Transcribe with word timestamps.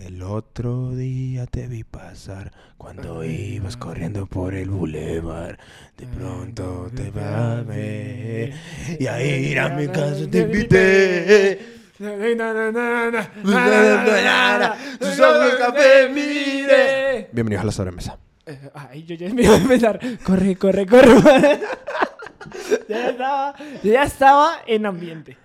El 0.00 0.22
otro 0.22 0.92
día 0.92 1.44
te 1.44 1.66
vi 1.66 1.84
pasar 1.84 2.50
cuando 2.78 3.22
ibas 3.22 3.76
corriendo 3.76 4.24
por 4.24 4.54
el 4.54 4.70
bulevar. 4.70 5.58
De 5.98 6.06
pronto 6.06 6.90
te 6.96 7.10
va 7.10 7.58
a 7.58 7.62
ver 7.62 8.54
y 8.98 9.06
a 9.06 9.22
ir 9.22 9.60
a 9.60 9.68
mi 9.68 9.88
casa 9.88 10.26
te 10.30 10.38
invité. 10.38 11.60
Tus 11.98 12.06
ojos 15.20 15.54
café, 15.58 16.08
mire. 16.08 17.28
Bienvenidos 17.32 17.62
a 17.62 17.66
la 17.66 17.72
sobremesa. 17.72 18.18
Eh, 18.46 18.70
Ay, 18.72 19.04
yo 19.04 19.16
ya 19.16 19.28
me 19.34 19.42
iba 19.42 19.52
a 19.52 19.58
empezar. 19.58 20.00
Corre, 20.24 20.56
corre, 20.56 20.86
corre. 20.86 21.60
ya, 22.88 23.10
estaba, 23.10 23.54
ya 23.82 24.02
estaba 24.04 24.62
en 24.66 24.86
ambiente. 24.86 25.36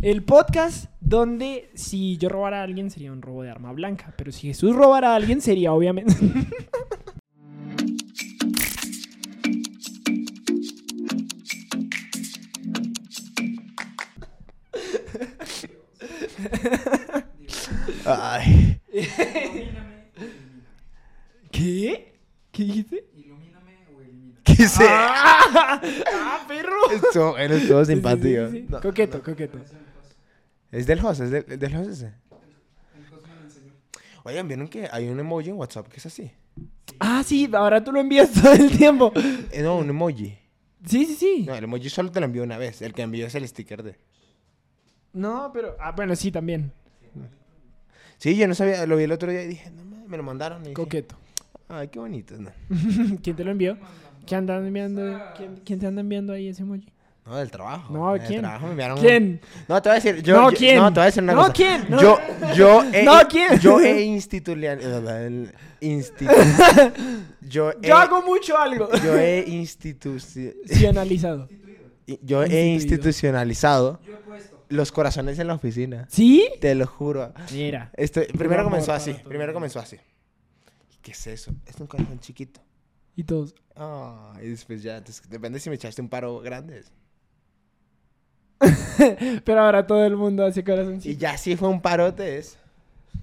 El 0.00 0.22
podcast 0.22 0.86
donde 1.08 1.70
si 1.74 2.18
yo 2.18 2.28
robara 2.28 2.60
a 2.60 2.64
alguien 2.64 2.90
sería 2.90 3.12
un 3.12 3.22
robo 3.22 3.42
de 3.42 3.50
arma 3.50 3.72
blanca, 3.72 4.12
pero 4.16 4.30
si 4.30 4.48
Jesús 4.48 4.76
robara 4.76 5.12
a 5.12 5.16
alguien 5.16 5.40
sería 5.40 5.72
obviamente... 5.72 6.14
Ay. 18.04 18.80
¿Qué? 21.50 22.14
¿Qué 22.52 22.62
dijiste? 22.64 23.04
¿Qué 24.44 24.68
sé? 24.68 24.84
¡Ah! 24.88 25.80
¡Ah, 26.12 26.44
perro! 26.46 26.90
Esto, 26.90 27.38
eres 27.38 27.68
todo 27.68 27.84
sí, 27.84 27.92
simpático. 27.92 28.50
sí, 28.50 28.58
sí. 28.60 28.66
No, 28.68 28.80
Coqueto, 28.80 29.22
coqueto. 29.22 29.58
Es 30.70 30.86
del 30.86 31.04
host, 31.04 31.20
es 31.22 31.30
del, 31.30 31.58
del 31.58 31.76
host 31.76 31.90
ese. 31.90 32.12
Oigan, 34.24 34.46
¿vieron 34.46 34.68
que 34.68 34.88
hay 34.90 35.08
un 35.08 35.18
emoji 35.18 35.48
en 35.48 35.56
WhatsApp 35.56 35.88
que 35.88 35.96
es 35.96 36.06
así? 36.06 36.30
Ah, 36.98 37.22
sí, 37.24 37.48
ahora 37.52 37.82
tú 37.82 37.92
lo 37.92 38.00
envías 38.00 38.30
todo 38.32 38.52
el 38.52 38.76
tiempo. 38.76 39.12
Eh, 39.50 39.62
no, 39.62 39.78
un 39.78 39.88
emoji. 39.88 40.36
Sí, 40.84 41.06
sí, 41.06 41.14
sí. 41.14 41.44
No, 41.46 41.54
el 41.54 41.64
emoji 41.64 41.88
solo 41.88 42.10
te 42.10 42.20
lo 42.20 42.26
envío 42.26 42.42
una 42.42 42.58
vez. 42.58 42.82
El 42.82 42.92
que 42.92 43.02
envío 43.02 43.26
es 43.26 43.34
el 43.34 43.48
sticker 43.48 43.82
de. 43.82 43.96
No, 45.14 45.50
pero... 45.52 45.76
Ah, 45.80 45.92
bueno, 45.92 46.14
sí, 46.14 46.30
también. 46.30 46.72
Sí, 48.18 48.36
yo 48.36 48.46
no 48.48 48.54
sabía, 48.54 48.84
lo 48.86 48.96
vi 48.96 49.04
el 49.04 49.12
otro 49.12 49.30
día 49.30 49.44
y 49.44 49.48
dije, 49.48 49.70
no 49.70 49.84
mames, 49.84 50.08
me 50.08 50.16
lo 50.16 50.22
mandaron. 50.22 50.60
Y 50.60 50.64
dije, 50.64 50.74
Coqueto. 50.74 51.16
Ay, 51.68 51.88
qué 51.88 51.98
bonito. 51.98 52.34
No, 52.36 52.50
¿Quién 53.22 53.36
te 53.36 53.44
lo 53.44 53.52
envió? 53.52 53.78
¿Quién, 54.26 54.40
anda 54.40 54.58
enviando, 54.58 55.20
¿quién, 55.36 55.60
quién 55.64 55.78
te 55.78 55.86
anda 55.86 56.00
enviando 56.00 56.32
ahí 56.32 56.48
ese 56.48 56.62
emoji? 56.62 56.92
No 57.28 57.36
del 57.36 57.50
trabajo. 57.50 57.92
No, 57.92 58.12
Del 58.14 58.22
¿quién? 58.26 58.40
trabajo 58.40 58.64
me 58.66 58.70
enviaron. 58.72 58.98
¿Quién? 58.98 59.40
No, 59.68 59.80
te 59.82 59.88
voy 59.88 59.98
a 59.98 60.00
decir. 60.00 60.22
Yo, 60.22 60.36
No, 60.36 60.50
yo- 60.50 60.56
¿quién? 60.56 60.76
No, 60.78 60.88
te 60.92 60.94
voy 60.94 61.02
a 61.02 61.06
decir 61.06 61.22
una 61.22 61.32
No, 61.34 61.40
cosa. 61.42 61.52
¿quién? 61.52 61.86
No. 61.88 62.00
Yo, 62.00 62.18
yo 62.54 62.82
he. 62.92 63.02
No, 63.04 63.18
¿quién? 63.28 63.58
Yo 63.60 63.80
he 63.80 64.02
institucionalizado. 64.02 65.48
Institu 65.80 66.34
yo 67.42 67.70
he. 67.70 67.86
Yo 67.86 67.96
hago 67.96 68.22
mucho 68.22 68.58
algo. 68.58 68.88
Yo 69.04 69.16
he 69.18 69.46
instituci- 69.46 70.54
Sí, 70.66 70.86
analizado. 70.86 71.48
Yo 72.22 72.42
he 72.42 72.46
Instituido. 72.46 72.64
institucionalizado 72.74 74.00
los 74.70 74.92
corazones 74.92 75.38
en 75.38 75.46
la 75.46 75.54
oficina. 75.54 76.06
¿Sí? 76.10 76.48
Te 76.60 76.74
lo 76.74 76.86
juro. 76.86 77.32
Mira. 77.52 77.90
Esto, 77.96 78.20
primero 78.36 78.60
amor 78.60 78.72
comenzó 78.72 78.92
así. 78.92 79.12
Primero 79.26 79.52
comenzó 79.52 79.78
así. 79.78 79.96
¿Qué 81.02 81.12
es 81.12 81.26
eso? 81.26 81.52
Es 81.66 81.76
un 81.80 81.86
corazón 81.86 82.18
chiquito. 82.20 82.60
Y 83.14 83.24
todos. 83.24 83.54
Ah, 83.76 84.34
y 84.42 84.48
después 84.48 84.82
ya, 84.82 84.96
entonces, 84.96 85.28
depende 85.28 85.58
si 85.60 85.68
me 85.70 85.76
echaste 85.76 86.00
un 86.02 86.08
paro 86.08 86.40
grande. 86.40 86.82
Pero 89.44 89.60
ahora 89.60 89.86
todo 89.86 90.04
el 90.04 90.16
mundo 90.16 90.44
hace 90.44 90.60
Y 90.60 90.64
corazoncito. 90.64 91.18
ya 91.18 91.36
sí 91.38 91.56
fue 91.56 91.68
un 91.68 91.80
parote 91.80 92.38
es. 92.38 92.58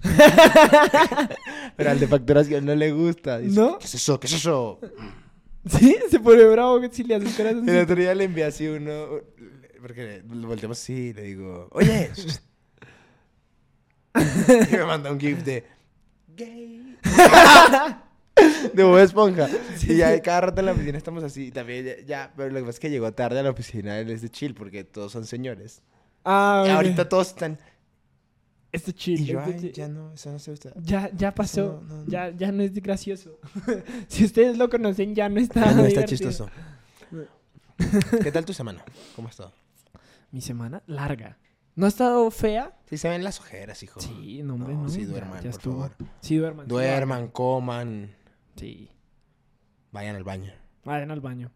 Pero 1.76 1.90
al 1.90 1.98
de 2.00 2.06
facturación 2.06 2.64
no 2.64 2.74
le 2.74 2.92
gusta. 2.92 3.38
Dice, 3.38 3.58
¿No? 3.58 3.78
¿Qué 3.78 3.84
es 3.86 3.94
eso? 3.94 4.20
¿Qué 4.20 4.26
es 4.26 4.32
eso? 4.34 4.80
¿Sí? 5.68 5.96
Se 6.10 6.20
pone 6.20 6.44
bravo 6.44 6.80
si 6.90 7.02
le 7.04 7.16
haces 7.16 7.30
El 7.30 7.36
corazoncito. 7.36 7.80
otro 7.82 7.96
día 7.96 8.14
le 8.14 8.24
envié 8.24 8.44
así 8.44 8.66
uno. 8.66 9.06
Porque 9.80 10.22
lo 10.28 10.48
volteamos 10.48 10.80
así 10.80 10.92
y 10.92 11.12
le 11.12 11.22
digo, 11.22 11.68
oye. 11.72 12.10
y 14.70 14.72
me 14.76 14.84
manda 14.84 15.10
un 15.12 15.20
gif 15.20 15.42
de. 15.44 15.64
Gay. 16.36 16.96
De 18.74 18.82
Bob 18.84 18.98
Esponja. 18.98 19.48
y 19.88 19.96
ya 19.96 20.20
cada 20.22 20.42
rato 20.42 20.60
en 20.60 20.66
la 20.66 20.72
oficina 20.72 20.98
estamos 20.98 21.24
así. 21.24 21.46
Y 21.46 21.50
también 21.52 21.84
ya, 21.84 21.96
ya- 22.04 22.32
Pero 22.36 22.50
lo 22.50 22.56
que 22.56 22.60
pasa 22.62 22.70
es 22.70 22.80
que 22.80 22.90
llegó 22.90 23.12
tarde 23.12 23.38
a 23.40 23.42
la 23.42 23.50
oficina. 23.50 23.98
Él 23.98 24.10
es 24.10 24.22
de 24.22 24.28
chill 24.30 24.54
porque 24.54 24.84
todos 24.84 25.12
son 25.12 25.24
señores. 25.26 25.82
Ah, 26.24 26.64
Y 26.66 26.70
ahorita 26.70 27.08
todos 27.08 27.28
están. 27.28 27.58
Esto 28.72 28.92
chill. 28.92 29.20
Y 29.20 29.24
yo, 29.26 29.40
ay, 29.40 29.72
ya 29.72 29.88
no, 29.88 30.12
eso 30.12 30.30
no 30.32 30.38
se 30.38 30.50
usa. 30.50 30.72
Ya, 30.76 31.10
ya 31.16 31.34
pasó. 31.34 31.80
No, 31.86 31.94
no, 31.96 32.02
no. 32.04 32.10
Ya, 32.10 32.30
ya 32.30 32.52
no 32.52 32.62
es 32.62 32.74
gracioso. 32.74 33.38
si 34.08 34.24
ustedes 34.24 34.58
lo 34.58 34.68
conocen, 34.68 35.14
ya 35.14 35.28
no 35.28 35.40
está. 35.40 35.60
Ya 35.64 35.72
no 35.72 35.84
está 35.86 36.00
divertido. 36.02 36.30
chistoso. 36.30 36.50
¿Qué 38.22 38.32
tal 38.32 38.44
tu 38.44 38.52
semana? 38.52 38.84
¿Cómo 39.14 39.28
has 39.28 39.34
estado? 39.34 39.52
Mi 40.30 40.40
semana 40.40 40.82
larga. 40.86 41.38
¿No 41.74 41.84
ha 41.86 41.88
estado 41.90 42.30
fea? 42.30 42.74
Sí, 42.88 42.96
se 42.96 43.08
ven 43.08 43.22
las 43.22 43.38
ojeras, 43.38 43.82
hijo. 43.82 44.00
Sí, 44.00 44.42
no, 44.42 44.54
hombre, 44.54 44.74
No, 44.74 44.84
no. 44.84 44.88
sí, 44.88 45.02
ya- 45.02 45.06
duerman, 45.08 45.36
ya 45.36 45.40
por 45.42 45.50
estuvo. 45.50 45.74
favor. 45.74 45.96
Sí, 46.20 46.36
duerman. 46.36 46.66
sí, 46.66 46.70
Duerman, 46.70 47.28
coman, 47.28 48.10
Sí. 48.56 48.90
vayan 49.92 50.16
al 50.16 50.24
baño. 50.24 50.52
Vayan 50.84 51.10
al 51.10 51.20
baño. 51.20 51.50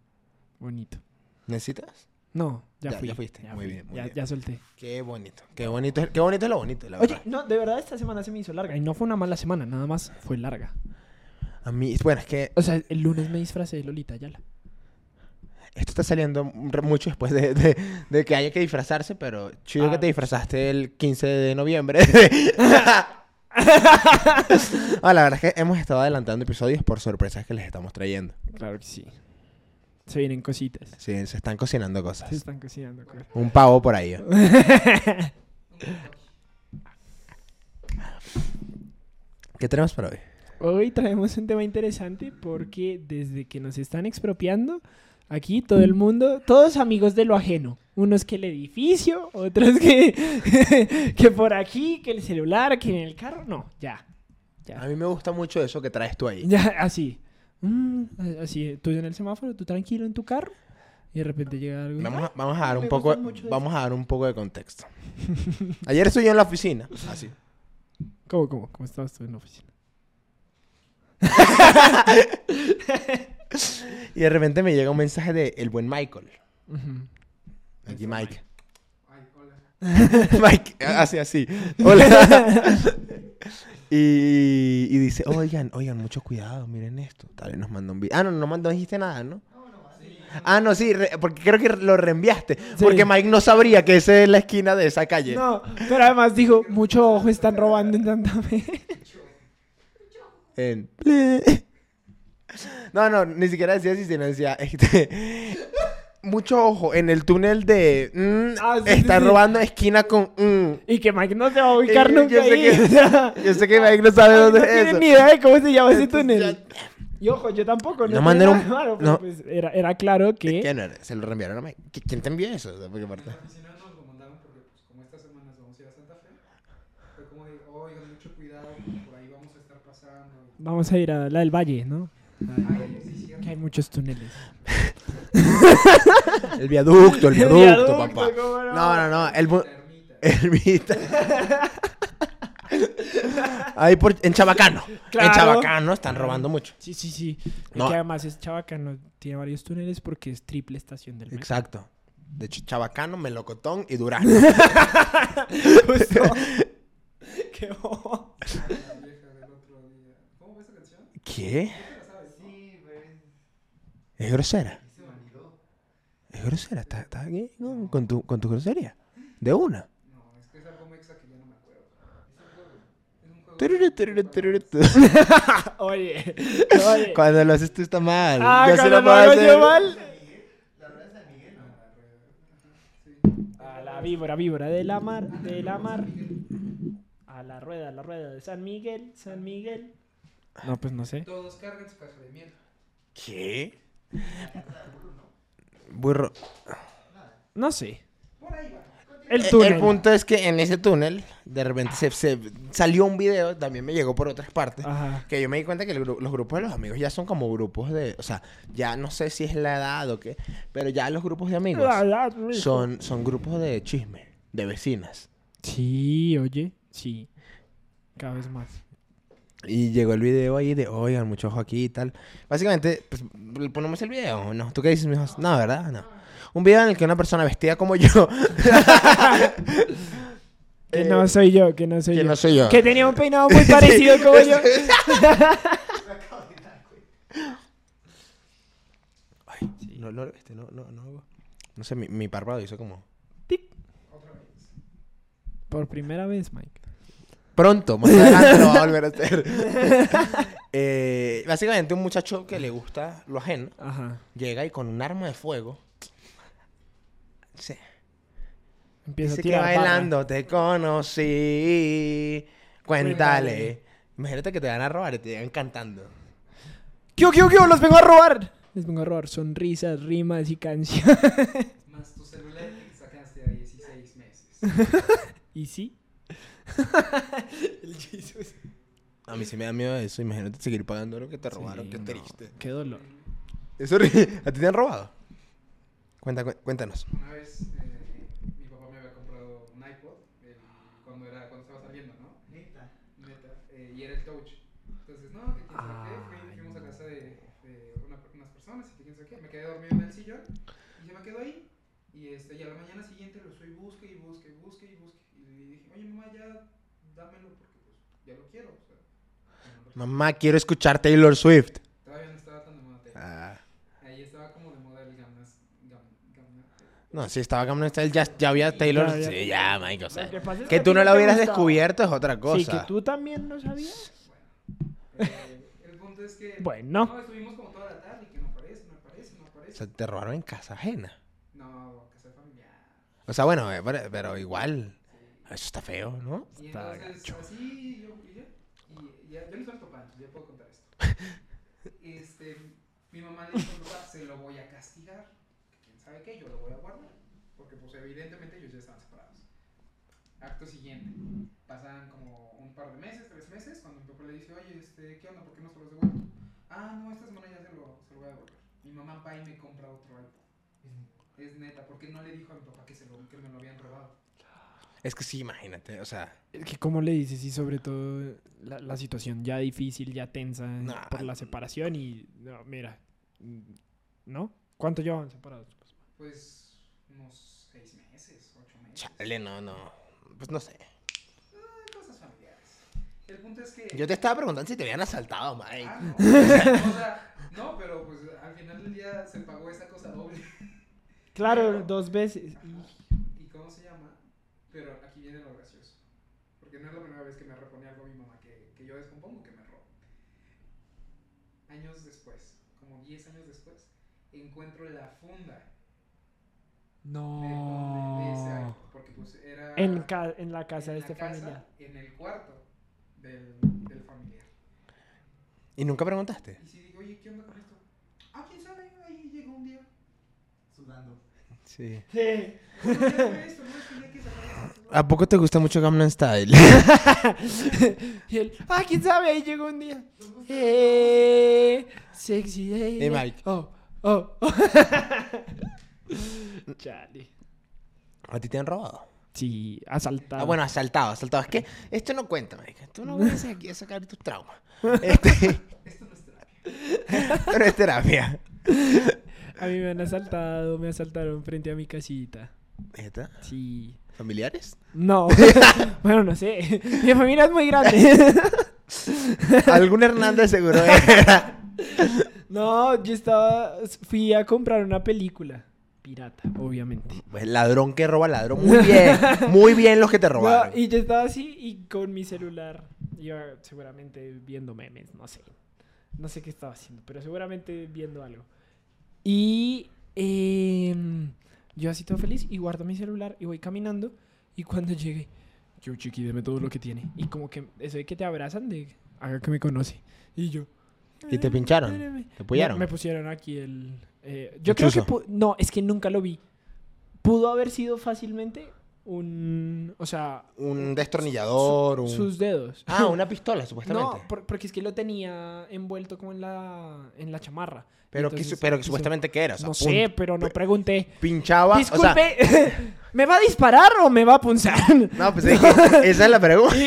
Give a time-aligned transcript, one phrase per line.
[0.58, 0.98] Bonito.
[1.46, 2.08] ¿Necesitas?
[2.32, 3.08] No, ya, Ya- fui.
[3.08, 3.42] ya fuiste.
[3.54, 4.14] Muy fui, bien, muy ya, bien.
[4.14, 4.60] ya solté.
[4.76, 5.42] Qué bonito.
[5.54, 7.22] Qué bonito, qué bonito es lo bonito, la Oye, verdad.
[7.24, 8.76] no, de verdad esta semana se me hizo larga.
[8.76, 10.72] Y no fue una mala semana, nada más fue larga.
[11.64, 14.40] A mí, bueno, es que O sea, el lunes me disfracé de Lolita Ayala.
[15.74, 17.76] esto está saliendo mucho después de, de-
[18.10, 19.90] de que haya que disfrazarse, pero chido Ah.
[19.92, 22.00] que te disfrazaste el 15 de noviembre.
[25.02, 28.34] Ah, la verdad es que hemos estado adelantando episodios por sorpresas que les estamos trayendo.
[28.54, 29.04] Claro que sí.
[30.06, 30.88] Se vienen cositas.
[30.98, 32.28] Sí, se están cocinando cosas.
[32.30, 33.26] Se están cocinando cosas.
[33.34, 34.14] Un pavo por ahí.
[34.14, 34.20] ¿eh?
[39.58, 40.18] ¿Qué tenemos para hoy?
[40.60, 44.82] Hoy traemos un tema interesante porque desde que nos están expropiando,
[45.28, 47.78] aquí todo el mundo, todos amigos de lo ajeno.
[48.00, 53.14] Unos que el edificio, otros que, que por aquí, que el celular, que en el
[53.14, 53.44] carro.
[53.46, 54.06] No, ya.
[54.76, 56.44] A mí me gusta mucho eso que traes tú ahí.
[56.46, 57.18] ya así.
[57.60, 58.04] Mm,
[58.40, 60.52] así, tú en el semáforo, tú tranquilo en tu carro.
[61.12, 62.00] Y de repente llega algo.
[62.02, 63.16] Vamos a, "Ah, vamos a dar un poco,
[63.50, 64.84] vamos a dar un poco de contexto.
[65.86, 67.28] Ayer estuve yo en la oficina, así.
[68.28, 68.68] ¿Cómo, cómo?
[68.70, 69.68] ¿Cómo estabas tú en la oficina?
[74.14, 76.28] Y de repente me llega un mensaje de el buen Michael.
[76.68, 76.78] Ujú.
[77.86, 78.42] Aquí Mike.
[80.40, 81.46] Mike, así, así.
[81.82, 82.04] Hola.
[83.90, 87.26] y, y dice, oigan, oigan, mucho cuidado, miren esto.
[87.34, 88.16] Tal vez nos mandó un video.
[88.18, 89.40] Ah, no, no mandó, dijiste nada, ¿no?
[90.44, 92.54] Ah, no, sí, re- porque creo que lo reenviaste.
[92.54, 92.84] Sí.
[92.84, 95.34] Porque Mike no sabría que esa es la esquina de esa calle.
[95.34, 98.64] No, pero además dijo, mucho ojo están robando en Santa Fe.
[100.56, 100.88] En...
[102.92, 105.56] No, no, ni siquiera decía así, sino decía, este,
[106.22, 108.10] mucho ojo, en el túnel de...
[108.14, 109.28] mm, Ah, sí, está sí, sí.
[109.28, 110.30] robando esquina con...
[110.36, 110.80] mm.
[110.86, 112.60] Y que Mike no se va a ubicar Eh, nunca yo sé ahí.
[112.62, 114.98] que- Yo sé que Mike no sabe Mike dónde no es tiene eso.
[114.98, 116.58] ni idea de cómo se llama ese túnel.
[117.22, 118.08] Y ojo, yo tampoco.
[118.08, 119.18] No, No un- malo, pero no.
[119.20, 120.60] pues era, era claro que...
[120.62, 120.94] ¿Quién era?
[121.02, 121.78] Se lo reenviaron a Mike.
[121.92, 122.74] ¿Qui- ¿Quién te envió eso?
[122.74, 125.82] O sea, porque aparte- oficina nos lo mandaron porque, pues, como estas semanas vamos a
[125.82, 126.28] ir a Santa Fe,
[127.16, 128.68] fue como de, oigan, mucho cuidado.
[128.84, 130.34] cuidado, por ahí vamos a estar pasando.
[130.58, 132.08] Vamos a ir a la del Valle, ¿no?
[132.40, 133.09] Ay, sí.
[133.09, 133.09] Que
[133.50, 134.30] hay muchos túneles.
[136.58, 138.30] El viaducto, el viaducto, viaducto, papá.
[138.34, 138.74] ¿cómo no?
[138.74, 139.28] No, no, no.
[139.28, 139.48] El,
[140.20, 140.96] ermita.
[143.76, 144.84] Ahí por, en Chabacano.
[145.12, 145.32] En.
[145.32, 146.74] Chabacano están robando mucho.
[146.78, 147.38] Sí, sí, sí.
[147.74, 147.88] No.
[147.88, 151.40] que además es Chabacano, tiene varios túneles porque es triple estación del metro.
[151.40, 151.88] Exacto.
[152.16, 154.24] De hecho, Chabacano, Melocotón y Durán.
[157.52, 158.36] Qué bobo.
[158.40, 160.14] La vieja del otro día.
[160.38, 161.00] ¿Cómo va esa canción?
[161.24, 161.72] ¿Qué?
[161.74, 162.36] ¿Tú la sabes?
[162.40, 162.80] Sí,
[164.20, 164.78] Es grosera.
[164.94, 165.02] Se.
[166.38, 166.82] Es grosera.
[166.82, 168.94] ¿Estás estás aquí con, con tu, con tu grosería?
[169.40, 169.88] De una.
[170.12, 171.80] No, es que es algo mexa que ya no me acuerdo.
[173.24, 173.56] Es un juego.
[175.78, 176.34] Oye,
[176.86, 177.14] oye.
[177.14, 178.40] Cuando lo haces tú está mal.
[178.42, 179.46] Ah, cuando lo lo puedo hago hacer.
[179.46, 179.98] yo mal.
[183.58, 186.04] A la víbora, víbora de la mar, de la mar.
[187.26, 189.94] A la rueda, la rueda de San Miguel, San Miguel.
[190.66, 191.22] No, pues no sé.
[191.22, 192.52] Todos cargan su caja de miel.
[193.14, 193.78] ¿Qué?
[195.92, 196.32] Burro.
[197.54, 198.02] No sé.
[199.28, 199.72] El Eh, túnel.
[199.74, 202.38] El punto es que en ese túnel, de repente se, se-
[202.72, 205.24] salió un video, también me llegó por otras partes, Ajá.
[205.28, 207.26] que yo me di cuenta que el gru- los grupos de los amigos ya son
[207.26, 208.42] como grupos de, o sea,
[208.72, 210.36] ya no sé si es la edad o qué,
[210.72, 212.58] pero ya los grupos de amigos La edad, mijo.
[212.60, 215.30] son, son grupos de chisme, de vecinas.
[215.62, 217.28] Sí, oye, sí.
[218.16, 218.82] Cada vez más.
[219.66, 222.12] Y llegó el video ahí de, oigan, mucho ojo aquí y tal.
[222.48, 223.22] Básicamente, pues,
[223.72, 224.72] ponemos el video, ¿o ¿no?
[224.72, 225.38] ¿Tú qué dices, mijos?
[225.38, 225.92] No, ¿verdad?
[225.92, 226.02] No.
[226.54, 228.28] Un video en el que una persona vestida como yo,
[230.90, 232.28] Que Eh, no soy yo, que no soy que yo.
[232.28, 232.68] no soy yo.
[232.68, 234.56] Que tenía un peinado muy parecido como yo.
[239.46, 241.22] Ay, no, no, este, no, no, no.
[241.76, 243.04] No sé, mi, mi párpado hizo como...
[244.10, 244.40] Otra vez.
[245.68, 246.79] Por primera vez, Mike.
[247.54, 249.44] Pronto, más adelante lo va a volver a hacer.
[250.72, 254.20] Eh, básicamente, un muchacho que le gusta lo ajeno Ajá.
[254.36, 255.80] llega y con un arma de fuego.
[257.56, 257.74] Sí.
[259.04, 261.26] Empieza Dice a que tirar bailando te conocí.
[262.86, 263.82] Cuéntale.
[264.16, 266.06] Imagínate que te van a robar y te llegan cantando.
[267.16, 267.66] ¡Kio, kio, kio!
[267.66, 268.52] ¡Los vengo a robar!
[268.72, 271.18] Les vengo a robar sonrisas, rimas y canciones.
[271.88, 274.48] Más tu celular que sacaste a 16 meses.
[275.54, 275.96] ¿Y sí?
[277.82, 278.54] El Jesus.
[279.26, 280.22] A mí sí me da miedo eso.
[280.22, 281.84] Imagínate seguir pagando lo que te robaron.
[281.86, 282.04] Sí, Qué no.
[282.04, 282.50] triste.
[282.58, 283.00] Qué dolor.
[283.78, 284.42] Es horrible.
[284.44, 285.10] ¿A ti te han robado?
[286.20, 287.06] Cuenta, cu- cuéntanos.
[287.12, 288.26] Una vez eh,
[288.58, 290.56] mi papá me había comprado un iPod el-
[291.04, 292.28] cuando, era, cuando estaba saliendo, ¿no?
[292.52, 292.92] Neta.
[293.18, 293.62] Neta.
[293.70, 294.50] eh, y era el touch.
[294.88, 296.14] Entonces, no, que quién sabe qué.
[296.28, 299.36] fui- fuimos a casa de, de una- unas personas y que quién sabe qué.
[299.38, 300.40] Me quedé dormido en el sillón
[301.02, 301.66] y se me quedó ahí.
[302.12, 304.96] Y, este, y a la mañana siguiente lo estoy busque y busque y busque y
[304.96, 305.24] busque.
[305.38, 306.68] Y le dije, oye mamá, ya
[307.16, 307.96] dámelo porque pues
[308.26, 308.68] ya lo quiero.
[308.68, 308.96] O sea,
[309.62, 311.78] bueno, pues, Mamá, quiero escuchar Taylor Swift.
[312.04, 312.98] todavía no estaba tan de moda.
[313.02, 313.22] Taylor.
[313.22, 313.60] Ah.
[314.04, 315.58] Ahí estaba como de moda el Gamnas.
[315.88, 316.00] Gam,
[316.34, 316.64] Gamna-
[317.12, 319.08] No, si estaba Style, ya, ya había Taylor.
[319.08, 319.28] Ya, ya.
[319.30, 320.30] Sí, ya, Mike, o sea.
[320.30, 321.56] que Que a tú no la hubieras gustaba.
[321.56, 322.80] descubierto es otra Sí, cosa.
[322.80, 324.12] que tú también lo sabías.
[325.18, 326.56] Eh, el punto es que.
[326.60, 327.04] Bueno.
[327.06, 329.76] No, estuvimos como toda la tarde y que no aparece, no aparece, no O aparece.
[329.78, 331.12] sea, te robaron en casa ajena.
[331.54, 332.68] No, casa familiar.
[333.26, 334.94] O sea, bueno, eh, pero, pero igual.
[335.46, 336.46] Eso está feo, ¿no?
[336.60, 337.36] Y Está entonces, gacho.
[337.40, 338.44] así, yo, y ya,
[338.98, 340.86] y ya, yo el papá, entonces ya puedo contar esto.
[342.02, 342.56] Este,
[343.10, 345.32] mi mamá le dijo papá, se lo voy a castigar.
[345.82, 346.38] ¿Quién sabe qué?
[346.38, 347.08] Yo lo voy a guardar.
[347.56, 349.48] Porque, pues, evidentemente ellos ya estaban separados.
[350.40, 351.10] Acto siguiente.
[351.66, 355.18] Pasan como un par de meses, tres meses, cuando mi papá le dice, oye, este,
[355.18, 355.42] ¿qué onda?
[355.42, 356.20] ¿Por qué no se los devuelvo?
[356.68, 358.54] Ah, no, esta semana ya se lo, se lo voy a devolver.
[358.84, 360.40] Mi mamá va y me compra otro iPod.
[361.38, 363.58] Es neta, porque no le dijo a mi papá que, se lo, que me lo
[363.58, 364.16] habían robado.
[365.02, 366.36] Es que sí, imagínate, o sea.
[366.52, 367.42] Es que, ¿cómo le dices?
[367.44, 371.08] Y sobre todo la, la situación ya difícil, ya tensa Nah.
[371.08, 372.26] por la separación y...
[372.40, 372.98] No, mira.
[373.38, 373.60] mm,
[374.26, 374.52] ¿No?
[374.76, 375.66] ¿Cuánto llevan separados?
[376.18, 376.78] Pues
[377.14, 378.94] unos seis meses, ocho meses.
[379.16, 379.90] Chale, no, no.
[380.36, 380.76] Pues no sé.
[380.78, 382.58] Ah, cosas familiares.
[383.28, 383.88] El punto es que.
[383.96, 385.86] Yo te estaba preguntando si te habían asaltado, Mike.
[385.86, 386.14] Ah, no.
[386.90, 390.42] o sea, no, pero pues al final del día se pagó esa cosa doble.
[391.32, 392.52] Claro, Pero- dos veces.
[394.72, 395.94] Pero aquí viene lo gracioso.
[396.60, 398.96] Porque no es la primera vez que me repone algo mi mamá que, que yo
[398.96, 399.82] descompongo que me roba.
[401.68, 403.86] Años después, como 10 años después,
[404.32, 405.72] encuentro la funda
[407.02, 408.70] de, donde- de ese No.
[408.70, 409.74] iPod, Porque pues era.
[409.76, 411.66] En, ca- en la casa en de la este casa, familiar.
[411.78, 412.62] En el cuarto
[413.18, 414.44] del, del familiar.
[415.76, 416.58] ¿Y nunca preguntaste?
[416.62, 417.74] Y si digo, oye, ¿qué onda con esto?
[418.34, 419.80] Ah, quién sabe, ahí llegó un día.
[420.72, 421.18] Sudando.
[421.64, 422.02] Sí.
[422.10, 422.56] Sí.
[422.84, 424.49] No, ya fue esto, no es que hay que sacar.
[424.92, 426.52] ¿A poco te gusta mucho Gangnam Style?
[428.28, 430.02] y él, ah, quién sabe, ahí llegó un día.
[430.48, 432.72] Eh, sexy.
[432.74, 433.42] eh, Hey, Mike.
[433.44, 433.68] Oh,
[434.02, 434.36] oh.
[436.78, 437.30] Chale.
[438.28, 439.08] ¿A ti te han robado?
[439.32, 440.42] Sí, asaltado.
[440.42, 441.42] Ah, bueno, asaltado, asaltado.
[441.44, 442.86] Es que esto no cuenta, marica.
[442.92, 444.56] Tú no vienes aquí a sacar tus traumas.
[445.02, 445.60] Este...
[446.64, 448.38] Esto no es terapia.
[449.60, 452.50] A mí me han asaltado, me asaltaron frente a mi casita.
[452.96, 453.30] ¿Neta?
[453.42, 453.96] Sí.
[454.20, 454.76] ¿Familiares?
[454.92, 455.28] No.
[456.02, 456.82] bueno, no sé.
[457.04, 458.34] Mi familia es muy grande.
[459.66, 461.58] Algún Hernández seguro era.
[462.50, 463.76] no, yo estaba.
[464.06, 465.64] Fui a comprar una película.
[466.02, 467.14] Pirata, obviamente.
[467.30, 468.66] Pues ladrón que roba ladrón.
[468.66, 469.18] Muy bien.
[469.48, 470.78] Muy bien los que te No, robaron.
[470.78, 472.84] y yo estaba así y con mi celular.
[473.18, 475.40] Iba seguramente viendo memes, no sé.
[476.18, 478.44] No sé qué estaba haciendo, pero seguramente viendo algo.
[479.24, 481.32] Y em,
[481.80, 484.12] yo así todo feliz y guardo mi celular y voy caminando.
[484.56, 485.28] Y cuando llegue,
[485.82, 487.10] yo chiqui, deme todo lo que tiene.
[487.16, 488.86] Y como que eso de que te abrazan, de
[489.18, 490.00] haga que me conoce.
[490.36, 490.64] Y yo.
[491.30, 491.92] ¿Y te "Eh, pincharon?
[491.92, 492.24] espéreme".
[492.36, 492.78] ¿Te apoyaron?
[492.78, 493.98] Me, me pusieron aquí el.
[494.22, 495.00] eh, yo ¿El creo que.
[495.00, 495.24] chuzo?
[495.28, 496.38] No, es que nunca lo vi.
[497.22, 498.68] Pudo haber sido fácilmente
[499.04, 499.94] un.
[499.98, 500.44] O sea.
[500.56, 502.08] Un destornillador, su- un...
[502.08, 502.84] Sus dedos.
[502.86, 504.18] Ah, una pistola, supuestamente.
[504.18, 507.86] No, por- porque es que lo tenía envuelto como en la, en la chamarra.
[508.10, 509.54] Pero, que, Entonces, pero que supuestamente, ¿qué era?
[509.54, 511.08] O sea, no pun- sé, pero no pregunté.
[511.20, 512.14] Pinchaba, o sea...
[512.14, 512.72] Disculpe,
[513.12, 514.78] ¿me va a disparar o me va a punzar?
[515.12, 515.66] No, pues es que
[516.10, 516.74] esa es la pregunta.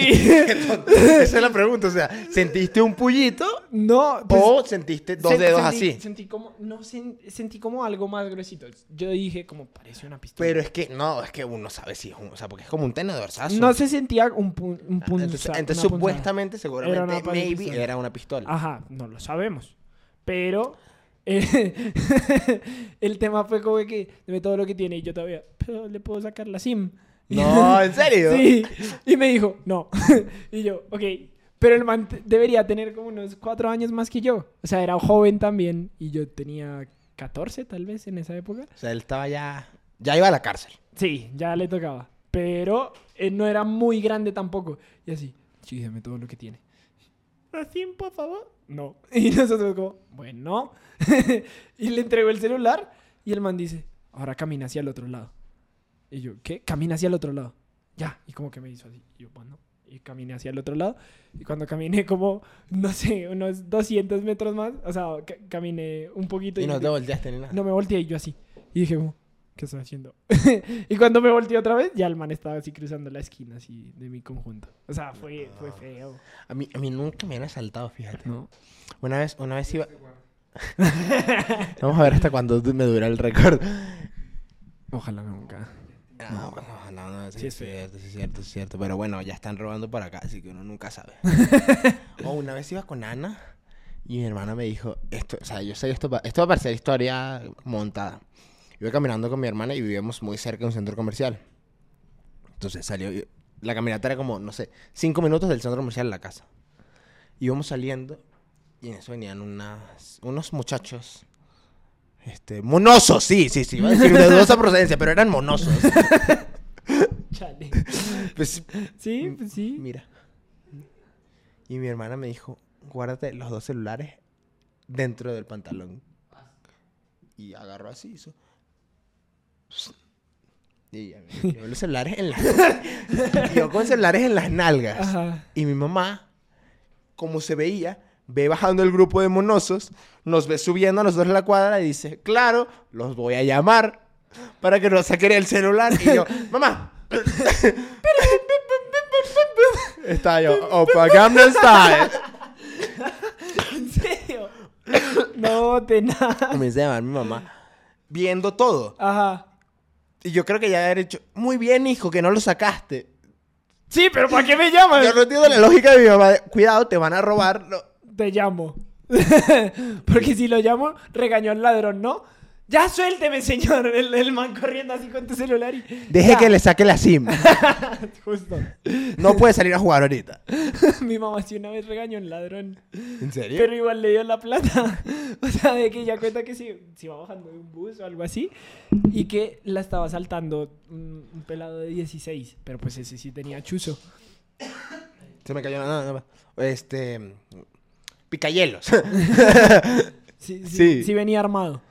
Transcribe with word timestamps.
Esa 1.14 1.38
es 1.38 1.42
la 1.42 1.50
pregunta. 1.50 1.88
O 1.88 1.92
sea, 1.92 2.10
¿sentiste 2.32 2.82
un 2.82 2.94
puñito 2.94 3.46
no, 3.72 4.20
pues, 4.28 4.42
o 4.44 4.66
sentiste 4.66 5.16
dos 5.16 5.34
sen- 5.34 5.38
dedos 5.38 5.62
sentí- 5.62 5.68
así? 5.92 6.02
Sentí 6.02 6.26
como, 6.26 6.56
no, 6.60 6.80
sen- 6.80 7.18
sentí 7.30 7.60
como 7.60 7.84
algo 7.86 8.08
más 8.08 8.30
gruesito. 8.30 8.66
Yo 8.90 9.10
dije 9.10 9.46
como 9.46 9.66
parece 9.68 10.06
una 10.08 10.20
pistola. 10.20 10.46
Pero 10.48 10.60
es 10.60 10.70
que, 10.72 10.90
no, 10.90 11.24
es 11.24 11.32
que 11.32 11.46
uno 11.46 11.70
sabe 11.70 11.96
si 11.96 12.10
es 12.12 12.16
un... 12.20 12.30
O 12.30 12.36
sea, 12.38 12.48
porque 12.50 12.64
es 12.64 12.70
como 12.70 12.84
un 12.86 12.94
tenedorzazo. 12.94 13.56
no 13.60 13.74
se 13.74 13.88
sentía 13.88 14.28
un, 14.28 14.54
pu- 14.56 14.80
un 14.88 15.02
Ah, 15.02 15.06
Entonces, 15.10 15.42
punzada. 15.48 15.76
supuestamente, 15.76 16.58
seguramente, 16.58 17.00
Era 17.18 17.22
maybe 17.32 17.56
pistola. 17.56 17.84
era 17.84 17.98
una 17.98 18.12
pistola. 18.14 18.50
Ajá, 18.50 18.84
no 18.90 19.08
lo 19.08 19.20
sabemos. 19.20 19.76
Pero 20.26 20.76
el 23.02 23.18
tema 23.18 23.46
fue 23.46 23.62
como 23.62 23.78
que 23.78 24.10
deme 24.28 24.42
todo 24.42 24.58
lo 24.58 24.66
que 24.66 24.76
tiene 24.76 24.98
y 24.98 25.02
yo 25.02 25.14
todavía, 25.14 25.44
pero 25.58 25.88
le 25.88 26.00
puedo 26.00 26.22
sacar 26.22 26.48
la 26.48 26.60
SIM. 26.60 26.92
No, 27.30 27.82
¿en 27.84 27.94
serio? 27.94 28.34
Sí. 28.34 28.64
Y 29.06 29.18
me 29.18 29.30
dijo, 29.30 29.58
no. 29.66 29.90
y 30.52 30.64
yo, 30.64 30.84
ok. 30.90 31.02
Pero 31.60 31.76
el 31.76 31.86
man 31.86 32.10
debería 32.26 32.68
tener 32.68 32.94
como 32.94 33.08
unos 33.08 33.38
cuatro 33.38 33.70
años 33.70 33.92
más 33.92 34.10
que 34.10 34.20
yo. 34.20 34.48
O 34.62 34.68
sea, 34.68 34.84
era 34.84 35.00
joven 35.00 35.40
también 35.40 35.92
y 35.98 36.12
yo 36.12 36.28
tenía 36.28 36.86
14 37.16 37.64
tal 37.66 37.86
vez 37.86 38.06
en 38.08 38.18
esa 38.18 38.36
época. 38.36 38.64
O 38.64 38.78
sea, 38.78 38.92
él 38.92 38.98
estaba 38.98 39.30
ya... 39.30 39.70
Ya 40.00 40.18
iba 40.18 40.28
a 40.28 40.32
la 40.32 40.42
cárcel. 40.42 40.74
Sí, 40.96 41.32
ya 41.36 41.56
le 41.56 41.70
tocaba. 41.70 42.10
Pero 42.32 42.92
él 43.16 43.38
no 43.38 43.48
era 43.48 43.64
muy 43.64 44.02
grande 44.02 44.34
tampoco. 44.34 44.78
Y 45.06 45.14
así, 45.14 45.34
sí, 45.62 45.82
dame 45.82 46.02
todo 46.02 46.18
lo 46.18 46.28
que 46.28 46.36
tiene. 46.36 46.60
¿Así, 47.54 47.86
por 47.98 48.12
favor? 48.12 48.52
No. 48.68 48.98
Y 49.12 49.30
nosotros 49.32 49.76
como, 49.76 50.00
bueno. 50.12 50.72
y 51.78 51.90
le 51.90 52.02
entregó 52.02 52.30
el 52.30 52.40
celular 52.40 52.92
y 53.26 53.32
el 53.34 53.42
man 53.42 53.58
dice, 53.58 53.86
ahora 54.12 54.36
camina 54.36 54.66
hacia 54.66 54.82
el 54.82 54.88
otro 54.88 55.08
lado. 55.08 55.32
Y 56.10 56.22
yo, 56.22 56.34
¿qué? 56.44 56.62
Camina 56.62 56.96
hacia 56.96 57.08
el 57.08 57.14
otro 57.14 57.34
lado. 57.34 57.54
Ya. 57.98 58.20
Y 58.28 58.34
como 58.34 58.50
que 58.52 58.62
me 58.62 58.70
hizo 58.70 58.88
así. 58.88 59.02
Y 59.18 59.24
yo, 59.24 59.30
bueno. 59.34 59.58
Y 59.88 60.00
caminé 60.00 60.34
hacia 60.34 60.50
el 60.52 60.58
otro 60.58 60.74
lado. 60.76 60.96
Y 61.38 61.44
cuando 61.44 61.68
caminé 61.68 62.06
como, 62.06 62.42
no 62.70 62.92
sé, 62.92 63.28
unos 63.30 63.70
200 63.70 64.24
metros 64.24 64.56
más, 64.56 64.74
o 64.84 64.92
sea, 64.92 65.08
ca- 65.26 65.36
caminé 65.50 66.10
un 66.16 66.28
poquito. 66.28 66.60
Y 66.62 66.66
no 66.68 66.80
te 66.80 66.90
volteaste 66.90 67.32
ni 67.32 67.40
nada. 67.40 67.54
No 67.54 67.64
me 67.64 67.72
volteé 67.72 68.00
y 68.00 68.06
yo 68.06 68.16
así. 68.16 68.36
Y 68.74 68.82
dije 68.82 68.96
como, 68.96 69.16
¿qué 69.56 69.66
estoy 69.66 69.82
haciendo? 69.82 70.16
y 70.90 70.98
cuando 70.98 71.22
me 71.22 71.32
volteé 71.32 71.58
otra 71.58 71.76
vez, 71.76 71.92
ya 71.96 72.08
el 72.08 72.16
man 72.16 72.32
estaba 72.32 72.56
así 72.56 72.72
cruzando 72.72 73.10
la 73.10 73.20
esquina 73.20 73.58
así 73.58 73.94
de 73.98 74.10
mi 74.10 74.22
conjunto. 74.22 74.70
O 74.88 74.94
sea, 74.94 75.14
fue, 75.14 75.50
fue 75.60 75.72
feo. 75.72 76.16
A 76.48 76.54
mí, 76.54 76.70
a 76.74 76.80
mí 76.80 76.90
nunca 76.90 77.26
me 77.28 77.38
han 77.38 77.44
asaltado, 77.44 77.90
fíjate. 77.90 78.28
¿No? 78.30 78.50
Una 79.02 79.20
vez, 79.20 79.36
una 79.40 79.56
vez 79.56 79.74
iba... 79.74 79.88
Vamos 81.82 82.00
a 82.00 82.04
ver 82.04 82.14
hasta 82.14 82.30
cuándo 82.30 82.62
me 82.62 82.84
dura 82.84 83.08
el 83.08 83.18
récord. 83.18 83.62
Ojalá 84.92 85.24
nunca. 85.24 85.70
No, 86.20 86.54
no, 86.56 86.92
no, 86.92 87.10
no, 87.10 87.32
sí, 87.32 87.40
Sí, 87.40 87.48
es 87.48 87.56
cierto, 87.56 87.98
sí 87.98 88.06
es 88.06 88.14
cierto, 88.14 88.42
es 88.42 88.48
cierto. 88.48 88.80
Pero 88.80 88.96
bueno, 88.96 89.22
ya 89.22 89.34
están 89.34 89.58
robando 89.58 89.90
por 89.90 90.04
acá, 90.04 90.20
así 90.24 90.42
que 90.42 90.50
uno 90.50 90.64
nunca 90.64 90.92
sabe. 90.92 91.14
o 92.24 92.32
una 92.34 92.54
vez 92.54 92.72
iba 92.72 92.84
con 92.84 93.04
Ana 93.04 93.54
y 94.06 94.18
mi 94.18 94.26
hermana 94.26 94.54
me 94.56 94.66
dijo, 94.66 94.98
esto, 95.12 95.38
o 95.42 95.46
sea, 95.46 95.62
yo 95.62 95.76
sé 95.76 95.88
que 95.88 95.94
esto 95.94 96.10
va, 96.10 96.22
esto 96.24 96.42
va 96.42 96.46
a 96.46 96.48
parecer 96.50 96.74
historia 96.74 97.42
montada. 97.64 98.20
Iba 98.84 98.92
caminando 98.92 99.30
con 99.30 99.40
mi 99.40 99.48
hermana 99.48 99.74
y 99.76 99.82
vivíamos 99.82 100.22
muy 100.22 100.38
cerca 100.38 100.60
de 100.60 100.66
un 100.66 100.72
centro 100.74 100.98
comercial. 100.98 101.40
Entonces 102.52 102.86
salió, 102.86 103.12
la 103.62 103.74
caminata 103.74 104.10
era 104.10 104.18
como, 104.18 104.40
no 104.40 104.52
sé, 104.52 104.72
cinco 104.92 105.22
minutos 105.22 105.48
del 105.48 105.62
centro 105.62 105.78
comercial 105.78 106.08
a 106.08 106.10
la 106.10 106.20
casa. 106.20 106.46
Íbamos 107.40 107.68
saliendo 107.68 108.20
y 108.82 108.90
en 108.90 108.96
eso 108.96 109.14
venían 109.14 109.40
unas, 109.40 110.20
unos 110.22 110.52
muchachos. 110.52 111.26
Este, 112.26 112.62
monosos, 112.62 113.24
sí, 113.24 113.48
sí, 113.48 113.64
sí, 113.64 113.78
iba 113.78 113.88
a 113.88 113.92
decir 113.92 114.12
de 114.12 114.26
dudosa 114.26 114.58
procedencia, 114.58 114.98
pero 114.98 115.12
eran 115.12 115.30
monosos. 115.30 115.74
Chale. 117.32 117.72
Pues, 118.36 118.64
Sí, 119.00 119.34
pues 119.38 119.54
sí. 119.54 119.78
mira. 119.80 120.04
Y 121.70 121.78
mi 121.78 121.88
hermana 121.88 122.18
me 122.18 122.28
dijo, 122.28 122.58
guárdate 122.82 123.32
los 123.32 123.50
dos 123.50 123.64
celulares 123.64 124.16
dentro 124.90 125.34
del 125.34 125.46
pantalón. 125.46 126.02
Y 127.38 127.54
agarró 127.54 127.88
así, 127.88 128.10
hizo. 128.10 128.34
Y 130.92 131.10
ya 131.10 131.18
llevó 131.42 131.66
los 131.66 131.78
celulares 131.80 132.16
en 132.20 132.30
las... 132.30 133.54
yo 133.56 133.72
con 133.72 133.88
celulares 133.88 134.22
en 134.22 134.36
las 134.36 134.52
nalgas. 134.52 135.00
Ajá. 135.00 135.44
Y 135.56 135.66
mi 135.66 135.74
mamá, 135.74 136.30
como 137.16 137.42
se 137.42 137.56
veía, 137.56 138.00
ve 138.28 138.48
bajando 138.48 138.84
el 138.84 138.92
grupo 138.92 139.22
de 139.22 139.28
monosos, 139.28 139.92
nos 140.24 140.48
ve 140.48 140.60
subiendo 140.60 141.02
a 141.02 141.04
nosotros 141.04 141.34
la 141.34 141.44
cuadra 141.44 141.82
y 141.82 141.86
dice, 141.86 142.22
claro, 142.22 142.68
los 142.92 143.16
voy 143.16 143.34
a 143.34 143.44
llamar 143.44 144.02
para 144.62 144.80
que 144.80 144.90
nos 144.90 145.08
saquen 145.08 145.32
el 145.32 145.46
celular. 145.46 145.94
Y 146.00 146.14
yo, 146.14 146.26
mamá. 146.52 146.92
Está 150.06 150.42
yo, 150.42 150.68
Opa 150.70 151.08
Gangnam 151.08 151.50
Style. 151.52 152.12
¿En 153.72 153.90
serio? 153.90 154.50
No, 155.36 155.82
te 155.84 156.02
nada. 156.02 156.50
Comienza 156.52 156.82
a 156.82 156.84
llamar 156.84 157.02
mi 157.04 157.14
mamá, 157.14 157.54
viendo 158.10 158.54
todo. 158.54 158.96
Ajá. 159.00 159.53
Y 160.24 160.32
yo 160.32 160.46
creo 160.46 160.60
que 160.60 160.70
ya 160.70 160.86
haber 160.86 161.00
hecho, 161.00 161.20
muy 161.34 161.58
bien, 161.58 161.86
hijo, 161.86 162.10
que 162.10 162.22
no 162.22 162.32
lo 162.32 162.40
sacaste. 162.40 163.08
Sí, 163.90 164.10
pero 164.12 164.28
¿para 164.30 164.48
qué 164.48 164.56
me 164.56 164.72
llamas? 164.72 165.06
Yo 165.06 165.14
no 165.14 165.22
entiendo 165.22 165.48
la 165.50 165.60
lógica 165.60 165.92
de 165.92 166.00
mi 166.00 166.10
mamá. 166.10 166.30
de, 166.30 166.40
Cuidado, 166.40 166.88
te 166.88 166.98
van 166.98 167.14
a 167.14 167.22
robar. 167.22 167.68
No. 167.68 167.78
Te 168.16 168.32
llamo. 168.32 168.76
Porque 170.06 170.36
si 170.36 170.48
lo 170.48 170.58
llamo, 170.58 170.96
regañó 171.12 171.52
al 171.52 171.62
ladrón, 171.62 172.02
¿no? 172.02 172.24
Ya 172.68 172.88
suélteme, 172.90 173.42
señor. 173.42 173.88
El, 173.88 174.14
el 174.14 174.32
man 174.32 174.56
corriendo 174.60 174.94
así 174.94 175.08
con 175.10 175.28
tu 175.28 175.36
celular 175.36 175.76
y... 175.76 175.82
Deje 176.10 176.30
Ya. 176.30 176.38
que 176.38 176.50
le 176.50 176.60
saque 176.60 176.86
la 176.86 176.98
SIM. 176.98 177.28
Justo. 178.26 178.58
No 179.18 179.36
puede 179.36 179.54
salir 179.54 179.74
a 179.74 179.80
jugar 179.80 180.02
ahorita. 180.04 180.42
Mi 181.02 181.20
mamá 181.20 181.42
sí 181.42 181.58
una 181.58 181.70
vez 181.72 181.86
regañó 181.86 182.18
a 182.18 182.22
un 182.22 182.30
ladrón. 182.30 182.80
¿En 182.94 183.32
serio? 183.34 183.58
Pero 183.60 183.76
igual 183.76 184.02
le 184.02 184.12
dio 184.12 184.24
la 184.24 184.40
plata. 184.40 185.02
O 185.42 185.48
sea, 185.50 185.74
de 185.74 185.90
que 185.92 186.02
ella 186.02 186.18
cuenta 186.18 186.44
que 186.44 186.56
se, 186.56 186.80
se 186.96 187.06
iba 187.08 187.16
bajando 187.18 187.52
de 187.52 187.58
un 187.58 187.72
bus 187.72 188.00
o 188.00 188.06
algo 188.06 188.24
así. 188.24 188.50
Y 189.12 189.26
que 189.26 189.60
la 189.66 189.82
estaba 189.82 190.08
saltando 190.10 190.72
un, 190.90 191.28
un 191.34 191.42
pelado 191.42 191.80
de 191.80 191.88
16. 191.88 192.56
Pero 192.64 192.78
pues 192.78 192.98
ese 192.98 193.18
sí 193.18 193.32
tenía 193.32 193.62
chuzo. 193.62 194.00
Se 195.44 195.54
me 195.54 195.62
cayó 195.62 195.80
nada, 195.80 196.06
nada. 196.06 196.24
Este. 196.58 197.34
Picayelos. 198.30 198.86
Sí, 200.38 200.62
sí, 200.66 200.68
Sí. 200.68 201.04
sí 201.04 201.14
venía 201.14 201.40
armado. 201.42 201.82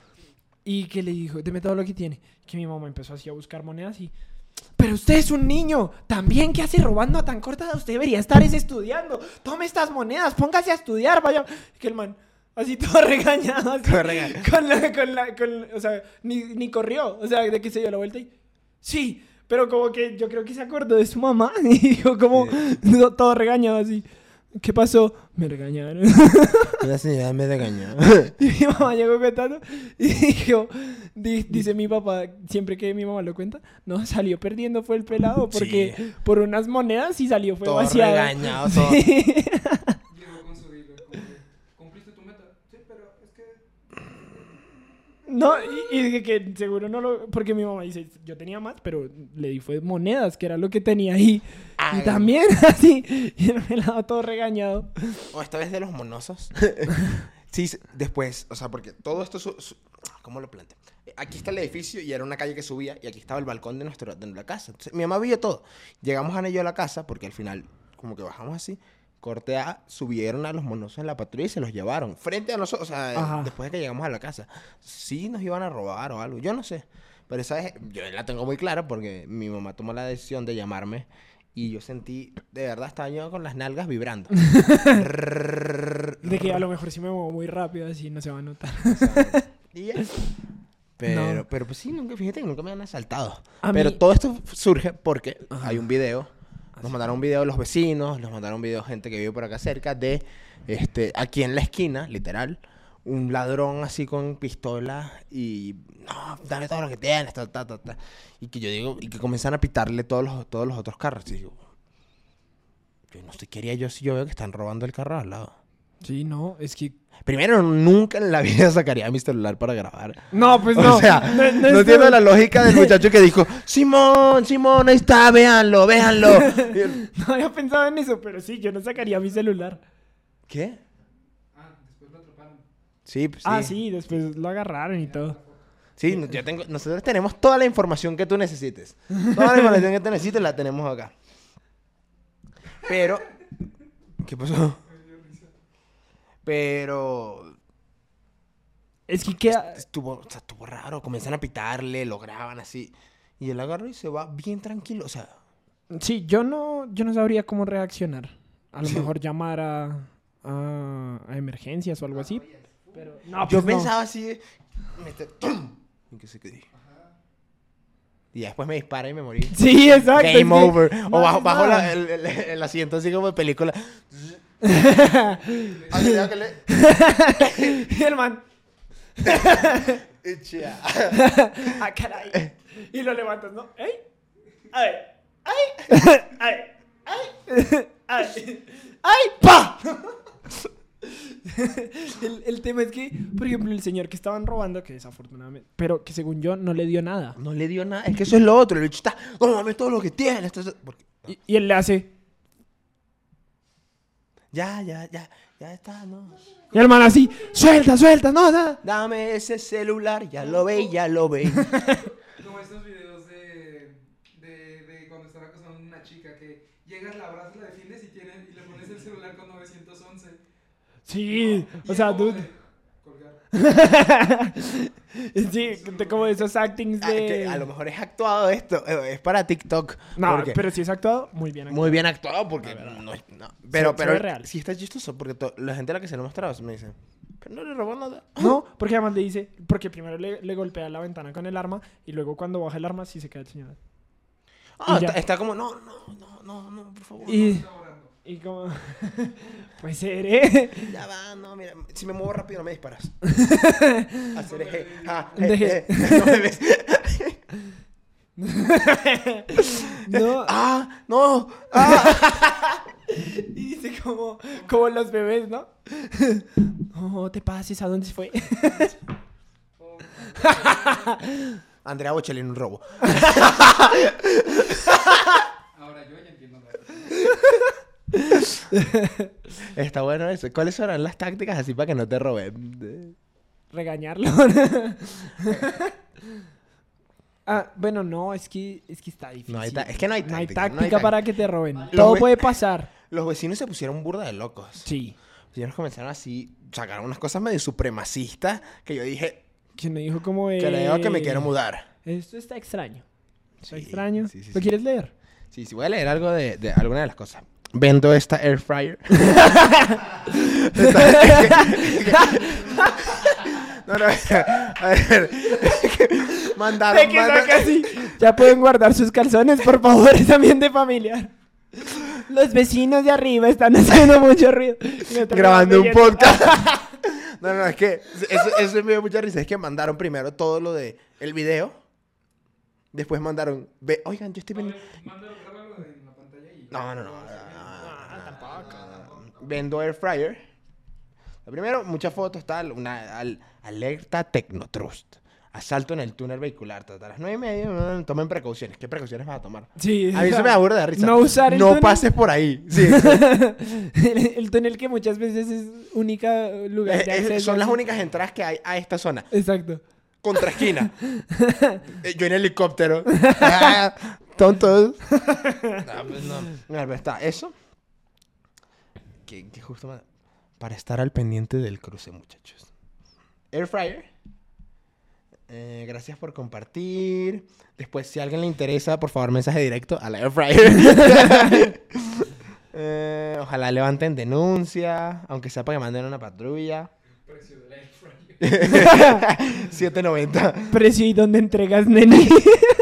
Y 0.64 0.84
que 0.84 1.02
le 1.02 1.12
dijo, 1.12 1.42
deme 1.42 1.60
todo 1.60 1.74
lo 1.74 1.84
que 1.84 1.94
tiene. 1.94 2.20
Que 2.46 2.56
mi 2.56 2.66
mamá 2.66 2.86
empezó 2.86 3.14
así 3.14 3.28
a 3.28 3.32
buscar 3.32 3.62
monedas 3.62 4.00
y... 4.00 4.10
pero 4.76 4.94
usted 4.94 5.14
es 5.14 5.30
un 5.30 5.46
niño, 5.48 5.90
también, 6.06 6.52
¿qué 6.52 6.62
hace 6.62 6.80
robando 6.82 7.18
a 7.18 7.24
tan 7.24 7.40
corta 7.40 7.64
edad? 7.64 7.76
Usted 7.76 7.94
debería 7.94 8.18
estar 8.18 8.42
es 8.42 8.52
estudiando. 8.52 9.18
Tome 9.42 9.64
estas 9.64 9.90
monedas, 9.90 10.34
póngase 10.34 10.70
a 10.70 10.74
estudiar, 10.74 11.22
vaya. 11.22 11.44
Que 11.78 11.88
el 11.88 11.94
man, 11.94 12.16
así 12.54 12.76
todo 12.76 13.00
regañado, 13.06 13.72
así, 13.72 13.90
Todo 13.90 14.02
regañado. 14.02 14.44
con 14.50 14.68
la, 14.68 14.92
con 14.92 15.14
la, 15.14 15.34
con, 15.34 15.66
o 15.74 15.80
sea, 15.80 16.02
ni, 16.22 16.44
ni 16.44 16.70
corrió, 16.70 17.18
o 17.18 17.26
sea, 17.26 17.40
de 17.42 17.60
que 17.60 17.70
se 17.70 17.80
dio 17.80 17.90
la 17.90 17.96
vuelta 17.96 18.18
y, 18.18 18.30
sí, 18.80 19.24
pero 19.52 19.68
como 19.68 19.92
que 19.92 20.16
yo 20.16 20.30
creo 20.30 20.44
que 20.44 20.54
se 20.54 20.62
acordó 20.62 20.96
de 20.96 21.04
su 21.04 21.18
mamá 21.18 21.52
y 21.62 21.78
dijo 21.78 22.16
como, 22.16 22.46
no, 22.82 23.12
todo 23.14 23.34
regañado 23.34 23.78
así. 23.78 24.02
¿Qué 24.60 24.72
pasó? 24.72 25.14
Me 25.34 25.48
regañaron. 25.48 26.02
La 26.86 26.98
señora 26.98 27.32
me 27.32 27.46
regañó. 27.46 27.96
Y 28.38 28.44
mi 28.46 28.66
mamá 28.66 28.94
llegó 28.94 29.18
contando 29.18 29.60
y 29.98 30.08
dijo, 30.08 30.68
di- 31.14 31.44
dice 31.48 31.72
mi 31.74 31.88
papá, 31.88 32.24
siempre 32.50 32.76
que 32.76 32.92
mi 32.92 33.06
mamá 33.06 33.22
lo 33.22 33.34
cuenta, 33.34 33.60
no, 33.86 34.04
salió 34.04 34.38
perdiendo 34.38 34.82
fue 34.82 34.96
el 34.96 35.04
pelado 35.04 35.48
porque 35.48 36.12
por 36.24 36.38
unas 36.40 36.68
monedas 36.68 37.18
y 37.20 37.28
salió 37.28 37.56
fue 37.56 37.64
Todo 37.64 37.76
vaciado. 37.76 38.12
regañado, 38.12 38.68
todo. 38.68 38.90
Sí. 38.90 39.02
Llegó 39.06 40.42
con 40.44 40.56
su 40.56 40.68
dealer, 40.70 41.02
como 41.08 41.22
de, 41.22 41.36
¿cumpliste 41.76 42.10
tu 42.12 42.20
meta? 42.22 42.44
Sí, 42.70 42.76
pero 42.86 43.14
es 43.24 43.30
que... 43.30 43.42
No, 45.32 45.54
y, 45.90 45.96
y 45.98 46.02
dije 46.02 46.22
que 46.22 46.52
seguro 46.56 46.88
no 46.88 47.00
lo, 47.00 47.26
porque 47.30 47.54
mi 47.54 47.64
mamá 47.64 47.82
dice, 47.82 48.06
yo 48.24 48.36
tenía 48.36 48.60
más, 48.60 48.76
pero 48.82 49.08
le 49.34 49.48
di 49.48 49.60
fue 49.60 49.80
monedas, 49.80 50.36
que 50.36 50.46
era 50.46 50.56
lo 50.58 50.68
que 50.70 50.80
tenía 50.80 51.14
ahí. 51.14 51.40
Ay. 51.78 52.00
Y 52.00 52.04
también 52.04 52.44
así, 52.68 53.34
y 53.36 53.50
el 53.50 53.62
pelado 53.62 54.04
todo 54.04 54.22
regañado. 54.22 54.88
O 55.32 55.40
esta 55.42 55.58
vez 55.58 55.72
de 55.72 55.80
los 55.80 55.90
monosos. 55.92 56.50
sí, 57.50 57.68
después, 57.94 58.46
o 58.50 58.54
sea, 58.54 58.70
porque 58.70 58.92
todo 58.92 59.22
esto. 59.22 59.38
su- 59.38 59.56
su- 59.58 59.76
¿Cómo 60.22 60.40
lo 60.40 60.50
planteo? 60.50 60.76
Eh, 61.06 61.14
Aquí 61.16 61.38
está 61.38 61.50
el 61.50 61.58
edificio 61.58 62.00
y 62.00 62.12
era 62.12 62.24
una 62.24 62.36
calle 62.36 62.54
que 62.54 62.62
subía 62.62 62.98
y 63.02 63.06
aquí 63.06 63.18
estaba 63.20 63.38
el 63.40 63.44
balcón 63.46 63.78
de, 63.78 63.84
nuestro, 63.84 64.14
de 64.14 64.26
la 64.28 64.44
casa. 64.44 64.72
Entonces, 64.72 64.92
mi 64.94 65.02
mamá 65.02 65.18
vio 65.18 65.38
todo. 65.40 65.62
Llegamos 66.00 66.36
Ana 66.36 66.48
y 66.48 66.52
yo 66.52 66.60
a 66.60 66.64
la 66.64 66.74
casa 66.74 67.06
porque 67.06 67.26
al 67.26 67.32
final, 67.32 67.64
como 67.96 68.16
que 68.16 68.22
bajamos 68.22 68.56
así. 68.56 68.78
Corte 69.22 69.56
A, 69.56 69.82
subieron 69.86 70.44
a 70.46 70.52
los 70.52 70.64
monosos 70.64 70.98
en 70.98 71.06
la 71.06 71.16
patrulla 71.16 71.46
y 71.46 71.48
se 71.48 71.60
los 71.60 71.72
llevaron. 71.72 72.16
Frente 72.16 72.52
a 72.52 72.56
nosotros, 72.58 72.90
o 72.90 72.92
sea, 72.92 73.12
Ajá. 73.18 73.42
después 73.44 73.70
de 73.70 73.78
que 73.78 73.80
llegamos 73.80 74.04
a 74.04 74.10
la 74.10 74.18
casa. 74.18 74.48
Sí 74.80 75.28
nos 75.30 75.40
iban 75.40 75.62
a 75.62 75.70
robar 75.70 76.10
o 76.12 76.20
algo, 76.20 76.38
yo 76.38 76.52
no 76.52 76.62
sé. 76.64 76.84
Pero 77.28 77.40
esa 77.40 77.54
vez, 77.54 77.72
yo 77.92 78.02
la 78.10 78.26
tengo 78.26 78.44
muy 78.44 78.56
clara 78.56 78.86
porque 78.88 79.24
mi 79.28 79.48
mamá 79.48 79.74
tomó 79.74 79.92
la 79.92 80.04
decisión 80.04 80.44
de 80.44 80.54
llamarme 80.56 81.06
y 81.54 81.70
yo 81.70 81.80
sentí, 81.80 82.34
de 82.50 82.66
verdad, 82.66 82.88
estaba 82.88 83.08
yo 83.10 83.30
con 83.30 83.42
las 83.44 83.54
nalgas 83.54 83.86
vibrando. 83.86 84.28
De 86.22 86.38
que 86.40 86.52
a 86.52 86.58
lo 86.58 86.68
mejor 86.68 86.90
si 86.90 87.00
me 87.00 87.08
muevo 87.10 87.30
muy 87.30 87.46
rápido, 87.46 87.86
así 87.86 88.10
no 88.10 88.20
se 88.20 88.30
va 88.30 88.40
a 88.40 88.42
notar. 88.42 88.70
Y. 89.72 89.90
Pero, 90.98 91.32
No. 91.34 91.44
pero 91.48 91.66
pues 91.66 91.78
sí, 91.78 91.90
nunca, 91.90 92.16
fíjate 92.16 92.42
que 92.42 92.46
nunca 92.46 92.62
me 92.62 92.70
han 92.70 92.80
asaltado. 92.80 93.42
A 93.60 93.72
pero 93.72 93.90
mí- 93.90 93.96
todo 93.96 94.12
esto 94.12 94.36
surge 94.52 94.92
porque 94.92 95.36
Ajá. 95.50 95.70
hay 95.70 95.78
un 95.78 95.88
video. 95.88 96.28
Nos 96.82 96.90
mandaron 96.90 97.14
un 97.14 97.20
video 97.20 97.44
los 97.44 97.56
vecinos, 97.56 98.20
nos 98.20 98.32
mandaron 98.32 98.56
un 98.56 98.62
video 98.62 98.82
gente 98.82 99.08
que 99.08 99.18
vive 99.18 99.32
por 99.32 99.44
acá 99.44 99.58
cerca 99.58 99.94
de, 99.94 100.22
este, 100.66 101.12
aquí 101.14 101.42
en 101.42 101.54
la 101.54 101.60
esquina, 101.60 102.08
literal, 102.08 102.58
un 103.04 103.32
ladrón 103.32 103.84
así 103.84 104.04
con 104.04 104.36
pistola 104.36 105.12
y, 105.30 105.76
no, 106.06 106.38
dame 106.48 106.68
todo 106.68 106.80
lo 106.82 106.88
que 106.88 106.96
tienes, 106.96 107.32
ta, 107.32 107.46
ta, 107.46 107.66
ta, 107.66 107.78
ta. 107.78 107.96
Y 108.40 108.48
que 108.48 108.60
yo 108.60 108.68
digo, 108.68 108.96
y 109.00 109.08
que 109.08 109.18
comienzan 109.18 109.54
a 109.54 109.60
pitarle 109.60 110.02
todos 110.04 110.24
los, 110.24 110.46
todos 110.48 110.66
los 110.66 110.76
otros 110.76 110.96
carros. 110.96 111.24
Y 111.28 111.34
digo, 111.34 111.52
yo 113.12 113.22
no 113.22 113.32
sé 113.32 113.46
qué 113.46 113.60
haría 113.60 113.74
yo 113.74 113.88
si 113.88 114.04
yo 114.04 114.14
veo 114.14 114.24
que 114.24 114.30
están 114.30 114.52
robando 114.52 114.84
el 114.84 114.92
carro 114.92 115.18
al 115.18 115.30
lado. 115.30 115.54
Sí, 116.02 116.24
no, 116.24 116.56
es 116.58 116.74
que... 116.74 116.92
Primero, 117.24 117.62
nunca 117.62 118.18
en 118.18 118.32
la 118.32 118.42
vida 118.42 118.70
sacaría 118.72 119.10
mi 119.10 119.20
celular 119.20 119.56
para 119.58 119.74
grabar. 119.74 120.20
No, 120.32 120.60
pues 120.62 120.76
O 120.76 120.82
no. 120.82 120.98
sea, 120.98 121.20
no, 121.20 121.42
entiendo 121.78 122.10
la 122.10 122.20
lógica 122.20 122.64
del 122.64 122.74
muchacho 122.74 123.10
que 123.10 123.20
dijo, 123.20 123.46
Simón, 123.64 124.44
Simón, 124.44 124.88
ahí 124.88 124.96
está, 124.96 125.30
véanlo, 125.30 125.86
véanlo. 125.86 126.28
No 127.26 127.34
había 127.34 127.52
pensado 127.52 127.86
en 127.86 127.98
eso, 127.98 128.20
pero 128.20 128.40
sí, 128.40 128.58
yo 128.58 128.72
no 128.72 128.80
sacaría 128.80 129.20
mi 129.20 129.30
celular. 129.30 129.80
¿Qué? 130.48 130.78
Ah, 131.56 131.70
después 131.86 132.10
lo 132.10 132.18
atraparon. 132.18 132.56
Sí, 133.04 133.28
pues, 133.28 133.42
sí. 133.42 133.48
Ah, 133.50 133.62
sí, 133.62 133.90
después 133.90 134.36
lo 134.36 134.48
agarraron 134.48 134.98
y 134.98 135.06
todo. 135.06 135.40
Sí, 135.94 136.18
yo 136.30 136.42
tengo, 136.42 136.64
nosotros 136.68 137.02
tenemos 137.04 137.40
toda 137.40 137.56
la 137.58 137.64
información 137.64 138.16
que 138.16 138.26
tú 138.26 138.36
necesites. 138.36 138.96
Toda 139.36 139.52
la 139.52 139.58
información 139.58 139.92
que 139.92 140.00
tú 140.00 140.10
necesites 140.10 140.42
la 140.42 140.56
tenemos 140.56 140.90
acá. 140.92 141.12
Pero, 142.88 143.20
¿qué 144.26 144.36
pasó? 144.36 144.76
Pero 146.44 147.56
Es 149.06 149.24
que 149.24 149.36
queda... 149.36 149.74
estuvo, 149.74 150.18
o 150.18 150.30
sea, 150.30 150.38
estuvo 150.38 150.66
raro, 150.66 151.02
comienzan 151.02 151.34
a 151.34 151.40
pitarle, 151.40 152.04
lo 152.04 152.18
graban 152.18 152.58
así. 152.60 152.92
Y 153.38 153.50
él 153.50 153.60
agarra 153.60 153.88
y 153.88 153.94
se 153.94 154.08
va 154.08 154.26
bien 154.26 154.60
tranquilo, 154.60 155.04
o 155.04 155.08
sea, 155.08 155.28
Sí, 156.00 156.24
yo 156.24 156.42
no, 156.42 156.86
yo 156.94 157.04
no 157.04 157.12
sabría 157.12 157.42
cómo 157.44 157.66
reaccionar. 157.66 158.30
A 158.72 158.80
lo 158.80 158.88
mejor 158.88 159.20
llamar 159.20 159.60
a, 159.60 160.08
a, 160.42 161.20
a 161.28 161.36
emergencias 161.36 162.00
o 162.00 162.06
algo 162.06 162.20
así. 162.20 162.40
Pero 162.94 163.18
no, 163.26 163.42
yo 163.48 163.60
pues 163.60 163.64
no. 163.64 163.66
pensaba 163.66 164.00
así, 164.02 164.38
meter, 165.04 165.28
¡tum! 165.38 165.76
y 166.10 166.16
que 166.16 166.26
se 166.26 166.40
quedé. 166.40 166.64
Y 168.32 168.40
después 168.40 168.66
me 168.66 168.76
dispara 168.76 169.10
y 169.10 169.12
me 169.14 169.20
morí. 169.20 169.42
Sí, 169.54 169.90
exacto. 169.90 170.22
Game 170.32 170.54
over. 170.54 170.94
no 171.10 171.18
o 171.18 171.20
bajo, 171.20 171.42
bajo 171.42 171.66
la- 171.66 171.92
el, 171.92 172.08
el- 172.08 172.26
el 172.26 172.62
asiento 172.62 172.96
así 172.96 173.12
como 173.12 173.26
de 173.26 173.32
película. 173.34 173.74
Ay, 174.62 176.12
ya 176.12 176.28
que 176.28 176.36
le- 176.36 177.86
y 177.98 178.02
el 178.04 178.16
man, 178.16 178.42
ah, 181.80 181.92
caray. 181.94 182.52
Y 182.92 183.02
lo 183.02 183.12
levantas, 183.14 183.52
¿no? 183.52 183.68
¡Ey! 183.76 183.90
¡Ay! 184.72 184.90
¡Ay! 185.44 185.54
¡Ay! 186.38 186.54
¡Ay! 187.04 187.86
¡Ay! 188.08 188.26
¡Ay! 189.02 189.28
¡Pa! 189.40 189.78
el, 192.22 192.42
el 192.46 192.60
tema 192.62 192.82
es 192.82 192.90
que, 192.92 193.10
por 193.36 193.46
ejemplo, 193.46 193.72
el 193.72 193.82
señor 193.82 194.08
que 194.08 194.16
estaban 194.16 194.46
robando, 194.46 194.82
que 194.82 194.92
desafortunadamente, 194.92 195.68
pero 195.76 196.04
que 196.04 196.12
según 196.12 196.40
yo 196.40 196.56
no 196.56 196.72
le 196.72 196.86
dio 196.86 197.02
nada. 197.02 197.34
No 197.38 197.52
le 197.52 197.68
dio 197.68 197.84
nada. 197.84 198.04
Es 198.04 198.16
que 198.16 198.22
eso 198.22 198.36
es 198.36 198.42
lo 198.42 198.56
otro. 198.56 198.76
El 198.78 198.84
bicho 198.84 198.98
está, 198.98 199.16
"No, 199.40 199.52
dame 199.52 199.74
todo 199.74 199.90
lo 199.90 200.00
que 200.00 200.10
tienes. 200.10 200.44
Esto 200.44 200.60
es- 200.60 200.74
porque- 200.84 201.04
Y, 201.28 201.38
y 201.46 201.56
él 201.56 201.68
le 201.68 201.74
hace, 201.74 202.08
Ya, 204.52 204.82
ya, 204.82 205.08
ya. 205.10 205.28
Ya 205.58 205.74
está, 205.74 206.04
no. 206.06 206.34
y 206.72 206.78
el 206.78 206.88
man 206.88 207.02
así, 207.02 207.30
suelta, 207.52 207.96
suelta, 207.96 208.32
no, 208.32 208.50
nada. 208.50 208.80
Dame 208.82 209.36
ese 209.36 209.58
celular. 209.60 210.28
Ya 210.28 210.44
lo 210.44 210.64
ve, 210.64 210.88
ya 210.90 211.06
lo 211.06 211.28
ve. 211.28 211.44
Como 212.44 212.58
estos 212.58 212.84
videos 212.84 213.28
de, 213.28 213.94
de, 214.40 214.82
de 214.86 215.08
cuando 215.08 215.28
están 215.28 215.44
acosando 215.44 215.78
a 215.78 215.82
una 215.82 216.02
chica 216.02 216.36
que 216.36 216.66
llegas, 216.84 217.14
la 217.16 217.28
abrazas, 217.28 217.56
la 217.56 217.66
defiendes 217.66 218.02
y, 218.02 218.08
tienes, 218.08 218.48
y 218.50 218.54
le 218.54 218.62
pones 218.62 218.90
el 218.90 219.00
celular 219.00 219.36
con 219.36 219.48
911. 219.50 220.30
Sí, 221.04 221.64
o 221.86 221.94
sea, 221.94 222.12
dude. 222.12 222.32
de 222.32 222.50
Colgar. 223.04 224.52
sí, 225.52 225.72
como 226.08 226.26
esos 226.26 226.54
actings 226.56 227.00
Ah, 227.02 227.10
de... 227.10 227.46
a 227.46 227.56
lo 227.58 227.66
mejor 227.66 227.88
es 227.88 227.98
actuado 227.98 228.48
esto. 228.50 228.82
eh, 228.86 229.12
Es 229.14 229.20
para 229.20 229.46
TikTok. 229.46 229.96
No, 230.16 230.36
porque- 230.36 230.52
pero 230.52 230.70
si 230.70 230.80
es 230.80 230.88
actuado, 230.88 231.28
muy 231.32 231.52
bien 231.52 231.66
actuado. 231.68 231.82
Muy 231.82 231.90
bien 231.90 232.06
actuado 232.06 232.48
porque 232.48 232.74
no, 232.74 233.12
es- 233.14 233.24
no. 233.28 233.48
Pero, 233.70 233.90
se 233.90 233.96
pero 233.96 234.18
real. 234.18 234.46
sí 234.46 234.58
está 234.58 234.74
chistoso 234.76 235.16
porque 235.16 235.36
la 235.58 235.74
gente 235.74 235.92
a 235.92 235.94
la 235.94 236.00
que 236.00 236.08
se 236.08 236.16
lo 236.16 236.22
mostraba 236.22 236.54
me 236.62 236.72
dice, 236.72 236.92
pero 237.40 237.54
no 237.54 237.64
le 237.64 237.74
robó 237.74 237.94
nada. 237.94 238.24
No, 238.40 238.64
porque 238.78 238.94
además 238.96 239.14
le 239.14 239.20
dice, 239.22 239.48
porque 239.66 239.90
primero 239.90 240.16
le, 240.18 240.40
le 240.42 240.54
golpea 240.54 240.88
la 240.88 241.00
ventana 241.00 241.32
con 241.32 241.46
el 241.46 241.56
arma 241.56 241.80
y 242.06 242.12
luego 242.12 242.36
cuando 242.36 242.60
baja 242.60 242.76
el 242.78 242.84
arma 242.84 243.04
sí 243.04 243.20
se 243.20 243.28
queda 243.28 243.40
el 243.42 243.48
señor. 243.48 243.76
Ah, 244.78 244.98
está, 245.00 245.12
está 245.12 245.36
como, 245.36 245.54
no, 245.54 245.74
no, 245.80 245.92
no, 246.18 246.42
no, 246.42 246.70
no, 246.70 246.92
por 246.94 247.04
favor. 247.04 247.30
Y, 247.30 247.52
orando. 247.52 247.81
Y 248.24 248.38
como, 248.38 248.68
pues 249.80 249.98
seré. 249.98 250.70
Ya 250.92 251.06
va, 251.06 251.34
no, 251.34 251.56
mira, 251.56 251.72
si 251.92 252.06
me 252.06 252.12
muevo 252.12 252.32
rápido 252.32 252.60
no 252.60 252.64
me 252.64 252.70
disparas. 252.72 253.10
Hacer 254.36 254.62
eje, 254.62 254.86
Deje. 255.36 255.78
eh, 255.78 255.84
eh, 255.88 255.94
no 256.18 256.26
me 256.26 256.38
ves. 256.38 256.58
no, 260.08 260.44
Ah, 260.48 261.02
no, 261.08 261.48
ah. 261.72 262.84
y 263.08 263.74
dice 263.76 263.92
como, 264.02 264.38
como 264.68 264.88
los 264.88 265.10
bebés, 265.10 265.48
¿no? 265.48 265.66
No 266.94 267.30
te 267.30 267.40
pases, 267.40 267.82
¿a 267.82 267.88
dónde 267.88 268.06
se 268.06 268.14
fue? 268.14 268.30
Andrea 271.84 272.12
Bocelli 272.12 272.40
en 272.40 272.50
un 272.50 272.56
robo. 272.56 272.80
Ahora 275.78 276.08
yo 276.08 276.16
ya 276.22 276.30
entiendo 276.30 276.58
la 276.60 276.70
Está 279.76 280.02
bueno 280.02 280.28
eso. 280.30 280.52
¿Cuáles 280.52 280.74
serán 280.74 281.02
las 281.02 281.16
tácticas 281.16 281.58
así 281.58 281.74
para 281.74 281.86
que 281.86 281.94
no 281.94 282.06
te 282.08 282.18
roben? 282.18 283.16
Regañarlo. 283.70 284.28
ah, 287.46 287.72
bueno, 287.76 288.02
no, 288.02 288.34
es 288.34 288.48
que, 288.48 288.82
es 288.88 289.00
que 289.02 289.10
está 289.10 289.30
difícil. 289.30 289.54
No 289.54 289.60
hay 289.60 289.70
ta- 289.70 289.82
es 289.82 289.98
que 289.98 290.08
no 290.08 290.14
hay 290.14 290.22
No 290.22 290.36
hay 290.36 290.46
táctica, 290.46 290.60
no 290.68 290.74
hay 290.74 290.78
táctica 290.78 291.00
para 291.00 291.22
que 291.22 291.32
te 291.32 291.46
roben. 291.46 291.76
Los 291.78 291.90
Todo 291.90 292.14
ve- 292.14 292.20
puede 292.20 292.36
pasar. 292.36 292.90
Los 293.10 293.26
vecinos 293.26 293.58
se 293.58 293.66
pusieron 293.66 294.02
burda 294.02 294.24
de 294.24 294.32
locos. 294.32 294.68
Sí. 294.72 295.14
Los 295.44 295.50
vecinos 295.50 295.74
comenzaron 295.74 296.10
así, 296.10 296.54
sacaron 296.72 297.04
unas 297.04 297.18
cosas 297.18 297.42
medio 297.42 297.58
supremacistas 297.58 298.62
que 298.84 298.94
yo 298.94 299.02
dije, 299.02 299.44
Que 299.76 299.90
me 299.90 300.00
dijo 300.00 300.22
como 300.22 300.48
de... 300.48 300.58
que 300.58 300.70
le 300.70 300.80
digo 300.82 300.98
que 301.00 301.10
me 301.10 301.20
quiero 301.20 301.40
mudar. 301.40 301.96
Esto 302.04 302.36
está 302.38 302.56
extraño. 302.56 303.04
Está 303.60 303.76
Sí, 303.76 303.82
extraño. 303.82 304.28
sí, 304.28 304.42
sí, 304.42 304.48
¿Lo 304.52 304.54
sí. 304.54 304.62
quieres 304.62 304.82
leer? 304.82 305.12
Sí, 305.50 305.66
sí, 305.66 305.74
voy 305.74 305.84
a 305.86 305.88
leer 305.90 306.08
algo 306.08 306.30
de, 306.30 306.56
de 306.56 306.72
alguna 306.72 307.00
de 307.02 307.06
las 307.06 307.14
cosas. 307.16 307.42
Vendo 307.72 308.12
esta 308.12 308.36
air 308.36 308.58
fryer. 308.58 308.98
no, 313.86 313.94
no, 313.94 314.04
a 314.04 314.88
ver. 314.88 315.30
Mandaron, 316.56 317.08
que 317.08 317.16
mandaron- 317.18 317.50
así. 317.50 317.82
Ya 318.18 318.36
pueden 318.36 318.60
guardar 318.60 318.94
sus 318.94 319.10
calzones, 319.10 319.60
por 319.62 319.80
favor, 319.80 320.14
es 320.14 320.28
ambiente 320.30 320.70
familiar. 320.70 321.30
Los 322.28 322.52
vecinos 322.52 323.04
de 323.04 323.10
arriba 323.10 323.48
están 323.48 323.74
haciendo 323.76 324.20
mucho 324.20 324.52
ruido. 324.52 324.76
Grabando 325.30 325.80
un 325.80 325.90
podcast. 325.90 326.42
no, 327.40 327.54
no, 327.54 327.66
es 327.66 327.76
que 327.76 328.02
eso, 328.28 328.56
eso 328.58 328.84
me 328.84 328.92
dio 328.92 329.02
mucha 329.02 329.20
risa. 329.20 329.40
Es 329.40 329.46
que 329.46 329.56
mandaron 329.56 329.96
primero 329.96 330.32
todo 330.34 330.60
lo 330.60 330.72
de 330.72 330.98
el 331.20 331.32
video. 331.32 331.72
Después 332.92 333.20
mandaron, 333.22 333.68
ve, 333.80 334.02
oigan, 334.04 334.34
yo 334.34 334.40
estoy 334.40 334.54
vendiendo. 334.54 334.82
Mándalo, 335.04 335.32
en 335.78 336.04
la 336.04 336.14
pantalla 336.14 336.52
y. 336.52 336.68
No, 336.70 336.94
no, 336.94 337.02
no. 337.02 337.31
No. 339.42 339.48
Vendo 339.48 339.82
air 339.82 339.94
fryer. 339.94 340.38
Lo 341.44 341.52
primero, 341.52 341.84
muchas 341.84 342.14
fotos, 342.14 342.44
tal. 342.46 342.72
Una 342.72 343.18
al- 343.18 343.38
alerta 343.62 344.24
Technotrust. 344.24 345.16
Asalto 345.54 345.92
en 345.92 346.00
el 346.00 346.14
túnel 346.14 346.38
vehicular. 346.40 346.82
tal, 346.84 347.02
A 347.04 347.08
las 347.08 347.18
nueve 347.18 347.34
y 347.34 347.38
media, 347.38 347.68
mm, 347.68 348.04
tomen 348.04 348.26
precauciones. 348.26 348.78
¿Qué 348.78 348.88
precauciones 348.88 349.26
vas 349.26 349.36
a 349.36 349.42
tomar? 349.42 349.68
Sí, 349.78 350.10
A 350.16 350.22
mí 350.22 350.30
se 350.32 350.42
me 350.42 350.48
aburre 350.48 350.76
de 350.76 350.86
risa. 350.86 351.04
No 351.06 351.18
usar 351.18 351.52
el 351.52 351.58
No 351.58 351.66
túnel. 351.68 351.80
pases 351.82 352.12
por 352.12 352.30
ahí. 352.30 352.64
Sí. 352.70 352.86
el, 352.86 354.34
el 354.36 354.50
túnel 354.50 354.78
que 354.78 354.88
muchas 354.88 355.18
veces 355.18 355.50
es 355.50 355.66
única 355.92 356.48
lugar 356.68 357.04
de 357.04 357.40
son 357.40 357.58
las 357.58 357.68
únicas 357.68 357.98
entradas 357.98 358.32
que 358.32 358.42
hay 358.44 358.58
a 358.64 358.78
esta 358.78 358.96
zona. 358.96 359.24
Exacto. 359.30 359.80
Contra 360.22 360.50
esquina. 360.50 360.90
Eh, 362.04 362.14
Yo 362.16 362.26
en 362.26 362.32
helicóptero. 362.32 363.04
Ah, 363.40 363.94
Tontos. 364.36 364.94
Ah, 365.10 366.02
pues 366.08 366.22
no. 366.24 366.40
Mira, 366.68 366.82
pero 366.82 366.94
está 366.94 367.18
eso. 367.20 367.52
Que, 369.32 369.48
que 369.48 369.62
justo 369.62 369.98
para 370.58 370.74
estar 370.74 371.00
al 371.00 371.10
pendiente 371.10 371.56
del 371.56 371.80
cruce, 371.80 372.10
muchachos. 372.10 372.66
Air 373.50 373.66
fryer. 373.66 374.04
Eh, 375.48 375.86
gracias 375.88 376.18
por 376.18 376.34
compartir. 376.34 377.46
Después, 377.78 378.06
si 378.06 378.20
a 378.20 378.24
alguien 378.24 378.42
le 378.42 378.46
interesa, 378.46 379.00
por 379.00 379.08
favor, 379.08 379.30
mensaje 379.30 379.60
directo 379.60 379.98
a 379.98 380.10
la 380.10 380.18
Air 380.18 380.30
fryer. 380.30 381.82
Eh, 382.74 383.36
ojalá 383.38 383.70
levanten 383.70 384.14
denuncia, 384.14 385.26
aunque 385.28 385.50
sea 385.50 385.62
para 385.62 385.76
que 385.76 385.80
manden 385.80 386.06
una 386.06 386.18
patrulla. 386.18 386.90
Precio 387.26 387.58
de 387.60 387.68
la 387.68 387.76
air 387.76 387.90
fryer. 387.90 389.70
7.90. 389.70 390.70
Precio 390.70 391.04
y 391.04 391.12
dónde 391.12 391.38
entregas, 391.38 391.86
nene. 391.86 392.28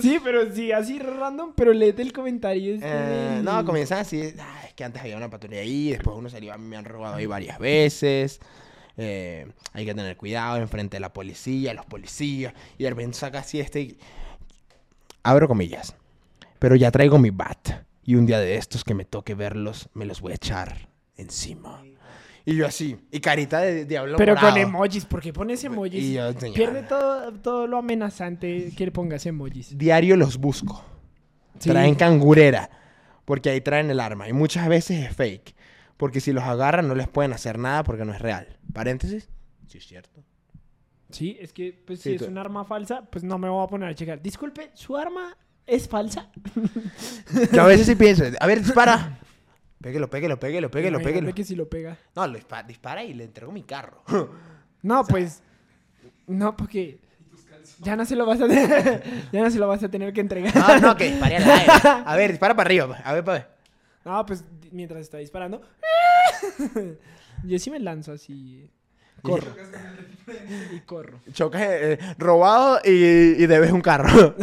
sí, 0.00 0.18
pero 0.22 0.52
sí, 0.54 0.70
así 0.72 0.98
random, 0.98 1.52
pero 1.56 1.72
léete 1.72 2.02
el 2.02 2.12
comentario. 2.12 2.74
este 2.74 2.86
Eh, 2.88 2.90
del- 3.36 3.44
no, 3.44 3.64
comienzan 3.64 3.98
así. 4.00 4.34
"Ah, 4.38 4.62
es 4.66 4.74
que 4.74 4.84
antes 4.84 5.02
había 5.02 5.16
una 5.16 5.28
patrulla 5.30 5.58
ahí, 5.60 5.90
después 5.90 6.16
uno 6.16 6.28
salió, 6.30 6.52
a 6.52 6.58
mí 6.58 6.66
me 6.68 6.76
han 6.76 6.84
robado 6.84 7.16
ahí 7.16 7.26
varias 7.26 7.58
veces. 7.58 8.40
eh, 8.98 9.46
hay 9.72 9.86
que 9.86 9.94
tener 9.94 10.18
cuidado 10.18 10.58
enfrente 10.58 10.96
de 10.96 11.00
la 11.00 11.12
policía, 11.14 11.72
los 11.72 11.86
policías. 11.86 12.52
Y 12.76 12.84
de 12.84 12.90
repente 12.90 13.16
saca 13.16 13.38
así 13.38 13.58
este. 13.58 13.80
y- 13.80 13.98
Abro 15.22 15.48
comillas. 15.48 15.94
Pero 16.58 16.76
ya 16.76 16.90
traigo 16.90 17.18
mi 17.18 17.30
bat. 17.30 17.84
Y 18.04 18.16
un 18.16 18.26
día 18.26 18.38
de 18.38 18.56
estos 18.56 18.84
que 18.84 18.92
me 18.94 19.04
toque 19.06 19.34
verlos, 19.34 19.88
me 19.94 20.04
los 20.04 20.20
voy 20.20 20.32
a 20.32 20.34
echar 20.34 20.88
encima. 21.16 21.82
Y 22.44 22.56
yo 22.56 22.66
así. 22.66 22.96
Y 23.10 23.20
carita 23.20 23.60
de 23.60 23.84
diablo. 23.84 24.16
Pero 24.18 24.36
con 24.36 24.56
emojis, 24.56 25.04
¿por 25.04 25.20
qué 25.20 25.32
pones 25.32 25.62
emojis? 25.64 26.02
Y 26.02 26.14
yo, 26.14 26.32
Pierde 26.54 26.82
todo, 26.82 27.32
todo 27.34 27.66
lo 27.66 27.78
amenazante 27.78 28.72
que 28.76 28.86
le 28.86 28.92
pongas 28.92 29.24
emojis. 29.26 29.76
Diario 29.78 30.16
los 30.16 30.38
busco. 30.38 30.84
Sí. 31.58 31.70
Traen 31.70 31.94
cangurera. 31.94 32.70
Porque 33.24 33.50
ahí 33.50 33.60
traen 33.60 33.90
el 33.90 34.00
arma. 34.00 34.28
Y 34.28 34.32
muchas 34.32 34.68
veces 34.68 35.06
es 35.06 35.14
fake. 35.14 35.54
Porque 35.96 36.20
si 36.20 36.32
los 36.32 36.42
agarran 36.42 36.88
no 36.88 36.96
les 36.96 37.08
pueden 37.08 37.32
hacer 37.32 37.58
nada 37.58 37.84
porque 37.84 38.04
no 38.04 38.12
es 38.12 38.20
real. 38.20 38.58
Paréntesis. 38.72 39.28
Sí, 39.68 39.78
es 39.78 39.86
cierto. 39.86 40.24
Sí, 41.10 41.36
es 41.40 41.52
que 41.52 41.80
pues, 41.86 42.00
Sí, 42.00 42.18
si 42.18 42.24
es 42.24 42.28
un 42.28 42.38
arma 42.38 42.64
falsa, 42.64 43.02
pues 43.10 43.22
no 43.22 43.38
me 43.38 43.48
voy 43.48 43.64
a 43.64 43.68
poner 43.68 43.88
a 43.88 43.94
checar. 43.94 44.20
Disculpe, 44.20 44.70
¿su 44.74 44.96
arma 44.96 45.36
es 45.66 45.88
falsa? 45.88 46.30
Yo 47.52 47.62
a 47.62 47.66
veces 47.66 47.86
sí 47.86 47.94
pienso. 47.94 48.24
A 48.40 48.46
ver, 48.46 48.62
dispara. 48.62 49.20
Péguelo, 49.82 50.08
péguelo, 50.08 50.38
péguelo, 50.38 50.70
péguelo, 50.70 50.98
Imagínate 50.98 51.14
péguelo. 51.20 51.34
que 51.34 51.44
si 51.44 51.56
lo 51.56 51.68
pega. 51.68 51.98
No, 52.14 52.26
lo 52.26 52.38
dispa- 52.38 52.64
dispara 52.64 53.02
y 53.04 53.12
le 53.14 53.24
entrego 53.24 53.52
mi 53.52 53.62
carro. 53.64 54.02
No, 54.84 55.04
pues. 55.04 55.42
No, 56.26 56.56
porque. 56.56 56.98
Ya 57.78 57.94
no 57.94 58.04
se 58.04 58.16
lo 58.16 58.26
vas 58.26 58.40
a 58.40 58.48
tener. 58.48 59.02
ya 59.32 59.42
no 59.42 59.48
se 59.50 59.58
lo 59.60 59.68
vas 59.68 59.80
a 59.84 59.88
tener 59.88 60.12
que 60.12 60.20
entregar. 60.20 60.56
No, 60.56 60.80
no, 60.88 60.96
que 60.96 61.10
dispare 61.10 61.36
al 61.36 61.48
aire. 61.50 61.72
A 62.04 62.16
ver, 62.16 62.30
dispara 62.32 62.56
para 62.56 62.66
arriba. 62.66 63.00
A 63.04 63.12
ver, 63.12 63.22
para 63.24 63.38
ver. 63.38 63.48
No, 64.04 64.26
pues 64.26 64.44
mientras 64.72 65.00
está 65.02 65.18
disparando. 65.18 65.62
Yo 67.44 67.58
sí 67.60 67.70
me 67.70 67.78
lanzo 67.78 68.10
así. 68.10 68.68
Corro. 69.22 69.54
y 70.74 70.80
corro. 70.80 71.20
Chocas 71.32 71.62
eh, 71.64 71.98
robado 72.18 72.80
y, 72.84 72.90
y 72.90 73.46
debes 73.46 73.70
un 73.70 73.80
carro. 73.82 74.34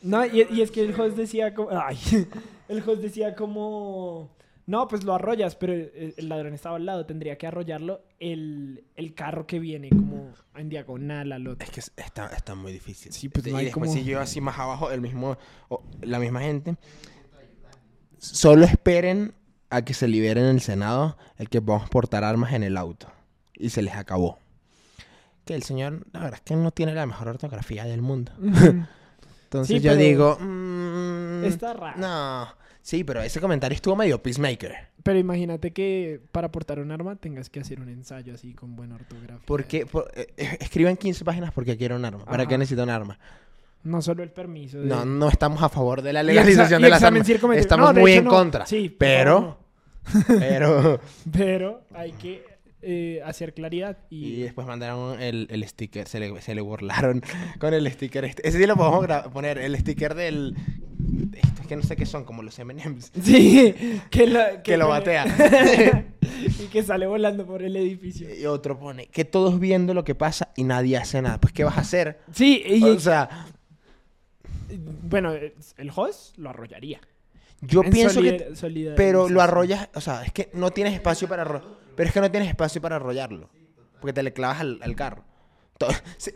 No, 0.00 0.24
y, 0.24 0.46
y 0.50 0.62
es 0.62 0.70
que 0.70 0.82
el 0.84 0.98
host 0.98 1.16
decía 1.16 1.52
como. 1.54 1.68
Ay. 1.70 1.98
El 2.68 2.82
host 2.88 3.02
decía 3.02 3.34
como. 3.34 4.34
No, 4.66 4.88
pues 4.88 5.04
lo 5.04 5.14
arrollas, 5.14 5.54
pero 5.54 5.72
el, 5.72 6.14
ladrón 6.28 6.52
estaba 6.52 6.74
al 6.76 6.86
lado. 6.86 7.06
Tendría 7.06 7.38
que 7.38 7.46
arrollarlo 7.46 8.02
el, 8.18 8.82
el 8.96 9.14
carro 9.14 9.46
que 9.46 9.60
viene 9.60 9.90
como 9.90 10.32
en 10.56 10.68
diagonal 10.68 11.30
al 11.30 11.46
otro. 11.46 11.64
Es 11.64 11.70
que 11.72 11.78
es- 11.78 11.92
está, 11.96 12.26
está 12.34 12.56
muy 12.56 12.72
difícil. 12.72 13.12
Sí, 13.12 13.28
pues 13.28 13.46
y 13.46 13.52
no 13.52 13.58
hay 13.58 13.66
después 13.66 13.90
como- 13.90 14.00
si 14.02 14.04
yo 14.04 14.18
así 14.20 14.40
más 14.40 14.58
abajo, 14.58 14.90
el 14.90 15.00
mismo, 15.00 15.38
la 16.00 16.18
misma 16.18 16.40
gente. 16.40 16.74
Solo 18.18 18.64
esperen 18.64 19.34
a 19.70 19.82
que 19.84 19.94
se 19.94 20.08
liberen 20.08 20.44
en 20.44 20.50
el 20.56 20.60
Senado 20.60 21.16
el 21.36 21.48
que 21.48 21.60
podamos 21.62 21.88
portar 21.88 22.24
armas 22.24 22.52
en 22.52 22.62
el 22.62 22.76
auto. 22.76 23.06
Y 23.54 23.70
se 23.70 23.82
les 23.82 23.94
acabó. 23.94 24.38
Que 25.44 25.54
el 25.54 25.62
señor, 25.62 26.04
la 26.12 26.20
verdad 26.20 26.34
es 26.36 26.40
que 26.42 26.56
no 26.56 26.72
tiene 26.72 26.92
la 26.94 27.06
mejor 27.06 27.28
ortografía 27.28 27.84
del 27.84 28.02
mundo. 28.02 28.32
Entonces 29.44 29.68
Sí, 29.68 29.80
yo 29.80 29.92
pero 29.92 30.02
digo, 30.02 30.38
mm, 30.40 30.65
Está 31.48 31.72
raro. 31.74 31.98
no. 31.98 32.48
Sí, 32.82 33.02
pero 33.02 33.20
ese 33.20 33.40
comentario 33.40 33.74
estuvo 33.74 33.96
medio 33.96 34.22
peacemaker. 34.22 34.76
Pero 35.02 35.18
imagínate 35.18 35.72
que 35.72 36.20
para 36.30 36.52
portar 36.52 36.78
un 36.78 36.92
arma 36.92 37.16
tengas 37.16 37.50
que 37.50 37.58
hacer 37.58 37.80
un 37.80 37.88
ensayo 37.88 38.32
así 38.34 38.54
con 38.54 38.76
buena 38.76 38.94
ortografía. 38.94 39.40
Porque 39.44 39.86
por, 39.86 40.08
eh, 40.14 40.28
eh, 40.36 40.58
escriban 40.60 40.96
15 40.96 41.24
páginas 41.24 41.52
porque 41.52 41.76
quiero 41.76 41.96
un 41.96 42.04
arma. 42.04 42.24
¿Para 42.24 42.46
qué 42.46 42.56
necesito 42.56 42.84
un 42.84 42.90
arma? 42.90 43.18
No 43.82 44.00
solo 44.02 44.22
el 44.22 44.30
permiso. 44.30 44.78
de- 44.78 44.86
No, 44.86 45.04
no 45.04 45.28
estamos 45.28 45.60
a 45.64 45.68
favor 45.68 46.00
de 46.00 46.12
la 46.12 46.22
legalización 46.22 46.80
de 46.80 46.88
las 46.90 47.02
armas. 47.02 47.28
Estamos 47.28 47.88
No, 47.88 47.92
de 47.92 48.00
muy 48.02 48.12
hecho 48.12 48.18
en 48.20 48.24
no. 48.26 48.30
contra. 48.30 48.66
Sí, 48.66 48.88
pero, 48.96 49.58
pero. 50.38 51.00
Pero 51.32 51.82
hay 51.92 52.12
que 52.12 52.44
eh, 52.82 53.20
hacer 53.24 53.52
claridad 53.52 53.98
y... 54.10 54.26
Y 54.34 54.42
después 54.42 54.64
mandaron 54.64 55.20
el, 55.20 55.48
el 55.50 55.66
sticker, 55.66 56.06
se 56.06 56.20
le, 56.20 56.40
se 56.40 56.54
le 56.54 56.60
burlaron 56.60 57.20
con 57.58 57.74
el 57.74 57.90
sticker. 57.90 58.24
este. 58.26 58.48
Ese 58.48 58.58
sí 58.58 58.66
lo 58.66 58.76
podemos 58.76 59.04
poner, 59.32 59.58
el 59.58 59.76
sticker 59.76 60.14
del. 60.14 60.54
Esto 61.32 61.62
es 61.62 61.66
que 61.66 61.76
no 61.76 61.82
sé 61.82 61.96
qué 61.96 62.06
son, 62.06 62.24
como 62.24 62.42
los 62.42 62.58
MMs. 62.58 63.12
Sí, 63.22 63.74
que, 64.10 64.26
lo, 64.26 64.40
Que 64.62 64.76
lo 64.76 64.88
batea. 64.88 65.26
y 66.20 66.66
que 66.66 66.82
sale 66.82 67.06
volando 67.06 67.46
por 67.46 67.62
el 67.62 67.76
edificio. 67.76 68.32
Y 68.34 68.46
otro 68.46 68.78
pone 68.78 69.06
que 69.06 69.24
todos 69.24 69.58
viendo 69.60 69.94
lo 69.94 70.04
que 70.04 70.14
pasa 70.14 70.52
y 70.56 70.64
nadie 70.64 70.96
hace 70.96 71.22
nada. 71.22 71.40
Pues, 71.40 71.52
¿qué 71.52 71.64
vas 71.64 71.76
a 71.76 71.80
hacer? 71.80 72.20
Sí, 72.32 72.62
y, 72.66 72.82
O 72.82 73.00
sea, 73.00 73.46
bueno, 75.02 75.32
el 75.32 75.92
host 75.94 76.36
lo 76.38 76.50
arrollaría. 76.50 77.00
yo 77.60 77.82
En 77.82 77.90
pienso 77.90 78.20
que. 78.20 78.52
Pero 78.96 79.28
lo 79.28 79.40
arrollas, 79.40 79.88
o 79.94 80.00
sea, 80.00 80.24
es 80.24 80.32
que 80.32 80.50
no 80.52 80.70
tienes 80.70 80.94
espacio 80.94 81.28
para 81.28 81.44
Pero 81.94 82.08
es 82.08 82.12
que 82.12 82.20
no 82.20 82.30
tienes 82.30 82.48
espacio 82.48 82.80
para 82.80 82.96
arrollarlo. 82.96 83.48
Porque 84.00 84.12
te 84.12 84.22
le 84.22 84.32
clavas 84.32 84.60
al, 84.60 84.78
al 84.82 84.94
carro. 84.94 85.24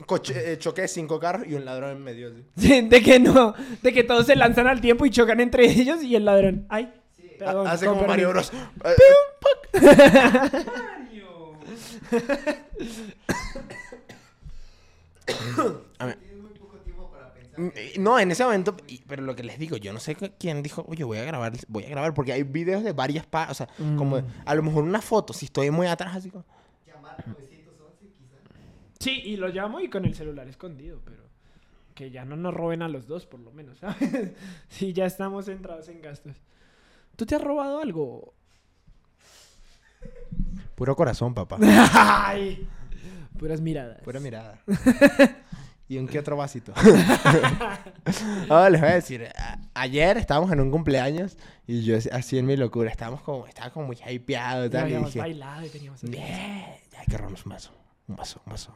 Coche- 0.07 0.53
eh, 0.53 0.59
choqué 0.59 0.87
cinco 0.89 1.19
carros 1.19 1.47
y 1.49 1.55
un 1.55 1.65
ladrón 1.65 1.91
en 1.93 2.05
medio. 2.05 2.33
Sí, 2.57 2.83
de 2.83 3.03
que 3.03 3.19
no, 3.19 3.55
de 3.83 3.93
que 3.93 4.05
todos 4.05 4.27
se 4.27 4.37
lanzan 4.37 4.67
al 4.67 4.81
tiempo 4.81 5.07
y 5.07 5.11
chocan 5.11 5.41
entre 5.41 5.65
ellos 5.65 6.03
y 6.03 6.15
el 6.17 6.25
ladrón. 6.27 6.67
Ay, 6.69 6.93
perdón, 7.39 7.67
Hace 7.67 7.87
como 7.87 8.07
Mario. 8.07 8.31
Bros. 8.31 8.53
Eh, 8.85 8.95
Mario. 9.43 11.55
a 15.99 16.07
ver. 16.07 16.19
Mm, 17.57 17.69
No, 18.03 18.19
en 18.19 18.31
ese 18.31 18.45
momento, 18.45 18.77
pero 19.07 19.23
lo 19.23 19.35
que 19.37 19.43
les 19.43 19.59
digo, 19.59 19.77
yo 19.77 19.93
no 19.93 20.01
sé 20.01 20.17
quién 20.39 20.63
dijo, 20.63 20.85
oye, 20.89 21.05
voy 21.05 21.19
a 21.19 21.25
grabar, 21.25 21.53
voy 21.69 21.85
a 21.85 21.89
grabar, 21.89 22.15
porque 22.15 22.33
hay 22.33 22.43
videos 22.43 22.83
de 22.85 22.93
varias 22.93 23.27
partes, 23.27 23.53
o 23.53 23.55
sea, 23.65 23.69
como 23.97 24.19
Mm. 24.21 24.25
a 24.47 24.55
lo 24.55 24.63
mejor 24.63 24.85
una 24.85 25.01
foto, 25.03 25.33
si 25.33 25.47
estoy 25.47 25.71
muy 25.71 25.87
atrás, 25.87 26.17
así 26.17 26.31
como, 26.31 26.45
Sí, 29.01 29.23
y 29.25 29.37
lo 29.37 29.49
llamo 29.49 29.81
y 29.81 29.89
con 29.89 30.05
el 30.05 30.15
celular 30.15 30.47
escondido, 30.47 31.01
pero 31.05 31.23
que 31.95 32.11
ya 32.11 32.25
no 32.25 32.37
nos 32.37 32.53
roben 32.55 32.83
a 32.83 32.89
los 32.89 33.07
dos, 33.07 33.27
por 33.27 33.41
lo 33.41 33.51
menos, 33.51 33.79
¿sabes? 33.79 33.97
Sí, 34.69 34.93
ya 34.93 35.07
estamos 35.07 35.49
entrados 35.49 35.89
en 35.89 36.01
gastos. 36.03 36.37
¿Tú 37.17 37.27
te 37.27 37.35
has 37.35 37.43
robado 37.43 37.81
algo? 37.81 38.35
puro 40.75 40.97
corazón, 40.97 41.35
papá, 41.35 41.59
Ay, 41.95 42.67
puras 43.39 43.61
miradas. 43.61 44.01
pura 44.03 44.19
mirada. 44.21 44.59
y 45.89 45.99
un 45.99 46.07
que 46.09 46.19
otro 46.19 46.37
vasito. 46.37 46.73
oh, 48.49 48.69
les 48.71 48.81
voy 48.81 48.91
a 48.91 48.95
decir, 48.95 49.29
ayer 49.75 50.17
estábamos 50.17 50.51
en 50.53 50.61
un 50.61 50.71
cumpleaños 50.71 51.37
y 51.67 51.83
yo 51.85 51.99
así 52.13 52.39
en 52.39 52.47
mi 52.47 52.57
locura, 52.57 52.91
estábamos 52.91 53.21
como, 53.23 53.47
estaba 53.47 53.71
como 53.71 53.87
muy 53.89 53.97
hypeado 54.09 54.65
y 54.67 54.71
tal, 54.71 54.81
y 54.83 54.85
habíamos 54.85 55.09
dije, 55.11 55.19
bailado 55.21 55.67
y 55.67 55.69
teníamos... 55.69 56.03
"Bien, 56.03 56.67
ya 56.93 57.01
hay 57.01 57.07
que 57.07 57.17
robarnos 57.19 57.45
un 57.45 57.53
vaso, 57.53 57.73
un 58.09 58.17
vaso, 58.17 58.41
un 58.47 58.53
vaso. 58.53 58.75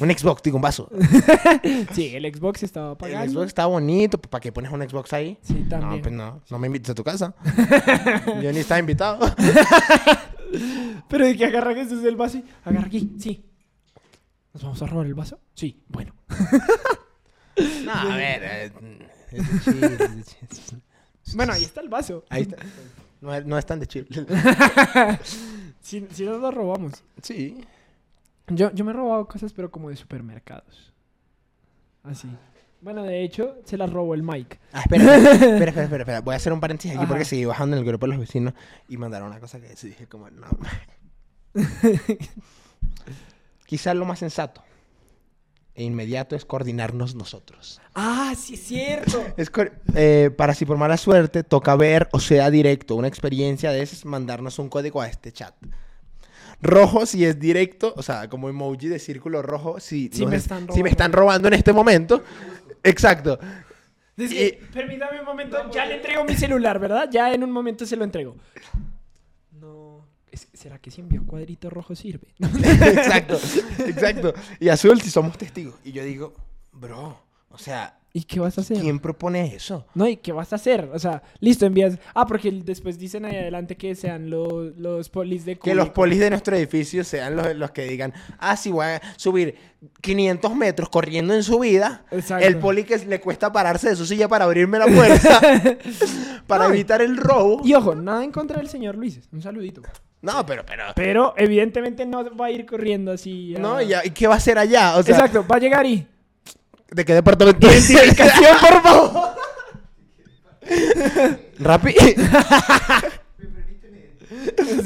Un, 0.00 0.10
Xbox, 0.10 0.42
digo, 0.42 0.56
un 0.56 0.62
vaso. 0.62 0.88
Sí, 1.92 2.14
el 2.14 2.34
Xbox 2.34 2.62
estaba 2.62 2.88
El 2.88 2.92
apagando. 2.92 3.32
Xbox 3.32 3.46
está 3.48 3.66
bonito, 3.66 4.18
¿para 4.20 4.40
qué 4.40 4.50
pones 4.52 4.72
un 4.72 4.80
Xbox 4.88 5.12
ahí? 5.12 5.38
Sí, 5.42 5.54
No, 5.64 5.68
también. 5.68 6.02
pues 6.02 6.14
no, 6.14 6.42
no 6.50 6.58
me 6.58 6.66
invites 6.68 6.90
a 6.90 6.94
tu 6.94 7.04
casa. 7.04 7.34
Yo 8.42 8.52
ni 8.52 8.58
estaba 8.60 8.78
invitado. 8.80 9.18
Pero 11.08 11.26
de 11.26 11.36
que 11.36 11.44
agarra 11.44 11.74
Jesús 11.74 12.04
el 12.04 12.16
vaso 12.16 12.38
y 12.38 12.44
agarra 12.64 12.86
aquí, 12.86 13.12
sí. 13.18 13.44
¿Nos 14.52 14.62
vamos 14.62 14.80
a 14.82 14.86
robar 14.86 15.06
el 15.06 15.14
vaso? 15.14 15.38
Sí, 15.54 15.82
bueno. 15.88 16.14
No, 17.84 17.92
a 17.92 18.16
ver. 18.16 18.42
eh, 18.44 18.72
es 19.32 19.64
chill, 19.64 19.84
es 19.84 19.98
de 19.98 20.22
chill. 20.24 20.82
Bueno, 21.34 21.52
ahí 21.52 21.62
está 21.64 21.80
el 21.80 21.88
vaso. 21.88 22.24
Ahí 22.30 22.42
está. 22.42 22.56
No, 23.20 23.40
no 23.42 23.58
es 23.58 23.66
tan 23.66 23.80
de 23.80 23.86
chill. 23.86 24.06
Si, 25.80 26.06
si 26.12 26.24
nos 26.24 26.40
lo 26.40 26.50
robamos. 26.50 27.02
Sí. 27.22 27.64
Yo, 28.48 28.72
yo 28.72 28.84
me 28.84 28.90
he 28.90 28.94
robado 28.94 29.26
cosas, 29.26 29.52
pero 29.52 29.70
como 29.70 29.90
de 29.90 29.96
supermercados. 29.96 30.92
Así. 32.02 32.28
Bueno, 32.80 33.02
de 33.02 33.24
hecho, 33.24 33.56
se 33.64 33.78
las 33.78 33.90
robó 33.90 34.14
el 34.14 34.22
Mike. 34.22 34.58
Ah, 34.72 34.82
espera, 34.82 35.16
espera, 35.16 35.32
espera, 35.32 35.48
espera, 35.48 35.84
espera, 35.84 36.02
espera. 36.02 36.20
Voy 36.20 36.34
a 36.34 36.36
hacer 36.36 36.52
un 36.52 36.60
paréntesis 36.60 36.90
aquí 36.90 36.98
Ajá. 36.98 37.08
porque 37.08 37.24
seguí 37.24 37.46
bajando 37.46 37.76
en 37.76 37.82
el 37.82 37.88
grupo 37.88 38.06
de 38.06 38.12
los 38.12 38.20
vecinos 38.20 38.52
y 38.88 38.98
mandaron 38.98 39.28
una 39.28 39.40
cosa 39.40 39.58
que 39.60 39.68
dije 39.68 40.06
como, 40.06 40.28
no. 40.30 40.46
Quizás 43.66 43.96
lo 43.96 44.04
más 44.04 44.18
sensato 44.18 44.62
e 45.74 45.82
inmediato 45.82 46.36
es 46.36 46.44
coordinarnos 46.44 47.14
nosotros. 47.14 47.80
¡Ah, 47.94 48.34
sí 48.36 48.54
es 48.54 48.64
cierto! 48.64 49.24
Es 49.36 49.50
eh, 49.94 50.30
para 50.36 50.54
si 50.54 50.64
por 50.64 50.76
mala 50.76 50.96
suerte 50.96 51.42
toca 51.42 51.74
ver 51.76 52.08
o 52.12 52.20
sea 52.20 52.50
directo 52.50 52.94
una 52.94 53.08
experiencia 53.08 53.72
de 53.72 53.82
esas, 53.82 54.04
mandarnos 54.04 54.58
un 54.58 54.68
código 54.68 55.00
a 55.00 55.08
este 55.08 55.32
chat. 55.32 55.54
Rojo 56.64 57.06
si 57.06 57.24
es 57.24 57.38
directo, 57.38 57.92
o 57.96 58.02
sea, 58.02 58.28
como 58.28 58.48
emoji 58.48 58.88
de 58.88 58.98
círculo 58.98 59.42
rojo 59.42 59.78
si, 59.80 60.10
Si 60.12 60.24
me 60.26 60.36
es- 60.36 60.42
están 60.42 60.60
si 60.60 60.66
me 60.66 60.72
robando. 60.72 60.88
están 60.90 61.12
robando 61.12 61.48
en 61.48 61.54
este 61.54 61.72
momento. 61.72 62.24
Exacto. 62.82 63.38
Dice, 64.16 64.60
permítame 64.72 65.20
un 65.20 65.26
momento, 65.26 65.70
ya 65.70 65.84
le 65.86 65.96
entrego 65.96 66.24
mi 66.24 66.34
celular, 66.36 66.78
¿verdad? 66.78 67.08
Ya 67.10 67.32
en 67.34 67.42
un 67.44 67.50
momento 67.50 67.84
se 67.84 67.96
lo 67.96 68.04
entrego. 68.04 68.36
No. 69.52 70.06
¿Será 70.52 70.78
que 70.78 70.90
si 70.90 71.00
envió 71.00 71.24
cuadrito 71.26 71.68
rojo 71.70 71.94
sirve? 71.94 72.28
exacto, 72.40 73.38
exacto. 73.86 74.34
Y 74.58 74.68
azul 74.68 75.00
si 75.00 75.10
somos 75.10 75.36
testigos. 75.38 75.74
Y 75.84 75.92
yo 75.92 76.02
digo, 76.04 76.32
bro, 76.72 77.20
o 77.50 77.58
sea, 77.58 77.98
¿Y 78.16 78.22
qué 78.22 78.38
vas 78.38 78.56
a 78.58 78.60
hacer? 78.60 78.78
¿quién 78.78 79.00
propone 79.00 79.56
eso? 79.56 79.86
No, 79.92 80.06
¿y 80.06 80.18
qué 80.18 80.30
vas 80.30 80.52
a 80.52 80.56
hacer? 80.56 80.88
O 80.94 80.98
sea, 81.00 81.20
listo, 81.40 81.66
envías. 81.66 81.98
Ah, 82.14 82.24
porque 82.26 82.52
después 82.52 82.96
dicen 82.96 83.24
ahí 83.24 83.34
adelante 83.34 83.76
que 83.76 83.96
sean 83.96 84.30
los, 84.30 84.76
los 84.76 85.08
polis 85.08 85.44
de 85.44 85.58
Que 85.58 85.74
los 85.74 85.88
polis 85.90 86.20
de 86.20 86.30
nuestro 86.30 86.54
edificio 86.56 87.02
sean 87.02 87.34
los, 87.34 87.56
los 87.56 87.72
que 87.72 87.82
digan, 87.86 88.14
ah, 88.38 88.56
sí, 88.56 88.70
voy 88.70 88.86
a 88.86 89.02
subir 89.16 89.56
500 90.00 90.54
metros 90.54 90.88
corriendo 90.90 91.34
en 91.34 91.42
su 91.42 91.58
vida. 91.58 92.04
Exacto. 92.12 92.46
El 92.46 92.58
poli 92.58 92.84
que 92.84 92.98
le 92.98 93.20
cuesta 93.20 93.50
pararse 93.52 93.88
de 93.88 93.96
su 93.96 94.06
silla 94.06 94.28
para 94.28 94.44
abrirme 94.44 94.78
la 94.78 94.86
puerta, 94.86 95.40
para 96.46 96.68
No. 96.68 96.72
evitar 96.72 97.02
el 97.02 97.16
robo. 97.16 97.62
Y 97.64 97.74
ojo, 97.74 97.96
nada 97.96 98.22
en 98.22 98.30
contra 98.30 98.58
del 98.58 98.68
señor 98.68 98.94
Luis. 98.94 99.20
Un 99.32 99.42
saludito. 99.42 99.82
No, 100.22 100.46
pero, 100.46 100.64
pero, 100.64 100.84
Pero 100.94 101.34
evidentemente 101.36 102.06
no 102.06 102.34
va 102.36 102.46
a 102.46 102.50
ir 102.52 102.64
corriendo 102.64 103.10
así. 103.10 103.56
a- 103.56 103.58
no, 103.58 103.82
¿y 103.82 103.88
ya- 103.88 104.06
¿y 104.06 104.10
qué 104.10 104.28
va 104.28 104.34
a 104.34 104.36
hacer 104.36 104.56
allá? 104.56 104.96
O 104.96 105.02
sea, 105.02 105.16
Exacto, 105.16 105.44
va 105.50 105.56
a 105.56 105.58
llegar 105.58 105.84
y. 105.84 106.06
¿de 106.94 107.04
qué 107.04 107.14
departamento? 107.14 107.66
Identificación, 107.66 108.56
por 108.60 108.82
favor. 108.82 109.34
Rápido. 111.58 112.00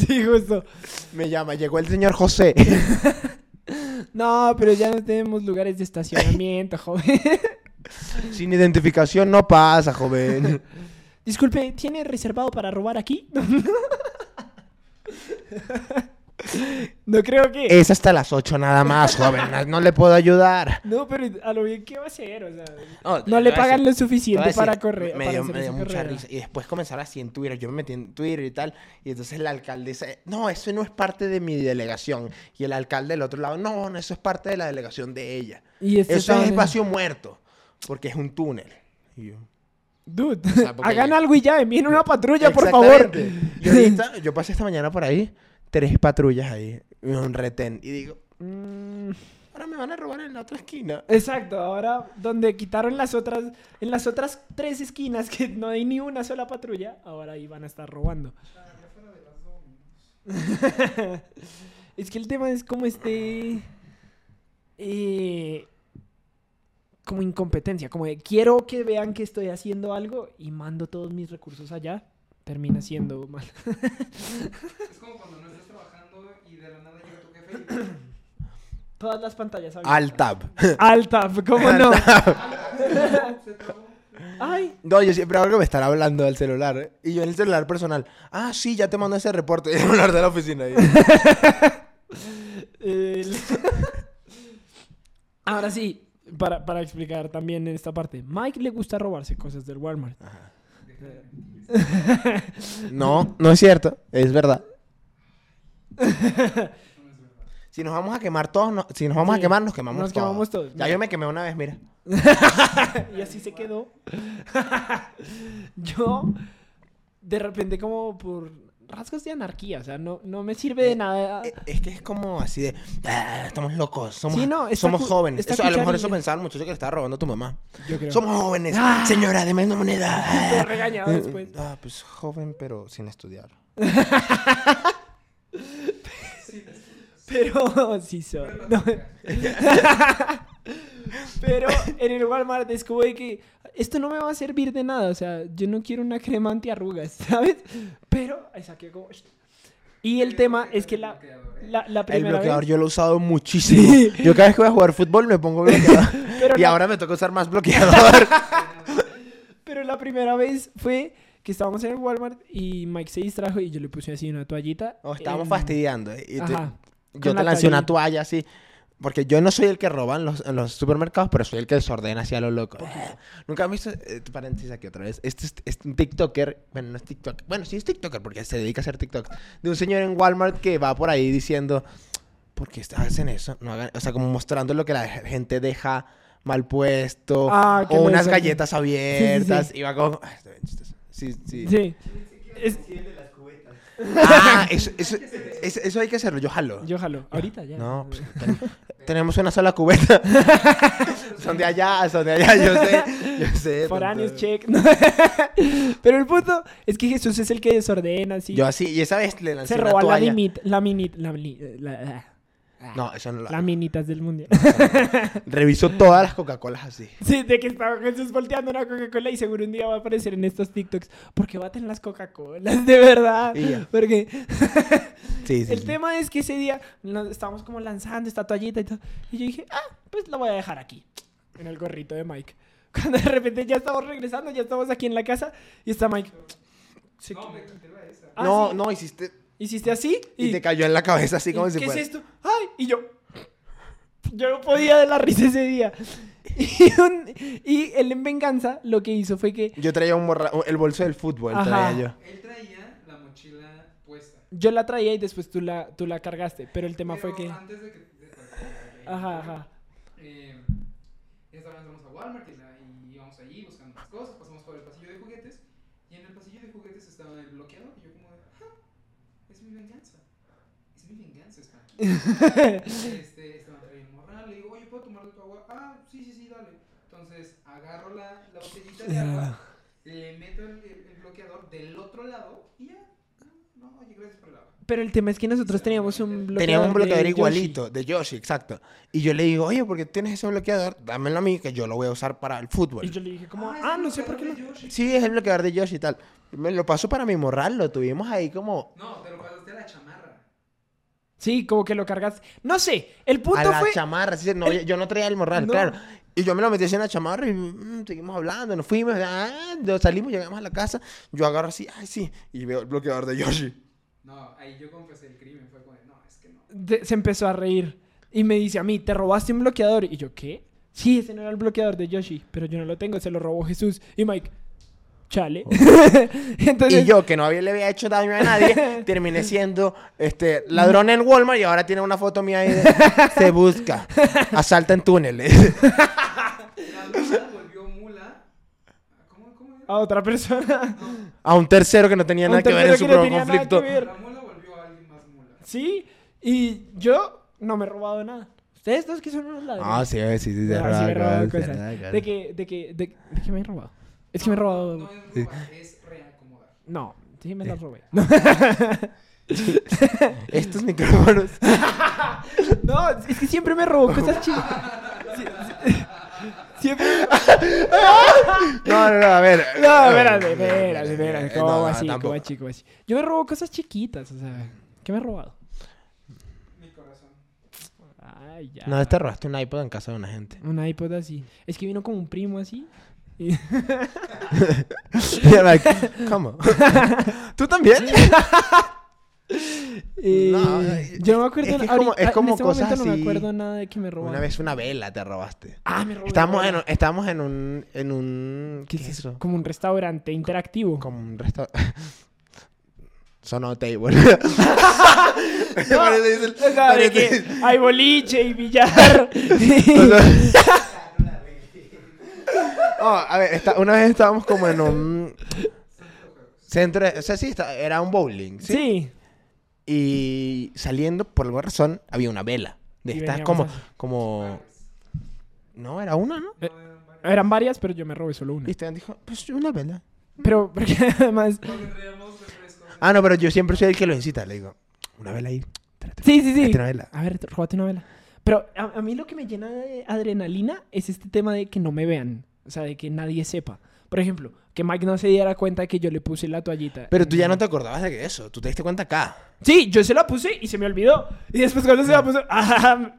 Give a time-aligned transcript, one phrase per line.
[0.07, 0.65] sí, justo.
[1.13, 2.55] Me llama, llegó el señor José.
[4.13, 7.21] No, pero ya no tenemos lugares de estacionamiento, joven.
[8.33, 10.61] Sin identificación no pasa, joven.
[11.25, 13.29] Disculpe, ¿tiene reservado para robar aquí?
[17.07, 17.67] no creo que.
[17.81, 19.41] Es hasta las 8 nada más, joven.
[19.69, 20.81] No, le puedo ayudar.
[20.85, 22.45] No, pero a lo bien, ¿qué va a hacer?
[22.45, 22.65] O sea,
[23.05, 25.17] No, no le pagan lo suficiente para correr.
[25.17, 26.11] Me dio, me dio mucha carrera.
[26.11, 26.27] risa.
[26.31, 27.59] Y después comenzar así en Twitter.
[27.59, 28.75] Yo me metí en Twitter y tal.
[29.05, 30.07] Y entonces la alcaldesa.
[30.25, 32.31] No, eso no es parte de mi delegación.
[32.57, 33.59] Y el alcalde del otro lado.
[33.59, 35.63] No, no, eso es parte de la delegación de ella.
[35.81, 37.41] Y este Eso es también- espacio muerto.
[37.87, 38.67] Porque es un túnel.
[39.17, 39.35] Y yo,
[40.05, 43.11] Dude, sea, porque hagan algo y ya, envíen una patrulla, por favor.
[43.61, 45.31] Y ahorita, yo pasé esta mañana por ahí.
[45.71, 46.81] Tres patrullas ahí.
[47.03, 47.81] Un retén.
[47.83, 49.11] Y digo, "Mm,
[49.53, 51.05] ahora me van a robar en la otra esquina.
[51.09, 56.01] Exacto, ahora donde quitaron las otras, en las otras tres esquinas que no hay ni
[56.01, 58.33] una sola patrulla, ahora ahí van a estar robando.
[61.97, 63.63] es que el tema es como este,
[64.77, 65.67] eh,
[67.05, 71.31] como incompetencia, como de quiero que vean que estoy haciendo algo y mando todos mis
[71.31, 72.05] recursos allá,
[72.45, 73.45] termina siendo mal.
[74.91, 77.38] Es como cuando no estás trabajando y de la nada llega tu jefe y
[78.99, 80.39] Todas las pantallas Al tab.
[80.79, 81.91] Alta, ¿cómo no?
[84.41, 86.77] Ay, No, yo siempre hago que me están hablando del celular.
[86.77, 86.93] ¿eh?
[87.05, 88.05] Y yo en el celular personal.
[88.31, 89.71] Ah, sí, ya te mando ese reporte.
[89.73, 90.65] Y el celular de la oficina.
[92.81, 93.37] El-
[95.45, 96.07] Ahora sí,
[96.37, 98.23] para, para explicar también en esta parte.
[98.27, 100.19] Mike le gusta robarse cosas del Walmart.
[102.91, 103.99] No, no es cierto.
[104.13, 104.63] Es verdad.
[107.79, 110.01] Si nos vamos a quemar todos, no- si nos vamos Sí, a quemar, nos quemamos
[110.03, 110.27] nos todos.
[110.27, 110.73] quemamos todos.
[110.75, 111.77] Ya yo me quemé una vez, mira.
[113.17, 113.93] y así se quedó.
[115.77, 116.25] Yo,
[117.23, 118.51] de repente, como por
[118.89, 121.43] rasgos de anarquía, o sea, no, no me sirve de nada.
[121.45, 125.47] Eh, Es que es como así de, "Ah, estamos locos, somos, Sí, no, somos jóvenes.
[125.47, 127.57] Eso, a lo mejor eso pensaba el muchacho que le estaba robando a tu mamá.
[127.89, 128.11] Yo creo.
[128.11, 129.05] Somos jóvenes, Ah.
[129.07, 130.25] señora, deme una moneda.
[130.51, 131.49] Todo regañado después.
[131.57, 133.51] Ah, pues joven, pero sin estudiar.
[137.43, 138.49] Pero sí soy.
[138.69, 138.83] No.
[141.41, 143.41] Pero en el Walmart es como de que
[143.75, 145.09] esto no me va a servir de nada.
[145.11, 147.57] O sea, yo no quiero una crema antiarrugas, ¿sabes?
[148.09, 149.09] Pero ahí saqué como.
[150.03, 151.19] Y el tema es que la,
[151.67, 152.69] la, la El primera bloqueador vez.
[152.69, 154.13] yo lo he usado muchísimo.
[154.23, 156.05] Yo cada vez que voy a jugar fútbol me pongo bloqueador.
[156.39, 158.27] Pero y la- ahora me toca usar más bloqueador.
[159.65, 163.71] Pero la primera vez fue que estábamos en el Walmart y Mike se distrajo y
[163.71, 164.99] yo le puse así una toallita.
[165.03, 166.13] Nos estábamos en- fastidiando.
[166.13, 166.75] eh, y Ajá.
[167.15, 168.45] Yo te la lancé una toalla así.
[169.01, 171.69] Porque yo no soy el que roba en los, en los supermercados, pero soy el
[171.69, 172.79] que desordena hacia lo loco.
[173.47, 177.05] Nunca han visto, eh, paréntesis aquí otra vez, este es, un TikToker, bueno, no es
[177.05, 179.29] TikTok, bueno, sí es TikToker porque se dedica a hacer TikTok,
[179.63, 181.85] de un señor en Walmart que va por ahí diciendo,
[182.55, 183.57] ¿por qué hacen eso?
[183.61, 186.07] No hagan, o sea, como mostrando lo que la gente deja
[186.43, 189.79] mal puesto, Ah, o unas galletas abiertas, sí.
[189.79, 190.21] y va como.
[191.13, 191.69] Sí, sí.
[191.69, 191.95] Sí.
[192.57, 192.81] Es-
[194.17, 195.17] Ah, eso, eso,
[195.63, 196.85] eso, eso hay que hacerlo, yo jalo.
[196.87, 197.27] yo jalo.
[197.31, 197.77] Ahorita ya.
[197.79, 198.59] No, pues, ten-
[199.07, 200.21] tenemos una sola cubeta.
[201.43, 203.05] son de allá, son de allá, yo sé,
[203.41, 203.89] yo sé.
[203.89, 204.41] Foráneos, tonto.
[204.41, 204.67] check.
[206.03, 208.55] Pero el punto es que Jesús es el que desordena, así.
[208.55, 210.33] Yo así, y esa vez le lancé Se una roba la toalla.
[210.33, 212.25] minit, la minit, la, la, la-
[212.95, 214.49] No, eso no lo las minitas del mundial.
[215.47, 217.09] Revisó todas las Coca-Colas así.
[217.25, 220.35] Sí, de que estaba Jesús volteando una Coca-Cola y seguro un día va a aparecer
[220.35, 221.11] en estos TikToks.
[221.35, 223.55] Porque baten las Coca-Colas, de verdad.
[223.91, 224.29] Porque
[225.45, 225.73] Sí, sí.
[225.73, 225.87] el sí.
[225.87, 228.99] tema es que ese día nos estábamos como lanzando esta toallita y todo.
[229.33, 231.05] Y yo dije, ah, pues la voy a dejar aquí,
[231.59, 232.55] en el gorrito de Mike.
[232.93, 235.53] Cuando de repente ya estamos regresando, ya estamos aquí en la casa
[235.85, 236.31] y está Mike.
[237.19, 237.51] Se No, quedó.
[237.53, 238.27] me quité la esa.
[238.37, 238.77] Ah, no, sí.
[238.77, 239.33] no, hiciste.
[239.59, 242.01] Hiciste así Y, te cayó en la cabeza así como ¿Y si ¿Qué fuera.
[242.01, 242.23] es esto?
[242.43, 242.67] ¡Ay!
[242.79, 243.01] Y yo.
[244.33, 245.93] Yo no podía de la risa ese día.
[246.57, 247.33] Y, un-
[247.65, 251.05] y él en venganza lo que hizo fue que Yo traía un morra- el bolso
[251.05, 251.65] del fútbol, Ajá.
[251.65, 252.15] traía yo.
[252.27, 254.41] Él traía la mochila puesta.
[254.51, 256.67] yo la traía y después tú la, tú la cargaste.
[256.73, 257.51] Pero el tema Pero fue que.
[257.53, 257.99] Antes de que.
[257.99, 258.09] de-
[259.07, 259.69] Ajá, ajá.
[260.17, 260.57] Eh,
[261.53, 264.35] esta vez entramos a Walmart y, y íbamos allí buscando las cosas.
[264.37, 265.61] Pasamos por el pasillo de juguetes.
[266.11, 267.91] Y en el pasillo de juguetes estaba el bloqueador.
[268.03, 268.43] Y yo, como de.
[268.59, 268.65] "Ja,
[269.53, 270.17] Es mi venganza.
[270.97, 271.15] Es mi
[271.99, 274.49] este, estaba trayendo morral.
[274.49, 275.65] Le digo, oye, ¿puedo tomar de tu agua?
[275.69, 276.69] Ah, sí, sí, sí, dale.
[277.11, 279.59] Entonces agarro la, la botellita de agua.
[280.05, 282.71] Le meto el, el- bloqueador del otro lado.
[282.79, 282.95] Y ya.
[283.77, 284.69] No, oye, gracias por el agua.
[284.87, 286.59] Pero el tema es que nosotros teníamos un bloqueador.
[286.59, 287.39] Tenía un bloqueador de Yoshi.
[287.39, 288.81] igualito, de Yoshi, exacto.
[289.13, 290.97] Y yo le digo, oye, ¿por qué tienes ese bloqueador?
[291.05, 293.05] Dámelo a mí, que yo lo voy a usar para el fútbol.
[293.05, 294.47] Y yo le dije, como, ah, el no sé por qué.
[294.47, 294.91] Yoshi.
[294.91, 296.17] Sí, es el bloqueador de Yoshi y tal.
[296.53, 299.75] Me lo paso para mi morral, lo tuvimos ahí como No, te lo pasaste a
[299.75, 300.08] la chamarra.
[301.49, 302.47] Sí, como que lo cargaste.
[302.63, 303.91] No sé, el punto a la fue.
[303.93, 304.37] chamarra.
[304.37, 305.73] sí, no, yo no traía el morral, No.
[305.73, 305.93] claro.
[306.35, 309.15] Y yo me lo metí así en la chamarra y mm, seguimos hablando, nos fuimos,
[309.17, 311.01] ah, nos salimos, llegamos a la casa.
[311.33, 313.75] Yo agarro así, ay, sí, y veo el bloqueador de Yoshi.
[314.25, 315.67] No, ahí yo confesé el crimen.
[315.71, 316.61] Fue como, no, es que no.
[316.69, 317.99] de- se empezó a reír.
[318.31, 320.05] Y me dice a mí, ¿te robaste un bloqueador?
[320.05, 320.63] Y yo, ¿qué?
[320.93, 323.39] Sí, ese no era el bloqueador de Yoshi, pero yo no lo tengo, se lo
[323.39, 324.01] robó Jesús.
[324.17, 324.51] Y Mike,
[325.29, 325.65] chale.
[326.59, 330.65] Entonces, Y yo, que no había, le había hecho daño a nadie, terminé siendo este,
[330.69, 332.83] ladrón en Walmart y ahora tiene una foto mía ahí de
[333.37, 334.07] se busca,
[334.53, 335.53] asalta en túneles.
[335.83, 336.71] La
[337.13, 338.43] mula volvió mula.
[339.29, 339.85] ¿Cómo, cómo era?
[339.87, 340.97] a otra persona.
[341.43, 343.39] A un tercero que no tenía nada que ver en su que no propio que
[343.39, 343.81] conflicto.
[343.83, 345.49] La mula volvió a alguien más mula.
[345.65, 346.07] Sí,
[346.41, 348.49] y yo no me he robado nada.
[348.75, 349.93] Ustedes dos que son unos ladrones.
[349.95, 351.77] Ah, sí, sí, sí, Ah, sí me he robado cosas.
[351.77, 353.91] De ¿De qué, de qué, de, de qué me he robado?
[354.33, 354.97] Es que me he robado...
[354.99, 356.69] No es robar, es reacomodar.
[356.87, 357.69] No, sí me Eh.
[357.69, 358.03] las robé.
[360.49, 361.51] Estos micrófonos.
[362.83, 364.65] No, es que siempre me robo cosas chicas.
[366.81, 367.07] Siempre...
[368.87, 369.65] No, no, no, a ver.
[369.81, 371.59] No, espérate, espérate, espérate.
[371.59, 372.07] ¿Cómo no, así?
[372.07, 372.29] tampoco.
[372.35, 372.57] ¿Cómo así?
[372.57, 372.85] ¿Cómo así?
[373.07, 374.71] Yo me robo cosas chiquitas, o sea...
[375.05, 375.55] ¿Qué me he robado?
[376.81, 377.29] Mi corazón.
[378.57, 378.87] Ay, ya.
[378.87, 380.59] No, te robaste un iPod en casa de una gente.
[380.63, 381.45] Un iPod así.
[381.67, 382.87] Es que vino como un primo así.
[383.39, 383.51] Y-
[385.43, 386.57] Yeah, like, ¿Cómo?
[387.57, 388.07] ¿Tú también?
[390.23, 390.83] y- No,
[391.21, 391.71] yo no me acuerdo...
[391.71, 393.21] es que es ahorita- como- es en como este cosas no me así.
[393.23, 394.31] acuerdo nada de que me robaron.
[394.35, 395.79] Una vez una vela te robaste.
[395.85, 396.27] Ah, me robé.
[396.29, 397.87] Estábamos en, un- estábamos en un...
[397.95, 399.37] En un ¿Qué es eso?
[399.39, 400.99] Como un restaurante interactivo.
[400.99, 401.79] Como un restaurante...
[403.43, 404.15] Sonó table.
[404.15, 409.31] No, Parece- dice el- o sea, de que parece- hay boliche y billar.
[413.01, 415.35] Oh, a ver, está- una vez estábamos como en un
[416.61, 418.73] centro, de- o sea, sí, está- era un bowling, ¿sí?
[418.73, 419.11] sí.
[419.87, 422.77] Y saliendo, por alguna razón, había una vela.
[423.05, 424.61] De Y estas como, como...
[425.75, 426.51] No, era una, ¿no?
[426.61, 426.71] Eh,
[427.23, 428.69] Eran varias, pero yo me robé solo una.
[428.69, 430.03] Y Esteban dijo, pues una vela.
[430.43, 431.59] Pero, porque además...
[433.01, 434.45] Ah, no, pero yo siempre soy el que lo incita.
[434.45, 434.75] Le digo,
[435.19, 435.65] una vela ahí.
[435.99, 436.71] tráete- Sí, sí, sí.
[436.75, 437.09] una vela.
[437.13, 438.05] A ver, róbate una vela.
[438.45, 441.81] Pero a, a mí lo que me llena de adrenalina es este tema de que
[441.81, 442.45] no me vean.
[442.69, 443.81] O sea, de que nadie sepa.
[444.09, 447.09] Por ejemplo, que Mike no se diera cuenta de que yo le puse la toallita.
[447.11, 448.51] Pero tú ya no te acordabas de que eso.
[448.51, 449.37] Tú te diste cuenta acá.
[449.61, 451.29] Sí, yo se la puse y se me olvidó.
[451.53, 453.13] Y después cuando se la puso, ¡ah!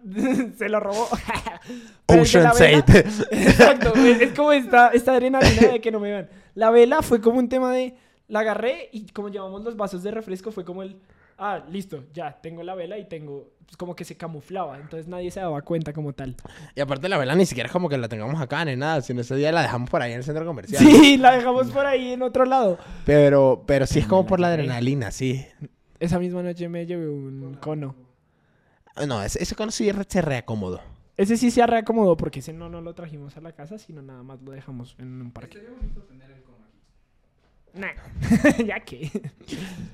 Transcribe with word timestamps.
se 0.58 0.70
lo 0.70 0.80
robó. 0.80 1.08
Ocean's 2.08 2.60
vela- 2.60 2.84
8. 2.88 3.28
Exacto, 3.32 3.94
es, 3.96 4.22
es 4.22 4.34
como 4.34 4.52
esta, 4.52 4.90
esta 4.90 5.14
adrenalina 5.14 5.68
de 5.74 5.82
que 5.82 5.92
no 5.92 6.00
me 6.00 6.10
vean. 6.12 6.30
La 6.56 6.72
vela 6.72 7.02
fue 7.02 7.22
como 7.22 7.40
un 7.40 7.50
tema 7.50 7.72
de... 7.72 7.96
La 8.28 8.40
agarré 8.42 8.90
y 8.92 9.08
como 9.08 9.30
llevamos 9.30 9.64
los 9.64 9.76
vasos 9.76 10.04
de 10.04 10.12
refresco 10.12 10.52
fue 10.52 10.64
como 10.64 10.84
el... 10.84 10.98
ah, 11.38 11.64
listo, 11.70 12.06
ya, 12.14 12.40
tengo 12.42 12.62
la 12.64 12.76
vela 12.76 12.98
y 13.00 13.06
tengo, 13.06 13.50
pues 13.70 13.78
como 13.78 13.96
que 13.96 14.04
se 14.04 14.18
camuflaba, 14.18 14.78
entonces 14.78 15.08
nadie 15.08 15.30
se 15.30 15.40
daba 15.40 15.62
cuenta 15.62 15.94
como 15.94 16.12
tal. 16.12 16.36
Y 16.76 16.82
aparte 16.82 17.08
la 17.08 17.20
vela 17.20 17.36
ni 17.36 17.46
siquiera 17.46 17.68
es 17.68 17.72
como 17.72 17.88
que 17.88 18.00
la 18.00 18.10
tengamos 18.10 18.42
acá 18.42 18.66
ni 18.66 18.76
nada, 18.76 19.02
sino 19.04 19.22
ese 19.22 19.36
día 19.36 19.52
la 19.52 19.62
dejamos 19.62 19.92
por 19.92 20.02
ahí 20.02 20.14
en 20.14 20.18
el 20.18 20.24
centro 20.24 20.44
comercial. 20.44 20.84
Sí, 20.84 21.18
la 21.20 21.34
dejamos 21.34 21.70
por 21.70 21.86
ahí 21.86 22.14
en 22.14 22.24
otro 22.24 22.46
lado. 22.46 22.80
Pero, 23.06 23.64
pero 23.68 23.86
sí 23.86 24.00
es 24.00 24.08
como 24.08 24.26
por 24.26 24.40
la 24.40 24.48
adrenalina, 24.48 25.12
sí. 25.12 25.46
Esa 26.00 26.18
misma 26.18 26.42
noche 26.42 26.68
me 26.68 26.88
llevé 26.88 27.08
un 27.08 27.58
cono. 27.60 27.94
No, 29.08 29.22
ese, 29.24 29.44
ese 29.44 29.54
cono 29.56 29.70
sí 29.70 29.92
se 30.08 30.22
reacomodó. 30.24 30.82
Ese 31.16 31.38
sí 31.38 31.52
se 31.52 31.64
reacomodó 31.68 32.18
porque 32.18 32.40
ese 32.40 32.54
no, 32.54 32.70
no 32.70 32.82
lo 32.82 32.96
trajimos 32.96 33.38
a 33.38 33.42
la 33.42 33.52
casa, 33.52 33.78
sino 33.78 34.02
nada 34.02 34.24
más 34.24 34.42
lo 34.42 34.52
dejamos 34.52 34.96
en 34.98 35.22
un 35.22 35.32
parque. 35.32 35.60
Estaría 35.60 35.78
bonito 35.78 36.02
tener 36.02 36.32
el. 36.32 36.49
Nah, 37.74 37.92
ya 38.66 38.80
que. 38.80 39.12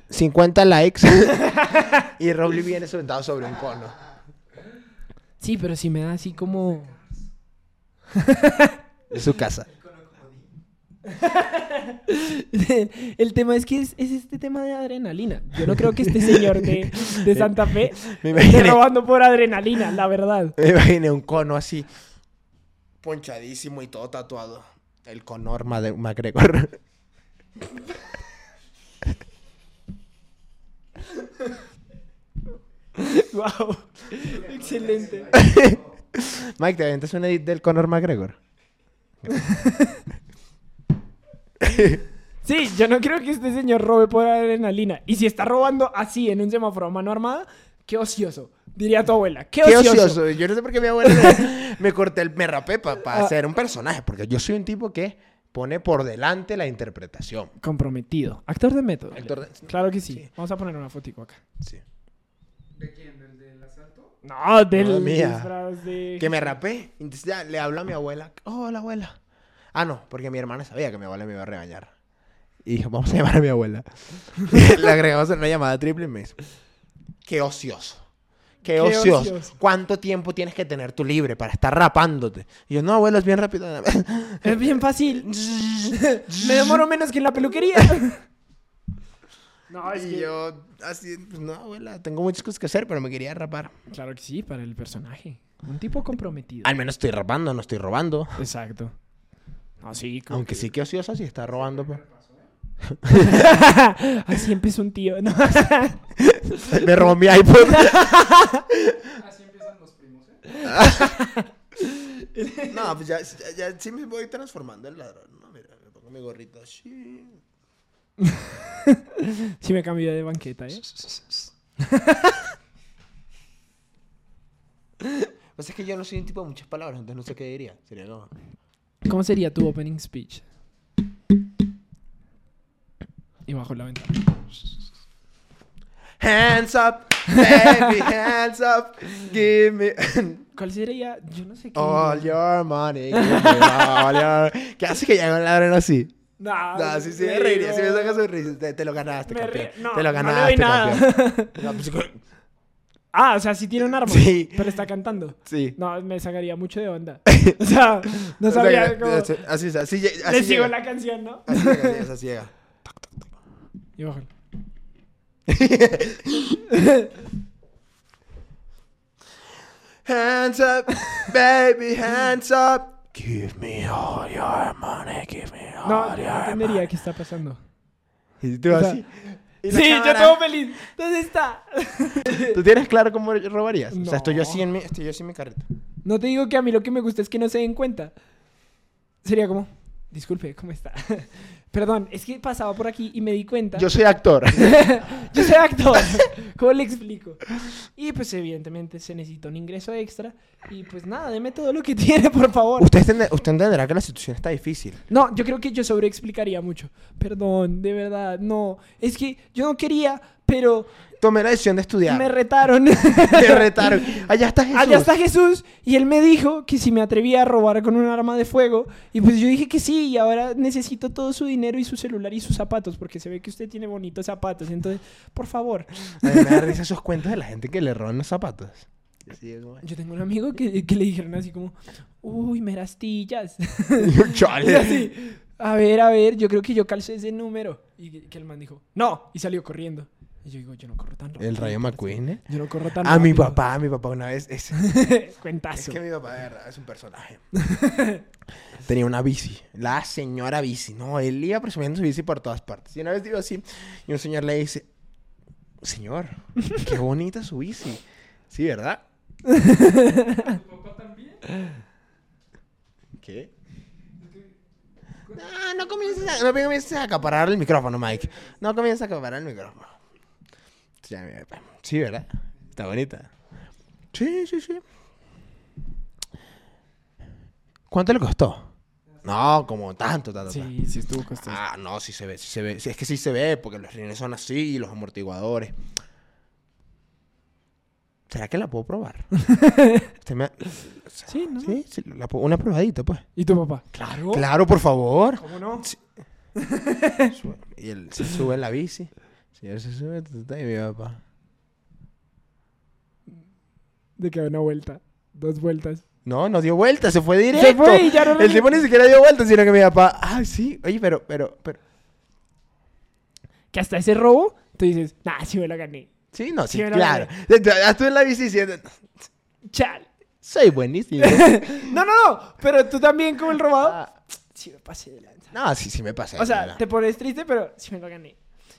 50 0.09 0.65
likes 0.65 1.01
y 2.19 2.33
Robly 2.33 2.61
viene 2.61 2.87
sentado 2.87 3.21
sobre 3.23 3.45
un 3.45 3.55
cono. 3.55 3.85
Sí, 5.39 5.57
pero 5.57 5.75
sí 5.75 5.89
me 5.89 6.01
da 6.01 6.13
así 6.13 6.33
como... 6.33 6.83
En 9.11 9.19
su 9.19 9.35
casa. 9.35 9.67
El 13.17 13.33
tema 13.33 13.55
es 13.55 13.65
que 13.65 13.79
es, 13.79 13.93
es 13.97 14.11
este 14.11 14.39
tema 14.39 14.63
de 14.63 14.73
adrenalina. 14.73 15.43
Yo 15.57 15.67
no 15.67 15.75
creo 15.75 15.93
que 15.93 16.01
este 16.01 16.21
señor 16.21 16.61
de, 16.61 16.91
de 17.23 17.35
Santa 17.35 17.67
Fe 17.67 17.91
Me 18.23 18.31
esté 18.31 18.63
robando 18.63 19.05
por 19.05 19.21
adrenalina, 19.21 19.91
la 19.91 20.07
verdad. 20.07 20.53
me 20.57 20.69
imaginé 20.69 21.11
un 21.11 21.21
cono 21.21 21.55
así, 21.55 21.85
ponchadísimo 23.01 23.81
y 23.81 23.87
todo 23.87 24.09
tatuado. 24.09 24.63
El 25.05 25.23
Conor 25.23 25.65
McGregor. 25.65 26.79
Wow. 33.33 33.75
Excelente. 34.53 35.25
Mike, 36.59 36.77
¿te 36.77 36.83
aventas 36.85 37.13
un 37.13 37.25
edit 37.25 37.43
del 37.43 37.61
Conor 37.61 37.87
McGregor? 37.87 38.35
Sí, 42.43 42.69
yo 42.77 42.87
no 42.87 43.01
creo 43.01 43.19
que 43.21 43.31
este 43.31 43.51
señor 43.55 43.81
robe 43.81 44.07
por 44.07 44.27
adrenalina. 44.27 45.01
Y 45.07 45.15
si 45.15 45.25
está 45.25 45.45
robando 45.45 45.91
así 45.95 46.29
en 46.29 46.41
un 46.41 46.51
semáforo 46.51 46.85
a 46.85 46.89
mano 46.91 47.11
armada, 47.11 47.47
qué 47.87 47.97
ocioso. 47.97 48.51
Diría 48.75 49.03
tu 49.03 49.13
abuela. 49.13 49.45
Qué 49.45 49.63
Qué 49.65 49.75
ocioso. 49.75 50.03
ocioso. 50.05 50.29
Yo 50.29 50.47
no 50.47 50.53
sé 50.53 50.61
por 50.61 50.71
qué 50.71 50.79
mi 50.79 50.85
abuela 50.87 51.11
me, 51.11 51.75
me 51.79 51.91
corté 51.91 52.21
el, 52.21 52.29
me 52.35 52.45
rapé 52.45 52.77
para 52.77 53.01
Ah. 53.03 53.23
hacer 53.25 53.47
un 53.47 53.55
personaje, 53.55 54.03
porque 54.03 54.27
yo 54.27 54.39
soy 54.39 54.57
un 54.57 54.63
tipo 54.63 54.93
que 54.93 55.17
pone 55.55 55.79
por 55.79 56.03
delante 56.03 56.57
la 56.57 56.67
interpretación. 56.67 57.49
Comprometido. 57.61 58.43
Actor 58.45 58.73
de 58.73 58.81
método. 58.81 59.13
Actor 59.13 59.39
de- 59.39 59.67
Claro 59.67 59.89
que 59.89 60.01
sí. 60.01 60.15
Sí. 60.15 60.29
Vamos 60.35 60.51
a 60.51 60.57
poner 60.57 60.75
una 60.75 60.89
fotico 60.89 61.21
acá. 61.21 61.35
Sí. 61.61 61.77
¿De 62.77 62.91
quién? 62.91 63.17
¿Del 63.17 63.39
del 63.39 63.63
asalto? 63.63 64.17
No, 64.21 64.65
del 64.65 64.89
No, 64.89 64.99
mía. 64.99 65.71
de... 65.85 66.17
Que 66.19 66.29
me 66.29 66.41
rapé. 66.41 66.91
Entonces 66.99 67.23
ya 67.23 67.45
le 67.45 67.57
hablo 67.57 67.79
a 67.79 67.83
mi 67.85 67.93
abuela. 67.93 68.33
Hola, 68.43 68.79
abuela. 68.79 69.21
Ah, 69.71 69.85
no, 69.85 70.03
porque 70.09 70.29
mi 70.29 70.39
hermana 70.39 70.65
sabía 70.65 70.91
que 70.91 70.97
mi 70.97 71.05
abuela 71.05 71.25
me 71.25 71.31
iba 71.31 71.43
a 71.43 71.45
regañar. 71.45 71.95
Y 72.65 72.75
dijo, 72.75 72.89
vamos 72.89 73.13
a 73.13 73.15
llamar 73.15 73.37
a 73.37 73.39
mi 73.39 73.47
abuela. 73.47 73.85
le 74.77 74.89
agregamos 74.91 75.29
en 75.29 75.37
una 75.37 75.47
llamada 75.47 75.79
triple 75.79 76.03
y 76.03 76.07
me 76.09 76.19
dice, 76.19 76.35
qué 77.25 77.39
ocioso. 77.39 78.04
Qué, 78.65 78.81
ocioso. 78.81 79.39
¿Cuánto 79.59 79.99
tiempo 79.99 80.33
tienes 80.33 80.55
que 80.55 80.65
tener 80.65 80.91
tú 80.91 81.05
libre 81.05 81.35
para 81.35 81.53
estar 81.53 81.73
rapándote? 81.73 82.47
Y 82.67 82.73
yo, 82.73 82.81
no, 82.81 82.93
abuela, 82.93 83.19
es 83.19 83.23
bien 83.23 83.37
rápido. 83.37 83.67
Es 84.43 84.57
bien 84.57 84.81
fácil. 84.81 85.25
Me 86.47 86.55
demoro 86.55 86.87
menos 86.87 87.11
que 87.11 87.19
en 87.19 87.23
la 87.25 87.31
peluquería. 87.31 87.75
no, 89.69 89.93
es 89.93 90.05
y 90.05 90.09
que... 90.09 90.19
yo, 90.21 90.65
así, 90.83 91.15
pues 91.29 91.39
no, 91.39 91.53
abuela, 91.53 92.01
tengo 92.01 92.23
muchas 92.23 92.41
cosas 92.41 92.57
que 92.57 92.65
hacer, 92.65 92.87
pero 92.87 92.99
me 93.01 93.11
quería 93.11 93.35
rapar. 93.35 93.69
Claro 93.93 94.15
que 94.15 94.21
sí, 94.21 94.41
para 94.41 94.63
el 94.63 94.75
personaje. 94.75 95.39
Un 95.67 95.77
tipo 95.77 96.03
comprometido. 96.03 96.63
Al 96.65 96.75
menos 96.75 96.95
estoy 96.95 97.11
rapando, 97.11 97.53
no 97.53 97.61
estoy 97.61 97.77
robando. 97.77 98.27
Exacto. 98.39 98.91
No, 99.83 99.93
sí. 99.93 100.21
como 100.21 100.37
Aunque 100.37 100.55
sí 100.55 100.71
que 100.71 100.81
ociosa, 100.81 101.15
sí 101.15 101.23
está 101.23 101.45
robando. 101.45 101.85
pues. 101.85 101.99
Así 104.27 104.51
empezó 104.51 104.81
un 104.81 104.91
tío. 104.91 105.21
¿no? 105.21 105.33
me 106.85 106.95
robó 106.95 107.15
mi 107.15 107.27
iPod. 107.27 107.73
Así 109.23 109.43
empiezan 109.43 109.79
los 109.79 109.91
primos, 109.91 110.25
¿eh? 110.29 110.41
No, 112.73 112.95
pues 112.95 113.07
ya, 113.07 113.19
ya, 113.21 113.51
ya 113.55 113.79
sí 113.79 113.91
me 113.91 114.05
voy 114.05 114.27
transformando 114.27 114.87
en 114.87 114.97
ladrón. 114.97 115.39
No, 115.41 115.51
mira, 115.51 115.69
me 115.83 115.91
pongo 115.91 116.09
mi 116.09 116.21
gorrito 116.21 116.61
así. 116.61 117.23
sí 119.59 119.73
me 119.73 119.83
cambió 119.83 120.13
de 120.13 120.23
banqueta, 120.23 120.67
¿eh? 120.67 120.81
Pues 125.55 125.69
es 125.69 125.75
que 125.75 125.85
yo 125.85 125.95
no 125.95 126.03
soy 126.03 126.19
un 126.19 126.25
tipo 126.25 126.41
de 126.41 126.47
muchas 126.47 126.67
palabras, 126.67 126.99
entonces 126.99 127.15
no 127.15 127.23
sé 127.23 127.35
qué 127.35 127.45
diría. 127.45 127.77
Sería 127.85 128.05
como... 128.05 128.27
¿Cómo 129.09 129.23
sería 129.23 129.53
tu 129.53 129.67
opening 129.67 129.99
speech? 129.99 130.41
Y 133.47 133.53
bajo 133.53 133.75
la 133.75 133.85
ventana. 133.85 134.07
Hands 136.19 136.73
up, 136.75 137.01
baby, 137.27 137.99
hands 138.01 138.59
up. 138.61 138.95
Give 139.31 139.71
me 139.71 139.93
¿Cuál 140.55 140.71
sería? 140.71 141.19
Yo 141.35 141.45
no 141.45 141.55
sé 141.55 141.71
qué. 141.71 141.79
all 141.79 142.21
your 142.21 142.63
money. 142.63 143.11
Give 143.11 143.19
me 143.21 143.65
all 143.65 144.13
your... 144.15 144.51
¿Qué 144.77 144.85
hace 144.85 145.05
que 145.05 145.13
un 145.19 145.43
ladrón 145.43 145.73
así? 145.73 146.07
No, 146.39 146.77
No, 146.77 146.99
sí, 147.01 147.11
sí, 147.11 147.23
me 147.25 147.37
reiría. 147.39 147.73
Si 147.73 147.81
me 147.81 147.89
sacas 147.89 148.15
un 148.17 148.27
risa, 148.27 148.57
te, 148.57 148.73
te 148.73 148.85
lo 148.85 148.93
ganaste, 148.93 149.33
Me 149.33 149.41
campeón. 149.41 149.67
no, 149.81 149.91
te 149.91 150.03
lo 150.03 150.11
no 150.11 150.11
le 150.11 150.11
ganaste, 150.13 150.45
doy 150.45 150.57
nada. 150.57 150.97
campeón. 150.97 151.49
No, 151.63 151.73
pues, 151.73 151.91
Ah, 153.17 153.35
o 153.35 153.39
sea, 153.39 153.53
sí 153.55 153.67
tiene 153.67 153.85
un 153.85 153.93
arma. 153.95 154.07
Sí. 154.11 154.49
Pero 154.57 154.67
está 154.69 154.85
cantando. 154.85 155.35
sí. 155.45 155.73
No, 155.77 156.01
me 156.01 156.19
sacaría 156.19 156.55
mucho 156.55 156.79
de 156.81 156.89
onda. 156.89 157.21
O 157.59 157.65
sea, 157.65 158.01
no 158.39 158.47
O 158.49 158.51
sea, 158.51 158.97
cómo... 158.99 159.11
Así, 159.13 159.33
así, 159.47 159.77
así, 159.77 160.07
así 160.25 160.31
Le 160.37 160.43
sigo 160.43 160.63
llega. 160.65 160.67
la 160.79 160.83
canción, 160.83 161.23
¿no? 161.23 161.43
Así 161.47 161.63
llega, 161.63 161.89
así, 162.01 162.11
así 162.11 162.25
llega. 162.27 162.49
Y 163.97 164.03
bajo. 164.03 164.21
Hands 170.07 170.59
up, 170.59 170.85
baby, 171.33 171.95
hands 171.95 172.51
up. 172.51 172.91
Give 173.13 173.57
me 173.59 173.85
all 173.87 174.27
your 174.29 174.73
money, 174.77 175.25
give 175.27 175.51
me 175.51 175.73
all 175.75 175.87
No, 175.89 176.15
your 176.17 176.25
no 176.27 176.39
entendería 176.45 176.87
qué 176.87 176.95
está 176.95 177.13
pasando. 177.13 177.57
Y 178.41 178.57
tú 178.57 178.73
O 178.75 178.79
sea, 178.79 178.91
así. 178.91 179.05
Y 179.63 179.71
Sí, 179.71 179.89
yo 179.89 180.13
todo 180.13 180.37
feliz. 180.37 180.75
¿Dónde 180.95 181.19
está? 181.21 181.63
¿Tú 182.53 182.61
tienes 182.61 182.87
claro 182.87 183.11
cómo 183.11 183.33
robarías? 183.33 183.93
O 183.95 184.05
sea, 184.05 184.17
estoy 184.17 184.35
yo 184.35 184.43
No. 184.43 184.49
así 184.49 184.61
en 184.61 184.71
mi, 184.73 184.79
estoy 184.79 185.05
yo 185.05 185.09
así 185.09 185.23
en 185.23 185.27
mi 185.27 185.33
carrito. 185.33 185.61
No 186.03 186.19
te 186.19 186.27
digo 186.27 186.47
que 186.47 186.57
a 186.57 186.61
mí 186.61 186.71
lo 186.71 186.83
que 186.83 186.91
me 186.91 186.99
gusta 187.01 187.21
es 187.23 187.29
que 187.29 187.39
no 187.39 187.49
se 187.49 187.59
den 187.59 187.73
cuenta. 187.73 188.13
Sería 189.23 189.47
como, 189.47 189.67
disculpe, 190.11 190.53
¿cómo 190.53 190.71
está? 190.71 190.93
Perdón, 191.75 192.07
es 192.09 192.23
que 192.23 192.39
pasaba 192.39 192.73
por 192.73 192.87
aquí 192.87 193.11
y 193.13 193.19
me 193.19 193.33
di 193.33 193.43
cuenta. 193.43 193.77
Yo 193.77 193.89
soy 193.89 194.03
actor. 194.03 194.45
Yo 195.33 195.43
soy 195.43 195.55
actor. 195.55 195.97
¿Cómo 196.57 196.71
le 196.71 196.83
explico? 196.83 197.37
Y 197.97 198.13
pues 198.13 198.33
evidentemente 198.33 198.97
se 198.97 199.13
necesita 199.13 199.49
un 199.49 199.57
ingreso 199.57 199.91
extra. 199.91 200.33
Y 200.71 200.83
pues 200.83 201.05
nada, 201.05 201.29
deme 201.29 201.51
todo 201.51 201.73
lo 201.73 201.83
que 201.83 201.93
tiene, 202.05 202.29
por 202.31 202.49
favor. 202.49 202.81
usted, 202.81 203.01
entende- 203.01 203.27
usted 203.29 203.51
entenderá 203.51 203.85
que 203.85 203.93
la 203.93 203.99
situación 203.99 204.37
está 204.37 204.51
difícil. 204.51 204.93
No, 205.09 205.35
yo 205.35 205.43
creo 205.43 205.59
que 205.59 205.73
yo 205.73 205.83
sobreexplicaría 205.83 206.61
mucho. 206.61 206.89
Perdón, 207.19 207.81
de 207.81 207.91
verdad, 207.91 208.39
no. 208.39 208.77
Es 209.01 209.17
que 209.17 209.37
yo 209.53 209.65
no 209.65 209.75
quería, 209.75 210.21
pero 210.45 210.85
Tomé 211.25 211.41
la 211.41 211.49
decisión 211.49 211.75
de 211.75 211.81
estudiar. 211.81 212.19
me 212.19 212.29
retaron. 212.29 212.83
Me 213.31 213.55
retaron. 213.55 213.99
Allá 214.27 214.47
está 214.49 214.63
Jesús. 214.63 214.79
Allá 214.79 214.97
está 214.97 215.15
Jesús 215.17 215.65
y 215.83 215.95
él 215.95 216.05
me 216.05 216.21
dijo 216.21 216.67
que 216.67 216.77
si 216.77 216.91
me 216.91 217.01
atrevía 217.01 217.41
a 217.41 217.45
robar 217.45 217.81
con 217.81 217.95
un 217.95 218.05
arma 218.05 218.37
de 218.37 218.45
fuego 218.45 218.85
y 219.11 219.21
pues 219.21 219.39
yo 219.39 219.47
dije 219.47 219.67
que 219.67 219.79
sí 219.79 220.09
y 220.09 220.17
ahora 220.17 220.53
necesito 220.53 221.09
todo 221.09 221.33
su 221.33 221.45
dinero 221.45 221.79
y 221.79 221.83
su 221.83 221.97
celular 221.97 222.31
y 222.31 222.41
sus 222.41 222.55
zapatos 222.55 222.95
porque 222.97 223.19
se 223.19 223.27
ve 223.29 223.41
que 223.41 223.49
usted 223.49 223.67
tiene 223.67 223.87
bonitos 223.87 224.27
zapatos, 224.27 224.69
entonces, 224.69 225.01
por 225.33 225.47
favor. 225.47 225.87
A 226.21 226.27
mí 226.27 226.33
me 226.35 226.43
da 226.43 226.61
risa 226.61 226.83
esos 226.83 227.01
cuentos 227.01 227.31
de 227.31 227.37
la 227.37 227.45
gente 227.45 227.69
que 227.69 227.81
le 227.81 227.95
roban 227.95 228.19
los 228.19 228.27
zapatos. 228.27 228.69
Yo 229.81 229.95
tengo 229.95 230.13
un 230.13 230.21
amigo 230.21 230.53
que, 230.53 230.85
que 230.85 230.95
le 230.95 231.05
dijeron 231.05 231.33
así 231.33 231.49
como, 231.49 231.73
uy, 232.21 232.61
merastillas. 232.61 233.55
y 233.89 234.33
Chale. 234.33 234.75
así, 234.75 235.11
a 235.57 235.75
ver, 235.75 236.01
a 236.01 236.09
ver, 236.11 236.35
yo 236.35 236.47
creo 236.47 236.61
que 236.61 236.75
yo 236.75 236.85
calcé 236.85 237.15
ese 237.15 237.31
número. 237.31 237.81
Y 237.97 238.11
que, 238.11 238.27
que 238.27 238.37
el 238.37 238.45
man 238.45 238.59
dijo, 238.59 238.83
no, 238.93 239.31
y 239.33 239.39
salió 239.39 239.63
corriendo. 239.63 240.07
Y 240.45 240.51
yo 240.51 240.59
digo, 240.59 240.73
yo 240.75 240.87
no 240.87 240.95
corro 240.95 241.15
tan 241.17 241.33
rápido. 241.33 241.49
El 241.49 241.55
Rayo. 241.57 241.79
McQueen, 241.79 242.29
¿eh? 242.29 242.41
Yo 242.49 242.59
no 242.59 242.69
corro 242.69 242.91
tan 242.91 243.07
A 243.07 243.17
mi 243.17 243.31
rápido". 243.31 243.45
papá, 243.47 243.73
a 243.73 243.79
mi 243.79 243.89
papá 243.89 244.09
una 244.09 244.27
vez. 244.27 244.47
Es, 244.49 244.69
Cuentazo. 245.41 245.79
es 245.79 245.89
que 245.89 245.99
mi 245.99 246.11
papá 246.11 246.33
de 246.35 246.41
verdad 246.43 246.69
es 246.69 246.77
un 246.77 246.83
personaje. 246.85 247.39
Tenía 248.87 249.07
una 249.07 249.23
bici. 249.23 249.59
La 249.73 250.05
señora 250.05 250.61
bici. 250.61 250.93
No, 250.93 251.19
él 251.19 251.43
iba 251.43 251.59
presumiendo 251.61 251.97
su 251.97 252.03
bici 252.03 252.21
por 252.21 252.41
todas 252.41 252.61
partes. 252.61 252.95
Y 252.95 253.01
una 253.01 253.11
vez 253.11 253.23
digo 253.23 253.39
así. 253.39 253.63
Y 254.07 254.13
un 254.13 254.19
señor 254.19 254.43
le 254.43 254.53
dice: 254.55 254.85
Señor, 255.81 256.27
qué 256.87 256.99
bonita 256.99 257.41
su 257.41 257.57
bici. 257.57 257.99
Sí, 258.47 258.65
¿verdad? 258.65 259.01
¿Tu 259.43 259.51
papá 259.51 260.95
también? 260.95 261.35
¿Qué? 263.19 263.51
No, 265.29 265.73
no 265.75 265.87
comiences 265.87 266.27
a, 266.27 266.43
no 266.43 266.53
comiences 266.53 266.93
a 266.93 267.03
acaparar 267.03 267.49
el 267.49 267.57
micrófono, 267.57 267.97
Mike. 267.97 268.29
No 268.61 268.75
comiences 268.75 269.01
a 269.01 269.05
acaparar 269.05 269.41
el 269.41 269.45
micrófono. 269.47 269.94
Sí, 271.81 271.99
¿verdad? 271.99 272.27
Está 272.69 272.87
bonita. 272.87 273.31
Sí, 274.13 274.45
sí, 274.47 274.59
sí. 274.61 274.79
¿Cuánto 277.89 278.13
le 278.13 278.19
costó? 278.19 278.71
No, 279.23 279.65
como 279.67 279.95
tanto, 279.95 280.31
tanto. 280.33 280.51
tanto. 280.51 280.69
Sí, 280.69 280.85
sí 280.87 280.99
estuvo 280.99 281.23
costoso. 281.23 281.51
Ah, 281.53 281.75
no, 281.79 281.99
sí 281.99 282.11
se 282.11 282.25
ve, 282.25 282.37
sí 282.37 282.47
se 282.47 282.61
ve. 282.61 282.79
Sí, 282.79 282.89
es 282.89 282.97
que 282.97 283.05
sí 283.05 283.17
se 283.17 283.31
ve, 283.31 283.57
porque 283.57 283.79
los 283.79 283.93
rines 283.93 284.17
son 284.17 284.33
así 284.33 284.75
y 284.75 284.77
los 284.79 284.89
amortiguadores. 284.89 285.73
¿Será 288.29 288.47
que 288.47 288.57
la 288.57 288.67
puedo 288.67 288.85
probar? 288.85 289.25
Usted 289.31 290.35
me- 290.35 290.51
Sí, 291.07 291.47
¿no? 291.49 291.61
Sí, 291.61 291.85
sí, 291.89 292.03
la 292.05 292.27
puedo- 292.27 292.43
una 292.43 292.57
probadita, 292.57 293.03
pues. 293.03 293.19
¿Y 293.35 293.45
tu 293.45 293.55
papá? 293.65 293.83
Claro. 293.91 294.31
Claro, 294.31 294.67
por 294.67 294.79
favor. 294.79 295.39
¿Cómo 295.39 295.57
no? 295.59 295.81
Sube- 296.53 297.57
Y 297.77 297.89
él 297.89 298.09
se 298.11 298.25
sube 298.25 298.55
en 298.55 298.61
la 298.61 298.69
bici. 298.69 299.07
Sí, 299.59 299.67
él 299.67 299.79
se 299.79 299.91
sube, 299.93 300.21
tu, 300.21 300.43
tu, 300.43 300.53
y 300.55 300.63
mi 300.63 300.77
papá. 300.77 301.21
De 304.17 304.31
que 304.31 304.41
da 304.41 304.47
una 304.47 304.59
vuelta. 304.59 305.01
Dos 305.33 305.59
vueltas. 305.59 306.03
No, 306.23 306.49
no 306.49 306.61
dio 306.61 306.75
vuelta, 306.75 307.11
se 307.11 307.21
fue 307.21 307.37
directo. 307.37 307.67
Se 307.67 307.75
fue 307.75 308.01
y 308.01 308.11
ya 308.11 308.25
no 308.25 308.39
El 308.39 308.51
tipo 308.51 308.69
ni 308.69 308.79
siquiera 308.81 309.05
dio 309.05 309.19
vuelta, 309.19 309.45
sino 309.45 309.63
que 309.63 309.71
mi 309.71 309.81
papá, 309.81 310.17
ah, 310.21 310.43
sí, 310.43 310.79
oye, 310.83 310.99
pero, 310.99 311.23
pero, 311.25 311.57
pero. 311.61 311.79
Que 313.71 313.79
hasta 313.79 313.97
ese 313.97 314.13
robo, 314.13 314.55
tú 314.77 314.85
dices, 314.85 315.15
nah, 315.23 315.43
sí 315.45 315.59
me 315.59 315.67
lo 315.67 315.77
gané. 315.77 316.09
Sí, 316.31 316.51
no, 316.51 316.65
sí, 316.67 316.79
Sí, 316.79 316.83
claro. 316.91 317.27
Ya 317.61 317.91
estuve 317.91 318.07
en 318.07 318.13
la 318.13 318.23
bici 318.23 318.43
diciendo, 318.43 318.75
Chal. 319.71 320.07
soy 320.39 320.69
buenísimo. 320.69 321.23
No, 321.91 322.03
no, 322.05 322.11
no. 322.27 322.53
Pero 322.59 322.87
tú 322.89 322.99
también, 322.99 323.37
como 323.37 323.51
el 323.51 323.59
robado, 323.59 323.89
Ah, 323.93 324.23
sí 324.53 324.71
me 324.71 324.79
pasé 324.79 325.11
de 325.11 325.21
lanza. 325.21 325.51
no, 325.53 325.75
sí, 325.75 325.89
sí 325.89 326.01
me 326.01 326.13
pasé. 326.13 326.39
O 326.39 326.45
sea, 326.45 326.75
te 326.75 326.87
pones 326.87 327.17
triste, 327.17 327.45
pero 327.45 327.73
sí 327.77 327.91
me 327.93 327.99
lo 327.99 328.09
gané. 328.09 328.35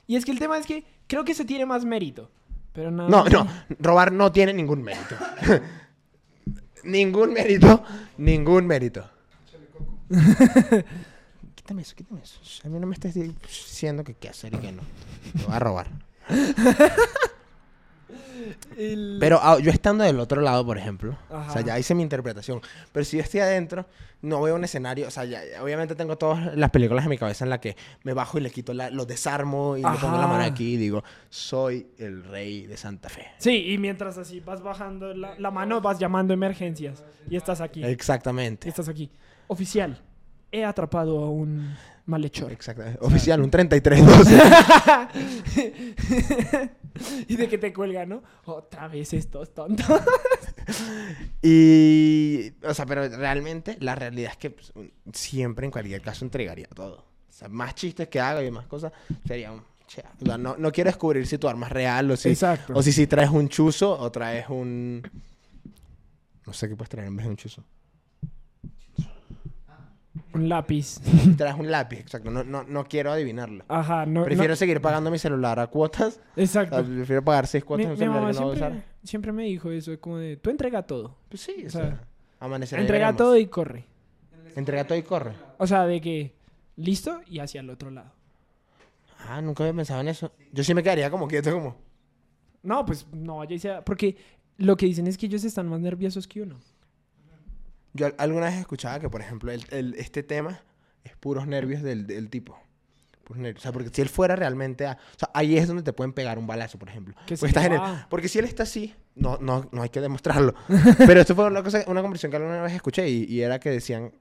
Y 0.07 0.15
es 0.15 0.25
que 0.25 0.31
el 0.31 0.39
tema 0.39 0.57
es 0.57 0.65
que 0.65 0.85
creo 1.07 1.23
que 1.25 1.33
eso 1.33 1.45
tiene 1.45 1.65
más 1.65 1.85
mérito. 1.85 2.31
Pero 2.73 2.91
no. 2.91 3.07
No, 3.09 3.25
no, 3.25 3.47
robar 3.79 4.11
no 4.11 4.31
tiene 4.31 4.53
ningún 4.53 4.81
mérito. 4.81 5.15
ningún 6.83 7.33
mérito, 7.33 7.83
ningún 8.17 8.65
mérito. 8.65 9.09
quítame 11.55 11.81
eso, 11.81 11.95
quítame 11.95 12.21
eso. 12.21 12.39
A 12.63 12.69
mí 12.69 12.79
no 12.79 12.87
me 12.87 12.93
estés 12.93 13.13
diciendo 13.15 14.03
que 14.03 14.13
qué 14.13 14.29
hacer 14.29 14.53
y 14.53 14.57
qué 14.57 14.71
no. 14.71 14.83
Te 15.37 15.43
voy 15.43 15.55
a 15.55 15.59
robar. 15.59 15.87
El- 18.77 19.17
Pero 19.19 19.39
ah, 19.41 19.57
yo 19.59 19.71
estando 19.71 20.03
del 20.03 20.19
otro 20.19 20.41
lado, 20.41 20.65
por 20.65 20.77
ejemplo, 20.77 21.17
o 21.29 21.51
sea, 21.51 21.61
ya 21.61 21.77
hice 21.79 21.93
mi 21.95 22.03
interpretación. 22.03 22.61
Pero 22.91 23.03
si 23.05 23.17
yo 23.17 23.23
estoy 23.23 23.41
adentro, 23.41 23.85
no 24.21 24.41
veo 24.41 24.55
un 24.55 24.63
escenario, 24.63 25.07
o 25.07 25.11
sea, 25.11 25.25
ya, 25.25 25.41
obviamente 25.61 25.95
tengo 25.95 26.17
todas 26.17 26.55
las 26.55 26.69
películas 26.71 27.03
en 27.05 27.09
mi 27.09 27.17
cabeza 27.17 27.43
en 27.45 27.49
la 27.49 27.59
que 27.59 27.75
me 28.03 28.13
bajo 28.13 28.37
y 28.37 28.41
le 28.41 28.49
quito 28.49 28.73
la, 28.73 28.89
lo 28.89 29.05
desarmo 29.05 29.77
y 29.77 29.81
le 29.83 29.89
pongo 29.99 30.17
la 30.17 30.27
mano 30.27 30.43
aquí 30.43 30.73
y 30.73 30.77
digo, 30.77 31.03
soy 31.29 31.87
el 31.97 32.23
rey 32.23 32.65
de 32.65 32.77
Santa 32.77 33.09
Fe. 33.09 33.27
Sí, 33.37 33.71
y 33.71 33.77
mientras 33.77 34.17
así 34.17 34.39
vas 34.39 34.61
bajando 34.61 35.13
la, 35.13 35.37
la 35.37 35.51
mano, 35.51 35.81
vas 35.81 35.99
llamando 35.99 36.33
emergencias. 36.33 37.03
Y 37.29 37.35
estás 37.35 37.61
aquí. 37.61 37.81
Y 37.81 37.85
Exactamente. 37.85 38.69
estás 38.69 38.87
aquí. 38.89 39.09
Oficial, 39.47 40.01
he 40.51 40.63
atrapado 40.65 41.19
a 41.23 41.29
un 41.29 41.75
malhechor. 42.07 42.51
Exactamente. 42.51 42.99
Oficial, 43.01 43.41
un 43.41 43.49
3312. 43.51 44.41
y 47.27 47.35
de 47.35 47.47
que 47.47 47.57
te 47.57 47.73
cuelga, 47.73 48.05
¿no? 48.05 48.23
Otra 48.45 48.87
vez 48.87 49.13
estos 49.13 49.53
tontos. 49.53 49.85
y, 51.41 52.51
o 52.63 52.73
sea, 52.73 52.85
pero 52.85 53.07
realmente 53.09 53.77
la 53.79 53.95
realidad 53.95 54.31
es 54.31 54.37
que 54.37 54.51
pues, 54.51 54.73
siempre, 55.13 55.65
en 55.65 55.71
cualquier 55.71 56.01
caso, 56.01 56.25
entregaría 56.25 56.67
todo. 56.67 56.97
O 56.97 57.33
sea, 57.37 57.49
más 57.49 57.75
chistes 57.75 58.07
que 58.07 58.19
haga 58.19 58.43
y 58.43 58.49
más 58.49 58.65
cosas, 58.65 58.91
sería 59.25 59.51
un... 59.51 59.59
o 59.59 59.63
sea, 59.87 60.37
no, 60.37 60.57
no 60.57 60.71
quiero 60.71 60.89
descubrir 60.89 61.27
si 61.27 61.37
tu 61.37 61.47
arma 61.47 61.67
es 61.67 61.71
real 61.71 62.09
o 62.09 62.17
si... 62.17 62.29
Exacto. 62.29 62.73
O 62.75 62.81
si, 62.81 62.91
si 62.91 63.05
traes 63.05 63.29
un 63.29 63.47
chuzo 63.47 63.97
o 63.97 64.11
traes 64.11 64.49
un... 64.49 65.03
No 66.45 66.53
sé 66.53 66.69
qué 66.69 66.75
puedes 66.75 66.89
traer 66.89 67.09
en 67.09 67.15
vez 67.15 67.25
de 67.25 67.29
un 67.29 67.37
chuzo. 67.37 67.63
Un 70.37 70.49
lápiz. 70.49 70.99
traes 71.37 71.55
un 71.57 71.69
lápiz, 71.71 71.99
exacto. 71.99 72.29
No, 72.31 72.43
no, 72.43 72.63
no 72.63 72.85
quiero 72.85 73.11
adivinarlo. 73.11 73.65
Ajá, 73.67 74.05
no. 74.05 74.23
Prefiero 74.23 74.51
no- 74.53 74.55
seguir 74.55 74.81
pagando 74.81 75.09
mi 75.11 75.17
celular 75.19 75.59
a 75.59 75.67
cuotas. 75.67 76.19
O 76.35 76.45
sea, 76.45 76.63
Exacto. 76.63 76.83
prefiero 76.85 77.23
pagar 77.23 77.47
seis 77.47 77.63
Mi, 77.63 77.67
cuotas 77.67 77.85
en 77.85 77.91
un 77.91 77.93
mi 77.93 77.99
celular 77.99 78.21
mamá 78.21 78.31
que 78.33 78.39
no 78.39 78.45
voy 78.45 78.53
a 78.55 78.57
siempre, 78.59 78.77
usar. 78.79 78.89
siempre 79.03 79.31
me 79.31 79.43
dijo 79.43 79.71
eso, 79.71 79.99
como 79.99 80.17
de, 80.17 80.37
tú 80.37 80.49
entrega 80.49 80.83
todo. 80.83 81.15
Pues 81.29 81.41
sí, 81.41 81.63
o 81.63 81.67
o 81.67 81.69
sea, 81.69 81.81
sea, 81.81 82.01
amanecer 82.39 82.79
Entrega 82.79 83.15
todo 83.15 83.35
y 83.37 83.47
corre. 83.47 83.85
Entrega 84.55 84.85
todo 84.85 84.97
y 84.97 85.03
corre. 85.03 85.33
O 85.57 85.67
sea, 85.67 85.85
de 85.85 86.01
que 86.01 86.33
listo 86.75 87.21
y 87.27 87.39
hacia 87.39 87.61
el 87.61 87.69
otro 87.69 87.89
lado. 87.91 88.11
Ah, 89.27 89.41
nunca 89.41 89.63
había 89.63 89.73
pensado 89.75 90.01
en 90.01 90.07
eso. 90.09 90.31
Yo 90.53 90.63
sí 90.63 90.73
me 90.73 90.83
quedaría 90.83 91.09
como 91.09 91.27
quieto, 91.27 91.51
como... 91.51 91.75
No, 92.63 92.85
pues 92.85 93.07
no 93.11 93.37
vaya 93.37 93.55
y 93.55 93.59
sea. 93.59 93.83
Porque 93.83 94.15
lo 94.57 94.75
que 94.77 94.85
dicen 94.85 95.07
es 95.07 95.17
que 95.17 95.25
ellos 95.25 95.43
están 95.43 95.67
más 95.67 95.79
nerviosos 95.79 96.27
que 96.27 96.41
uno. 96.41 96.59
Yo 97.93 98.07
al- 98.07 98.15
alguna 98.17 98.47
vez 98.47 98.55
escuchaba 98.55 98.99
que, 98.99 99.09
por 99.09 99.21
ejemplo, 99.21 99.51
el, 99.51 99.65
el- 99.71 99.95
este 99.95 100.23
tema 100.23 100.61
es 101.03 101.15
puros 101.17 101.47
nervios 101.47 101.81
del, 101.81 102.05
del 102.07 102.29
tipo. 102.29 102.57
Puros 103.23 103.41
nervios. 103.41 103.61
O 103.61 103.63
sea, 103.63 103.71
porque 103.71 103.89
si 103.89 104.01
él 104.01 104.09
fuera 104.09 104.35
realmente 104.35 104.85
a... 104.85 104.93
O 104.93 105.19
sea, 105.19 105.29
ahí 105.33 105.57
es 105.57 105.67
donde 105.67 105.83
te 105.83 105.93
pueden 105.93 106.13
pegar 106.13 106.37
un 106.39 106.47
balazo, 106.47 106.77
por 106.79 106.89
ejemplo. 106.89 107.15
Porque, 107.15 107.33
estás 107.47 107.65
en 107.65 107.73
el- 107.73 107.79
porque 108.09 108.27
si 108.27 108.39
él 108.39 108.45
está 108.45 108.63
así, 108.63 108.93
no, 109.15 109.37
no, 109.41 109.67
no 109.71 109.81
hay 109.81 109.89
que 109.89 109.99
demostrarlo. 110.01 110.53
Pero 110.97 111.19
esto 111.21 111.35
fue 111.35 111.45
una, 111.45 111.63
cosa, 111.63 111.83
una 111.87 112.01
conversación 112.01 112.29
que 112.31 112.37
alguna 112.37 112.61
vez 112.61 112.73
escuché 112.73 113.09
y, 113.09 113.23
y 113.25 113.41
era 113.41 113.59
que 113.59 113.69
decían, 113.71 114.11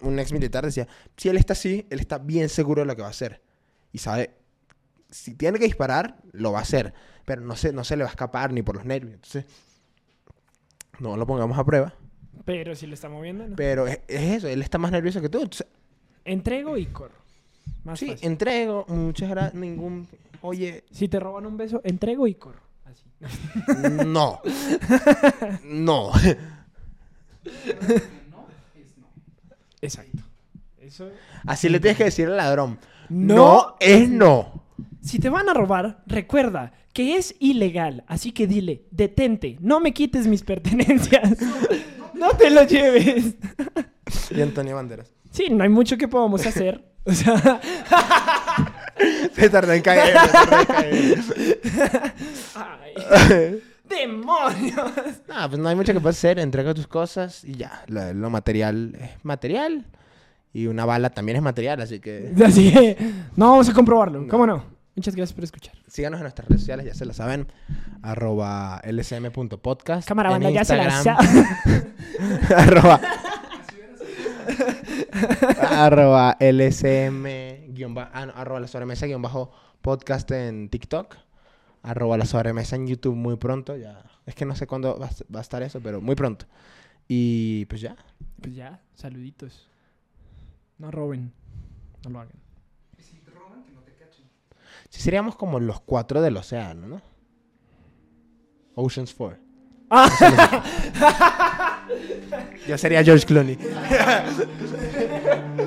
un 0.00 0.18
ex 0.18 0.32
militar 0.32 0.64
decía, 0.64 0.88
si 1.16 1.28
él 1.28 1.36
está 1.36 1.52
así, 1.52 1.86
él 1.90 2.00
está 2.00 2.18
bien 2.18 2.48
seguro 2.48 2.82
de 2.82 2.86
lo 2.86 2.96
que 2.96 3.02
va 3.02 3.08
a 3.08 3.12
hacer. 3.12 3.42
Y 3.92 3.98
sabe, 3.98 4.34
si 5.10 5.34
tiene 5.34 5.58
que 5.58 5.66
disparar, 5.66 6.16
lo 6.32 6.50
va 6.52 6.58
a 6.58 6.62
hacer. 6.62 6.92
Pero 7.24 7.42
no 7.42 7.54
se, 7.56 7.72
no 7.72 7.84
se 7.84 7.96
le 7.96 8.02
va 8.04 8.08
a 8.08 8.12
escapar 8.12 8.52
ni 8.52 8.62
por 8.62 8.76
los 8.76 8.84
nervios. 8.84 9.14
Entonces, 9.14 9.44
no 10.98 11.16
lo 11.16 11.26
pongamos 11.26 11.58
a 11.58 11.64
prueba. 11.64 11.94
Pero 12.44 12.74
si 12.74 12.86
lo 12.86 12.94
está 12.94 13.08
moviendo, 13.08 13.46
¿no? 13.48 13.56
Pero 13.56 13.86
es, 13.86 14.00
es 14.08 14.36
eso, 14.38 14.48
él 14.48 14.62
está 14.62 14.78
más 14.78 14.92
nervioso 14.92 15.20
que 15.20 15.28
tú. 15.28 15.38
Entonces, 15.38 15.66
Entrego 16.24 16.76
y 16.76 16.86
corro. 16.86 17.14
Más 17.84 18.00
sí, 18.00 18.08
fácil. 18.08 18.26
entrego, 18.26 18.84
muchas 18.88 19.30
gracias, 19.30 19.54
ningún... 19.54 20.08
Oye, 20.42 20.84
Si 20.90 21.08
te 21.08 21.20
roban 21.20 21.46
un 21.46 21.56
beso, 21.56 21.80
entrego 21.84 22.26
y 22.26 22.34
corro. 22.34 22.60
Así. 22.84 23.04
no. 24.06 24.40
no. 25.64 26.10
no 26.12 26.12
es 26.14 26.36
no. 28.30 28.46
Exacto. 29.80 30.18
Eso. 30.80 31.10
Así 31.46 31.68
le 31.68 31.80
tienes 31.80 31.96
que 31.96 32.04
decir 32.04 32.26
al 32.26 32.36
ladrón. 32.36 32.78
No 33.08 33.34
No, 33.36 33.76
es 33.80 34.08
no. 34.08 34.64
Si 35.00 35.18
te 35.20 35.28
van 35.28 35.48
a 35.48 35.54
robar, 35.54 36.02
recuerda 36.06 36.72
que 36.92 37.16
es 37.16 37.36
ilegal. 37.38 38.04
Así 38.08 38.32
que 38.32 38.46
dile, 38.48 38.84
detente, 38.90 39.58
no 39.60 39.78
me 39.80 39.92
quites 39.92 40.26
mis 40.26 40.42
pertenencias. 40.42 41.38
No 42.16 42.30
te 42.36 42.50
lo 42.50 42.64
lleves. 42.64 43.34
Y 44.30 44.40
Antonio 44.40 44.76
Banderas. 44.76 45.12
Sí, 45.30 45.48
no 45.50 45.62
hay 45.64 45.68
mucho 45.70 45.96
que 45.96 46.08
podamos 46.08 46.44
hacer. 46.46 46.84
O 47.04 47.12
sea, 47.12 47.60
Se 49.34 49.48
tardó 49.50 49.72
en 49.72 49.82
caer. 49.82 50.06
se 50.18 50.32
tardó 50.32 50.58
en 50.60 50.66
caer. 50.66 51.18
ay, 52.54 53.62
demonios. 53.88 54.90
no, 55.28 55.48
pues 55.48 55.58
no 55.60 55.68
hay 55.68 55.76
mucho 55.76 55.92
que 55.92 56.00
puedes 56.00 56.16
hacer. 56.18 56.38
Entrega 56.38 56.74
tus 56.74 56.86
cosas 56.86 57.44
y 57.44 57.54
ya. 57.54 57.84
Lo, 57.86 58.12
lo 58.14 58.30
material 58.30 58.96
es 59.00 59.10
material. 59.24 59.84
Y 60.52 60.66
una 60.68 60.86
bala 60.86 61.10
también 61.10 61.36
es 61.36 61.42
material, 61.42 61.80
así 61.82 62.00
que 62.00 62.32
Así 62.44 62.72
que, 62.72 62.96
no 63.36 63.50
vamos 63.50 63.68
a 63.68 63.74
comprobarlo. 63.74 64.26
¿Cómo 64.26 64.46
no? 64.46 64.64
Muchas 64.96 65.14
gracias 65.14 65.34
por 65.34 65.44
escuchar. 65.44 65.74
síganos 65.86 66.18
en 66.18 66.22
nuestras 66.24 66.48
redes 66.48 66.62
sociales, 66.62 66.86
ya 66.86 66.94
se 66.94 67.04
la 67.04 67.12
saben. 67.12 67.46
Arroba 68.02 68.80
lsm.podcast. 68.82 70.08
Cámara, 70.08 70.30
banda, 70.30 70.50
ya 70.50 70.64
se 70.64 70.74
la 70.76 70.86
arroba, 72.56 73.00
arroba 75.60 76.36
lsm 76.40 77.24
guion 77.74 77.94
ba- 77.94 78.10
ah, 78.14 78.26
no, 78.26 78.32
arroba 78.34 78.60
la 78.60 78.68
sobremesa 78.68 79.06
guion 79.06 79.20
bajo 79.22 79.50
podcast 79.82 80.30
en 80.30 80.68
TikTok 80.70 81.16
arroba 81.82 82.16
la 82.16 82.24
sobremesa 82.24 82.76
en 82.76 82.86
YouTube 82.86 83.14
muy 83.16 83.36
pronto 83.36 83.76
ya 83.76 84.02
es 84.24 84.34
que 84.34 84.44
no 84.44 84.54
sé 84.56 84.66
cuándo 84.66 84.98
va, 84.98 85.06
a- 85.06 85.34
va 85.34 85.40
a 85.40 85.42
estar 85.42 85.62
eso 85.62 85.80
pero 85.80 86.00
muy 86.00 86.14
pronto 86.14 86.46
y 87.08 87.66
pues 87.66 87.80
ya 87.80 87.96
Pues 88.40 88.54
ya, 88.54 88.80
saluditos. 88.94 89.68
No 90.78 90.90
roben. 90.90 91.32
No 92.04 92.10
lo 92.10 92.20
hagan. 92.20 92.34
Y 92.98 93.02
si 93.02 93.16
te 93.20 93.30
roban, 93.30 93.64
que 93.64 93.72
no 93.72 93.80
te 93.80 93.92
cachen. 93.94 94.26
Sí 94.90 95.00
seríamos 95.00 95.36
como 95.36 95.60
los 95.60 95.80
cuatro 95.80 96.20
del 96.22 96.36
océano 96.36 96.86
¿no? 96.86 97.00
Oceans 98.74 99.14
4 99.14 99.46
yo 102.66 102.76
sería 102.76 103.04
George 103.04 103.24
Clooney 103.24 103.56